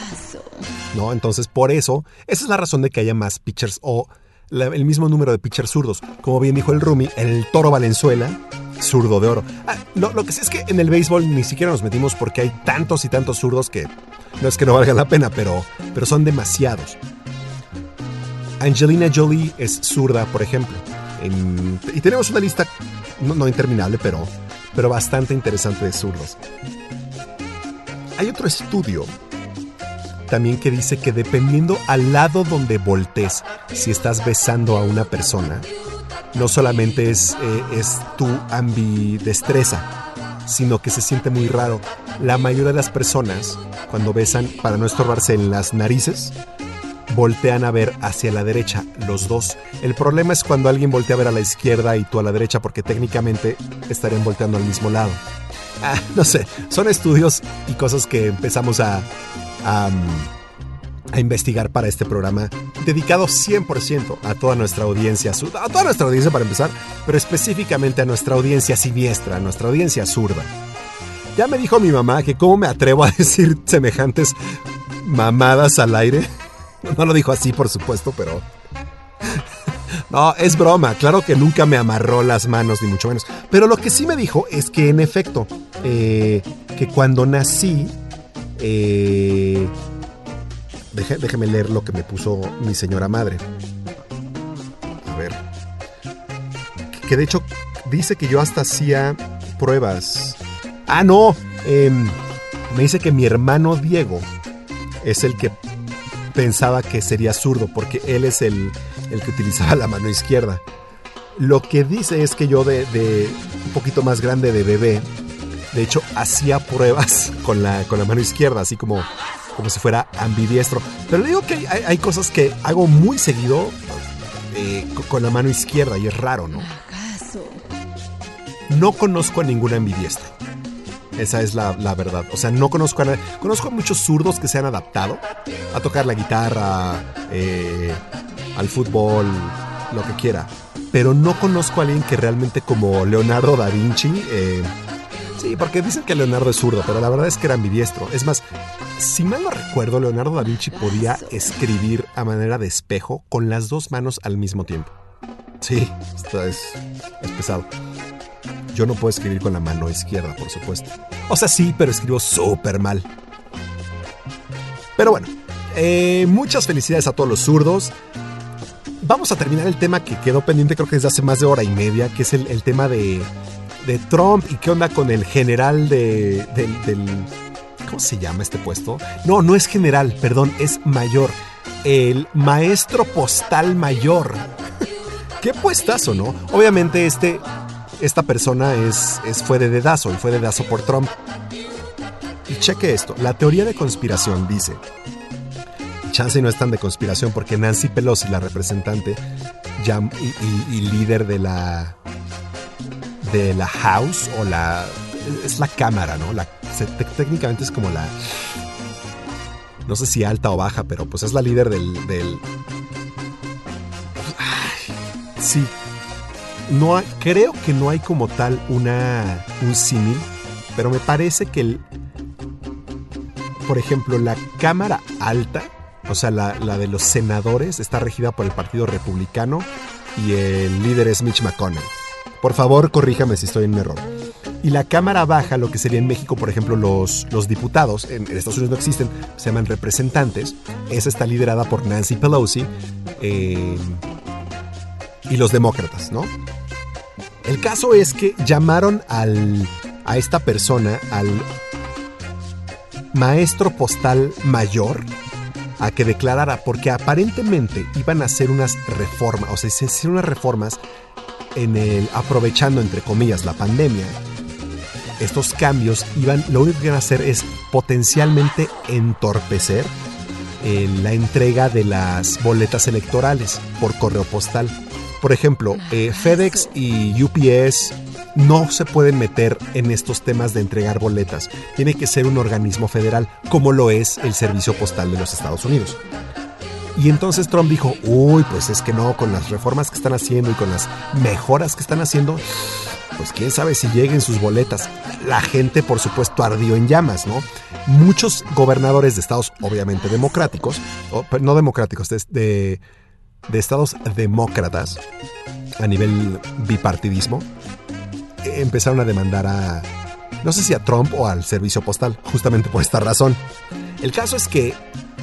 [0.95, 1.13] ¿No?
[1.13, 4.09] Entonces, por eso, esa es la razón de que haya más pitchers o
[4.51, 6.01] el mismo número de pitchers zurdos.
[6.23, 8.31] Como bien dijo el Rumi, el Toro Valenzuela,
[8.81, 9.45] zurdo de oro.
[9.67, 12.41] Ah, lo, lo, que sí es que en el béisbol ni siquiera nos metimos porque
[12.41, 13.87] hay tantos y tantos zurdos que
[14.41, 15.65] no es que no valga la pena, pero,
[15.95, 16.97] pero son demasiados.
[18.61, 20.77] Angelina Jolie es zurda, por ejemplo.
[21.95, 22.67] Y tenemos una lista
[23.21, 24.27] no, no interminable, pero
[24.79, 26.37] pero bastante interesante de zurdos.
[28.17, 29.05] Hay otro estudio
[30.29, 35.61] también que dice que dependiendo al lado donde voltees, si estás besando a una persona,
[36.35, 39.83] no solamente es, eh, es tu ambidestreza,
[40.47, 41.81] sino que se siente muy raro.
[42.23, 43.59] La mayoría de las personas,
[43.91, 46.33] cuando besan, para no estorbarse en las narices,
[47.15, 49.57] voltean a ver hacia la derecha, los dos.
[49.83, 52.33] El problema es cuando alguien voltea a ver a la izquierda y tú a la
[52.33, 53.57] derecha, porque técnicamente
[53.89, 55.11] estarían volteando al mismo lado.
[55.83, 59.01] Ah, no sé, son estudios y cosas que empezamos a,
[59.65, 59.91] a,
[61.13, 62.51] a investigar para este programa,
[62.85, 66.71] dedicado 100% a toda nuestra audiencia, a toda nuestra audiencia para empezar,
[67.07, 70.43] pero específicamente a nuestra audiencia siniestra, a nuestra audiencia zurda.
[71.37, 74.35] Ya me dijo mi mamá que cómo me atrevo a decir semejantes
[75.07, 76.27] mamadas al aire.
[76.97, 78.41] No lo dijo así, por supuesto, pero...
[80.11, 80.95] No, es broma.
[80.95, 83.27] Claro que nunca me amarró las manos, ni mucho menos.
[83.51, 85.47] Pero lo que sí me dijo es que, en efecto,
[85.85, 86.43] eh,
[86.77, 87.87] que cuando nací...
[88.61, 89.69] Eh,
[90.93, 93.37] déjeme leer lo que me puso mi señora madre.
[95.07, 95.33] A ver.
[97.09, 97.43] Que de hecho
[97.91, 99.17] dice que yo hasta hacía
[99.59, 100.37] pruebas.
[100.87, 101.37] Ah, no.
[101.67, 101.91] Eh,
[102.77, 104.21] me dice que mi hermano Diego
[105.05, 105.51] es el que
[106.39, 108.71] pensaba que sería zurdo porque él es el,
[109.11, 110.63] el que utilizaba la mano izquierda.
[111.37, 113.29] Lo que dice es que yo de, de,
[113.67, 115.03] un poquito más grande de bebé,
[115.73, 119.03] de hecho hacía pruebas con la, con la mano izquierda, así como,
[119.57, 120.81] como si fuera ambidiestro.
[121.11, 123.69] Pero le digo que hay, hay cosas que hago muy seguido
[124.55, 126.63] eh, con la mano izquierda y es raro, ¿no?
[128.79, 130.29] No conozco a ningún ambidiestro.
[131.19, 132.25] Esa es la, la, verdad.
[132.33, 133.21] O sea, no conozco a nadie.
[133.41, 135.19] Conozco a muchos zurdos que se han adaptado
[135.75, 137.93] a tocar la guitarra, eh,
[138.57, 139.27] al fútbol,
[139.93, 140.47] lo que quiera.
[140.93, 144.63] Pero no conozco a alguien que realmente como Leonardo da Vinci eh,
[145.39, 148.09] Sí, porque dicen que Leonardo es zurdo, pero la verdad es que era ambidiestro.
[148.13, 148.43] Es más,
[148.99, 153.69] si mal no recuerdo, Leonardo da Vinci podía escribir a manera de espejo con las
[153.69, 154.91] dos manos al mismo tiempo.
[155.61, 156.59] Sí, esto es,
[157.23, 157.65] es pesado.
[158.79, 160.89] Yo no puedo escribir con la mano izquierda, por supuesto.
[161.29, 163.03] O sea, sí, pero escribo súper mal.
[164.97, 165.27] Pero bueno,
[165.75, 167.91] eh, muchas felicidades a todos los zurdos.
[169.03, 171.65] Vamos a terminar el tema que quedó pendiente creo que desde hace más de hora
[171.65, 173.21] y media, que es el, el tema de,
[173.89, 177.25] de Trump y qué onda con el general de, del, del-
[177.87, 178.99] ¿Cómo se llama este puesto?
[179.25, 181.31] No, no es general, perdón, es mayor.
[181.83, 184.35] El maestro postal mayor.
[185.43, 186.33] Qué puestazo, ¿no?
[186.53, 187.41] Obviamente este,
[188.01, 191.09] esta persona es, es, fue de dedazo y fue de dedazo por Trump.
[192.49, 194.75] Y cheque esto, la teoría de conspiración dice,
[196.13, 199.15] chance no es tan de conspiración porque Nancy Pelosi, la representante
[200.71, 201.97] y, líder de la
[203.33, 204.85] de la House o la
[205.45, 206.33] es la cámara, ¿no?
[206.33, 206.47] La,
[207.17, 208.07] técnicamente es como la
[209.87, 212.39] no sé si alta o baja, pero pues es la líder del, del
[215.41, 215.65] sí.
[216.71, 220.17] No creo que no hay como tal una un símil,
[220.77, 221.81] pero me parece que el
[223.69, 225.63] por ejemplo, la Cámara Alta,
[226.09, 229.59] o sea, la, la de los senadores, está regida por el Partido Republicano
[230.27, 231.83] y el líder es Mitch McConnell.
[232.41, 233.97] Por favor, corríjame si estoy en error.
[234.63, 238.27] Y la Cámara Baja, lo que sería en México, por ejemplo, los, los diputados, en,
[238.29, 240.55] en Estados Unidos no existen, se llaman representantes.
[240.91, 242.65] Esa está liderada por Nancy Pelosi
[243.21, 243.77] eh,
[245.31, 246.25] y los demócratas, ¿no?
[247.49, 249.67] El caso es que llamaron al,
[250.05, 251.27] a esta persona, al
[253.15, 255.01] maestro postal mayor
[255.79, 260.27] a que declarara, porque aparentemente iban a hacer unas reformas, o sea, se hicieron unas
[260.27, 260.79] reformas
[261.55, 264.05] en el, aprovechando entre comillas la pandemia.
[265.19, 269.87] Estos cambios iban, lo único que iban a hacer es potencialmente entorpecer
[270.65, 274.69] eh, la entrega de las boletas electorales por correo postal.
[275.21, 277.93] Por ejemplo, eh, FedEx y UPS
[278.35, 281.51] no se pueden meter en estos temas de entregar boletas.
[281.77, 285.65] Tiene que ser un organismo federal, como lo es el Servicio Postal de los Estados
[285.65, 285.97] Unidos.
[286.97, 290.51] Y entonces Trump dijo, uy, pues es que no, con las reformas que están haciendo
[290.51, 290.89] y con las
[291.23, 292.37] mejoras que están haciendo,
[293.17, 294.89] pues quién sabe si lleguen sus boletas.
[295.27, 297.41] La gente, por supuesto, ardió en llamas, ¿no?
[297.87, 300.81] Muchos gobernadores de estados, obviamente democráticos,
[301.41, 302.81] no democráticos, de, de,
[303.49, 304.99] de estados demócratas,
[305.79, 307.41] a nivel bipartidismo,
[308.45, 309.83] eh, empezaron a demandar a,
[310.45, 313.37] no sé si a Trump o al servicio postal, justamente por esta razón.
[314.03, 314.75] El caso es que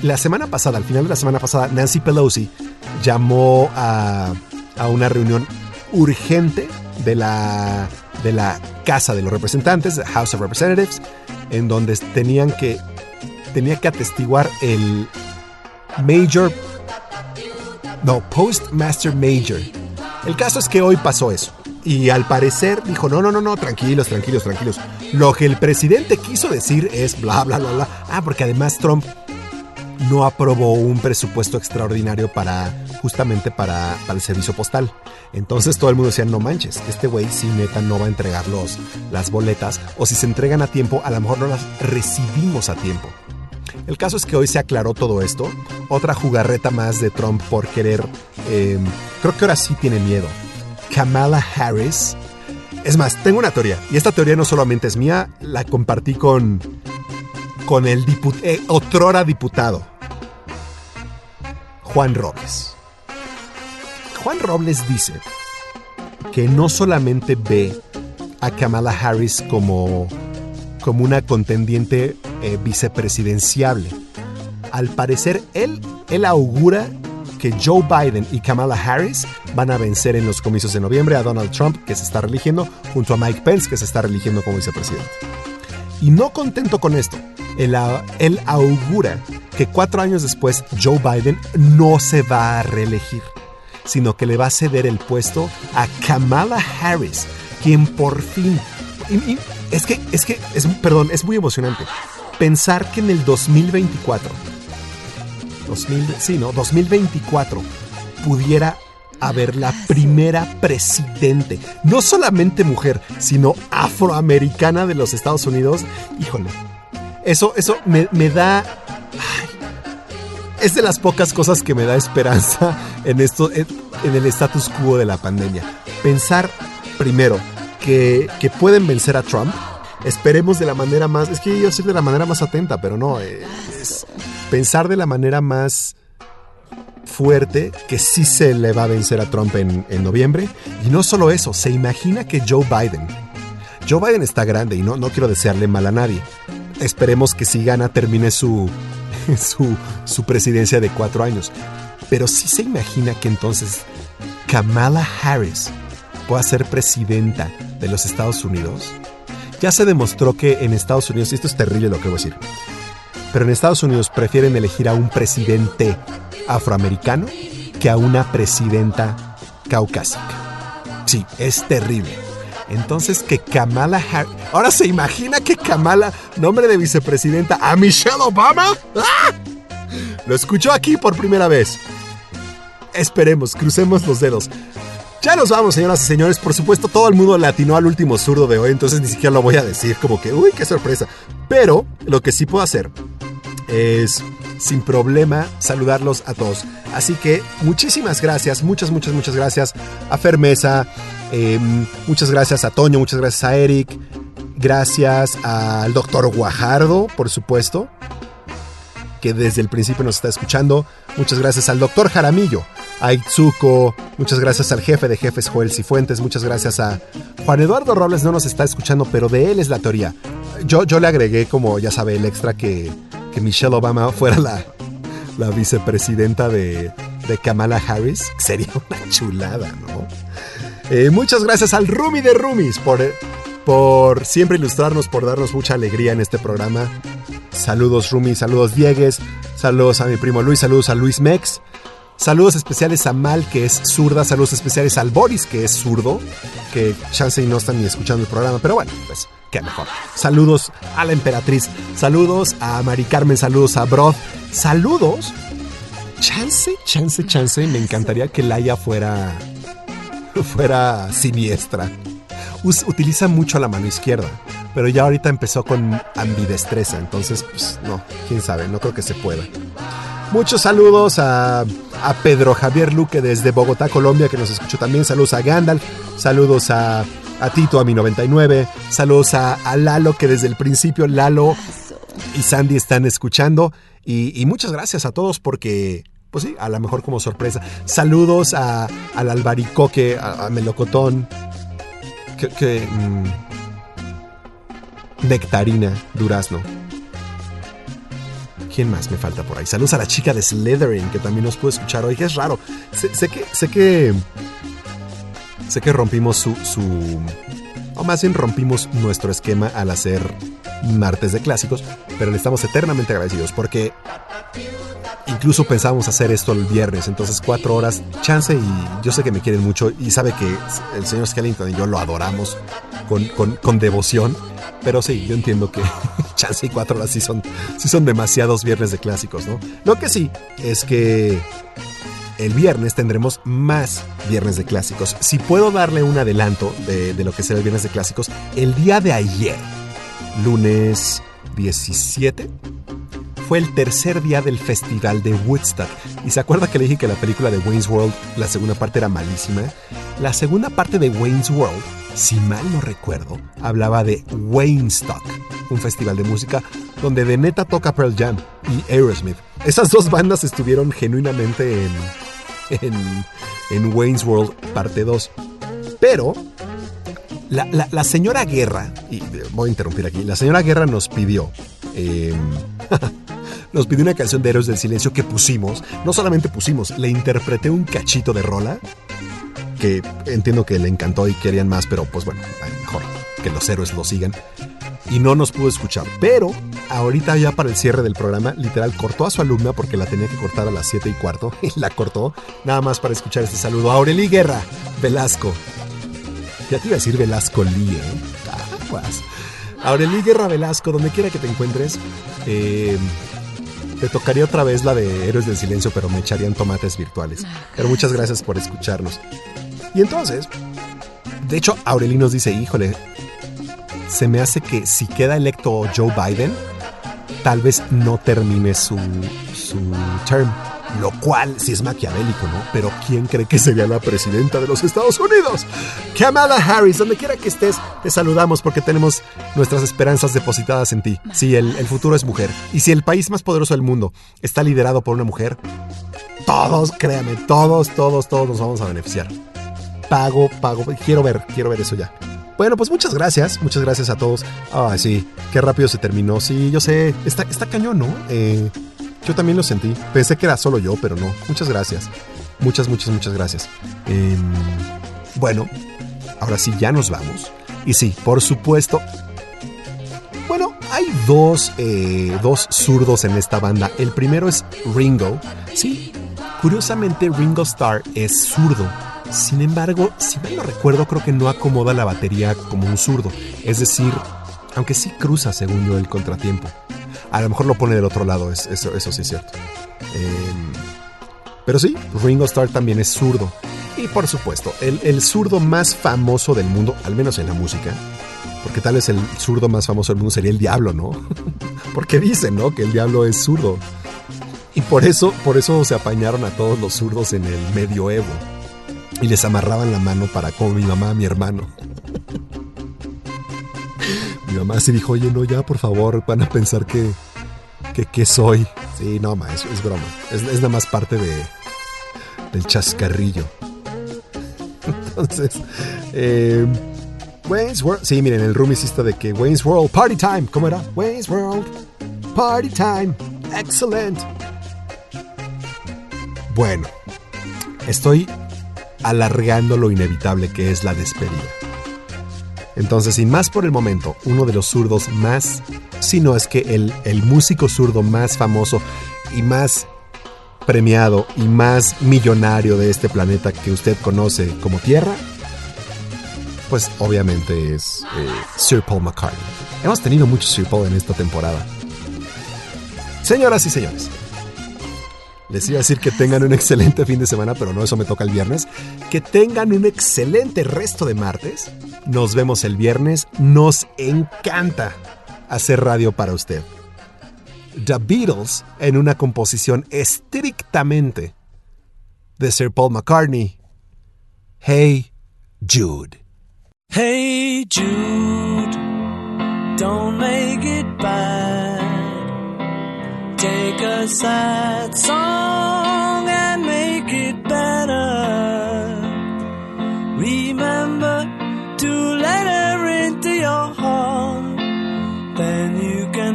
[0.01, 2.49] la semana pasada, al final de la semana pasada, Nancy Pelosi
[3.03, 4.33] llamó a,
[4.77, 5.47] a una reunión
[5.91, 6.67] urgente
[7.03, 7.87] de la,
[8.23, 11.01] de la Casa de los Representantes, House of Representatives,
[11.49, 12.77] en donde tenían que,
[13.53, 15.07] tenía que atestiguar el
[16.03, 16.51] Major,
[18.05, 19.59] no, Postmaster Major.
[20.27, 21.51] El caso es que hoy pasó eso.
[21.83, 24.79] Y al parecer dijo, no, no, no, no, tranquilos, tranquilos, tranquilos.
[25.13, 27.87] Lo que el presidente quiso decir es bla, bla, bla, bla.
[28.09, 29.03] Ah, porque además Trump
[30.09, 32.71] no aprobó un presupuesto extraordinario para
[33.01, 34.91] justamente para, el servicio postal.
[35.33, 38.47] Entonces todo el mundo decía, no manches, este güey sí neta no va a entregar
[38.47, 38.77] los,
[39.11, 42.75] las boletas o si se entregan a tiempo, a lo mejor no las recibimos a
[42.75, 43.09] tiempo.
[43.87, 45.51] El caso es que hoy se aclaró todo esto.
[45.89, 48.03] Otra jugarreta más de Trump por querer,
[48.49, 48.79] eh,
[49.21, 50.27] creo que ahora sí tiene miedo.
[50.93, 52.15] Kamala Harris.
[52.83, 56.59] Es más, tengo una teoría, y esta teoría no solamente es mía, la compartí con,
[57.65, 59.83] con el diput eh, otrora diputado,
[61.81, 62.75] Juan Robles.
[64.23, 65.13] Juan Robles dice
[66.31, 67.75] que no solamente ve
[68.39, 70.07] a Kamala Harris como,
[70.81, 72.15] como una contendiente
[72.45, 73.89] eh, vicepresidenciable.
[74.71, 76.87] Al parecer, él, él augura
[77.39, 81.23] que Joe Biden y Kamala Harris van a vencer en los comicios de noviembre a
[81.23, 84.57] Donald Trump, que se está religiendo, junto a Mike Pence, que se está religiendo como
[84.57, 85.09] vicepresidente.
[86.01, 87.17] Y no contento con esto,
[87.57, 89.19] él, augura
[89.57, 93.23] que cuatro años después Joe Biden no se va a reelegir,
[93.85, 97.25] sino que le va a ceder el puesto a Kamala Harris,
[97.63, 98.59] quien por fin...
[99.71, 101.83] Es que, es que, es, perdón, es muy emocionante.
[102.37, 104.31] Pensar que en el 2024
[105.67, 106.51] 2000, sí, ¿no?
[106.51, 107.61] 2024
[108.23, 108.77] pudiera
[109.19, 115.81] haber la primera presidente, no solamente mujer, sino afroamericana de los Estados Unidos.
[116.19, 116.49] Híjole,
[117.23, 118.59] eso, eso me, me da...
[118.59, 119.49] Ay,
[120.61, 123.67] es de las pocas cosas que me da esperanza en, esto, en,
[124.03, 125.63] en el status quo de la pandemia.
[126.03, 126.49] Pensar,
[126.97, 127.39] primero,
[127.79, 129.53] que, que pueden vencer a Trump
[130.05, 132.97] esperemos de la manera más, es que yo decir de la manera más atenta, pero
[132.97, 133.41] no, eh,
[133.81, 134.05] es
[134.49, 135.95] pensar de la manera más
[137.05, 140.47] fuerte que sí se le va a vencer a Trump en, en noviembre.
[140.85, 143.07] Y no solo eso, se imagina que Joe Biden,
[143.89, 146.21] Joe Biden está grande y no, no quiero desearle mal a nadie.
[146.79, 148.69] Esperemos que si gana termine su,
[149.37, 149.75] su,
[150.05, 151.51] su presidencia de cuatro años.
[152.09, 153.81] Pero sí se imagina que entonces
[154.47, 155.69] Kamala Harris
[156.27, 158.91] pueda ser presidenta de los Estados Unidos.
[159.65, 162.17] Ya se demostró que en Estados Unidos, y esto es terrible lo que voy a
[162.17, 162.35] decir,
[163.33, 165.97] pero en Estados Unidos prefieren elegir a un presidente
[166.47, 167.25] afroamericano
[167.79, 169.35] que a una presidenta
[169.67, 170.83] caucásica.
[171.07, 172.15] Sí, es terrible.
[172.69, 174.35] Entonces que Kamala Harris...
[174.53, 178.67] Ahora se imagina que Kamala, nombre de vicepresidenta, a Michelle Obama.
[178.95, 179.31] ¡Ah!
[180.27, 181.79] Lo escuchó aquí por primera vez.
[182.93, 184.47] Esperemos, crucemos los dedos.
[185.25, 186.37] Ya nos vamos, señoras y señores.
[186.37, 189.41] Por supuesto, todo el mundo latinó al último zurdo de hoy, entonces ni siquiera lo
[189.41, 191.07] voy a decir como que, uy, qué sorpresa.
[191.49, 192.91] Pero lo que sí puedo hacer
[193.67, 194.23] es,
[194.59, 196.65] sin problema, saludarlos a todos.
[196.93, 199.73] Así que muchísimas gracias, muchas, muchas, muchas gracias
[200.11, 200.85] a Fermesa,
[201.31, 201.59] eh,
[202.05, 203.99] muchas gracias a Toño, muchas gracias a Eric,
[204.57, 207.87] gracias al doctor Guajardo, por supuesto,
[209.25, 210.85] que desde el principio nos está escuchando.
[211.17, 212.63] Muchas gracias al doctor Jaramillo,
[212.99, 217.01] a Itzuko, muchas gracias al jefe de jefes Joel Cifuentes, muchas gracias a
[217.43, 220.13] Juan Eduardo Robles, no nos está escuchando, pero de él es la teoría.
[220.67, 222.91] Yo, yo le agregué, como ya sabe, el extra que,
[223.33, 224.63] que Michelle Obama fuera la,
[225.39, 226.91] la vicepresidenta de,
[227.27, 228.31] de Kamala Harris.
[228.37, 230.07] Sería una chulada, ¿no?
[230.91, 232.99] Eh, muchas gracias al Rumi de Rumis por,
[233.65, 236.87] por siempre ilustrarnos, por darnos mucha alegría en este programa.
[237.55, 239.19] Saludos Rumi, saludos Diegues,
[239.55, 241.61] saludos a mi primo Luis, saludos a Luis Mex.
[242.17, 244.23] Saludos especiales a Mal, que es zurda.
[244.23, 246.19] Saludos especiales al Boris, que es zurdo.
[246.73, 248.59] Que chance y no están ni escuchando el programa.
[248.59, 249.87] Pero bueno, pues qué mejor.
[250.15, 251.69] Saludos a la emperatriz.
[251.95, 253.37] Saludos a Mari Carmen.
[253.37, 254.15] Saludos a Broth.
[254.51, 255.33] Saludos.
[256.21, 257.67] Chance, chance, chance.
[257.67, 259.37] Me encantaría que Laia fuera.
[260.55, 261.91] fuera siniestra.
[262.63, 264.29] Utiliza mucho la mano izquierda.
[264.75, 266.99] Pero ya ahorita empezó con ambidestreza.
[266.99, 269.43] Entonces, pues no, quién sabe, no creo que se pueda.
[270.31, 275.05] Muchos saludos a, a Pedro Javier Luque desde Bogotá, Colombia, que nos escuchó también.
[275.05, 275.81] Saludos a Gandalf.
[276.17, 277.05] Saludos a,
[277.39, 278.67] a Tito, a mi 99.
[278.89, 281.55] Saludos a, a Lalo, que desde el principio Lalo
[282.37, 283.71] y Sandy están escuchando.
[284.03, 287.61] Y, muchas gracias a todos porque, pues sí, a lo mejor como sorpresa.
[287.85, 291.27] Saludos a, al Albaricoque, a, a Melocotón.
[292.37, 293.44] Que, que, mm,
[295.23, 296.61] nectarina, durazno.
[298.75, 299.65] ¿Quién más me falta por ahí?
[299.65, 302.59] Saludos a la chica de Slytherin que también nos pudo escuchar hoy, que es raro.
[302.91, 303.45] Sé, que.
[303.53, 304.13] Sé que.
[305.69, 307.21] Sé que rompimos su, su.
[307.95, 310.35] O más bien rompimos nuestro esquema al hacer
[310.83, 311.85] martes de clásicos.
[312.19, 313.93] Pero le estamos eternamente agradecidos porque.
[315.27, 319.41] Incluso pensábamos hacer esto el viernes, entonces cuatro horas, chance y yo sé que me
[319.41, 320.55] quieren mucho y sabe que
[320.97, 322.57] el señor Skellington y yo lo adoramos
[323.09, 324.37] con, con, con devoción,
[324.85, 325.81] pero sí, yo entiendo que
[326.35, 327.43] chance y cuatro horas sí son,
[327.77, 329.59] sí son demasiados viernes de clásicos, ¿no?
[329.83, 330.29] Lo que sí
[330.63, 331.37] es que
[332.37, 335.17] el viernes tendremos más viernes de clásicos.
[335.19, 338.75] Si puedo darle un adelanto de, de lo que será el viernes de clásicos, el
[338.75, 339.57] día de ayer,
[340.43, 341.21] lunes
[341.55, 342.49] 17,
[343.47, 345.89] fue el tercer día del festival de Woodstock.
[346.25, 348.99] ¿Y se acuerda que le dije que la película de Wayne's World, la segunda parte
[348.99, 349.63] era malísima?
[350.19, 351.81] La segunda parte de Wayne's World,
[352.15, 355.21] si mal no recuerdo, hablaba de Waynestock,
[355.69, 356.63] un festival de música
[357.01, 358.37] donde de neta toca Pearl Jam
[358.69, 359.37] y Aerosmith.
[359.65, 361.91] Esas dos bandas estuvieron genuinamente en,
[362.81, 363.25] en,
[363.71, 365.31] en Wayne's World parte 2.
[365.99, 366.33] Pero
[367.49, 369.21] la, la- señora Guerra, y
[369.51, 371.51] voy a interrumpir aquí, la señora Guerra nos pidió...
[371.95, 372.33] eh,
[373.73, 375.83] nos pidió una canción de Héroes del Silencio que pusimos.
[376.05, 378.79] No solamente pusimos, le interpreté un cachito de rola.
[379.79, 382.41] Que entiendo que le encantó y querían más, pero pues bueno,
[382.79, 383.01] mejor
[383.43, 384.33] que los héroes lo sigan.
[385.09, 386.05] Y no nos pudo escuchar.
[386.19, 386.51] Pero
[386.89, 390.27] ahorita ya para el cierre del programa, literal, cortó a su alumna porque la tenía
[390.27, 391.51] que cortar a las 7 y cuarto.
[391.61, 392.33] Y la cortó
[392.63, 393.91] nada más para escuchar este saludo.
[393.91, 394.61] Aureli Guerra,
[395.01, 395.53] Velasco.
[396.71, 398.35] Ya te iba a decir Velasco Lee, ¿eh?
[399.83, 401.99] Aureli Guerra Velasco, donde quiera que te encuentres,
[402.47, 402.97] eh,
[403.99, 407.45] te tocaría otra vez la de Héroes del Silencio, pero me echarían tomates virtuales.
[407.75, 409.19] Pero muchas gracias por escucharnos.
[409.95, 410.47] Y entonces,
[411.47, 412.95] de hecho, Aureli nos dice, híjole,
[414.09, 416.53] se me hace que si queda electo Joe Biden,
[417.43, 418.97] tal vez no termine su,
[419.55, 419.79] su
[420.27, 420.51] term.
[421.01, 422.61] lo cual sí es maquiavélico, ¿no?
[422.71, 425.65] Pero ¿quién cree que sería la presidenta de los Estados Unidos?
[426.17, 429.21] Kamala Harris, donde quiera que estés, te saludamos porque tenemos
[429.55, 431.19] nuestras esperanzas depositadas en ti.
[431.33, 432.49] Sí, el, el futuro es mujer.
[432.73, 435.57] Y si el país más poderoso del mundo está liderado por una mujer,
[436.45, 439.27] todos, créame, todos, todos, todos nos vamos a beneficiar.
[440.09, 442.11] Pago, pago, quiero ver, quiero ver eso ya.
[442.57, 444.45] Bueno, pues muchas gracias, muchas gracias a todos.
[444.71, 446.39] Ay, sí, qué rápido se terminó.
[446.39, 448.07] Sí, yo sé, está, está cañón, ¿no?
[448.29, 448.69] Eh,
[449.27, 449.93] yo también lo sentí.
[450.13, 451.33] Pensé que era solo yo, pero no.
[451.49, 452.09] Muchas gracias.
[452.59, 453.67] Muchas, muchas, muchas gracias.
[454.07, 454.53] Em,
[455.35, 455.67] bueno,
[456.39, 457.51] ahora sí, ya nos vamos.
[457.85, 459.01] Y sí, por supuesto.
[460.47, 463.91] Bueno, hay dos, eh, dos zurdos en esta banda.
[463.97, 464.63] El primero es
[464.95, 465.39] Ringo.
[465.73, 466.13] Sí,
[466.61, 468.87] curiosamente Ringo Starr es zurdo.
[469.31, 473.31] Sin embargo, si mal no recuerdo, creo que no acomoda la batería como un zurdo.
[473.63, 474.13] Es decir,
[474.75, 476.67] aunque sí cruza, según yo, el contratiempo.
[477.31, 479.51] A lo mejor lo pone del otro lado, es- eso, eso sí es cierto.
[480.13, 480.71] Em,
[481.65, 483.51] pero sí, Ringo Starr también es zurdo.
[483.97, 487.93] Y por supuesto, el, el zurdo más famoso del mundo, al menos en la música,
[488.63, 491.11] porque tal vez el zurdo más famoso del mundo sería el diablo, ¿no?
[491.93, 492.73] porque dicen, ¿no?
[492.75, 493.77] Que el diablo es zurdo.
[494.75, 498.25] Y por eso, por eso se apañaron a todos los zurdos en el medioevo.
[499.21, 501.67] Y les amarraban la mano para como mi mamá a mi hermano.
[504.47, 507.11] mi mamá sí dijo, oye, no, ya, por favor, van a pensar que,
[508.11, 508.67] que, soy.
[508.97, 510.03] Sí, no, ma, es, es broma.
[510.31, 511.45] Es, es nada más parte de,
[512.51, 513.45] del chascarrillo.
[515.07, 515.61] Entonces,
[516.13, 516.65] eh,
[517.47, 518.03] Wayne's World.
[518.03, 520.45] Sí, miren, el room hiciste de que Wayne's World, party time.
[520.51, 520.81] ¿Cómo era?
[520.95, 521.65] Wayne's World,
[522.35, 523.13] party time.
[523.55, 524.19] Excellent.
[526.55, 526.87] Bueno,
[527.87, 528.27] estoy
[529.05, 531.31] alargando lo inevitable que es la despedida.
[532.75, 535.61] Entonces, sin más por el momento, uno de los zurdos más,
[536.01, 538.81] si no es que el, el músico zurdo más famoso
[539.35, 539.87] y más
[540.65, 545.15] premiado y más millonario de este planeta que usted conoce como Tierra,
[546.69, 548.27] pues obviamente es eh,
[548.57, 549.39] Sir Paul McCartney.
[549.83, 551.65] Hemos tenido mucho Sir Paul en esta temporada.
[553.21, 554.09] Señoras y señores,
[555.49, 558.05] les iba a decir que tengan un excelente fin de semana, pero no, eso me
[558.05, 558.67] toca el viernes.
[559.11, 561.71] Que tengan un excelente resto de martes.
[562.07, 563.27] Nos vemos el viernes.
[563.39, 564.93] Nos encanta
[565.49, 566.61] hacer radio para usted.
[567.85, 571.35] The Beatles en una composición estrictamente
[572.37, 573.57] de Sir Paul McCartney.
[574.59, 575.11] Hey
[575.61, 576.17] Jude.
[576.89, 578.71] Hey Jude,
[579.77, 581.81] don't make it bad.
[583.37, 585.84] Take a sad song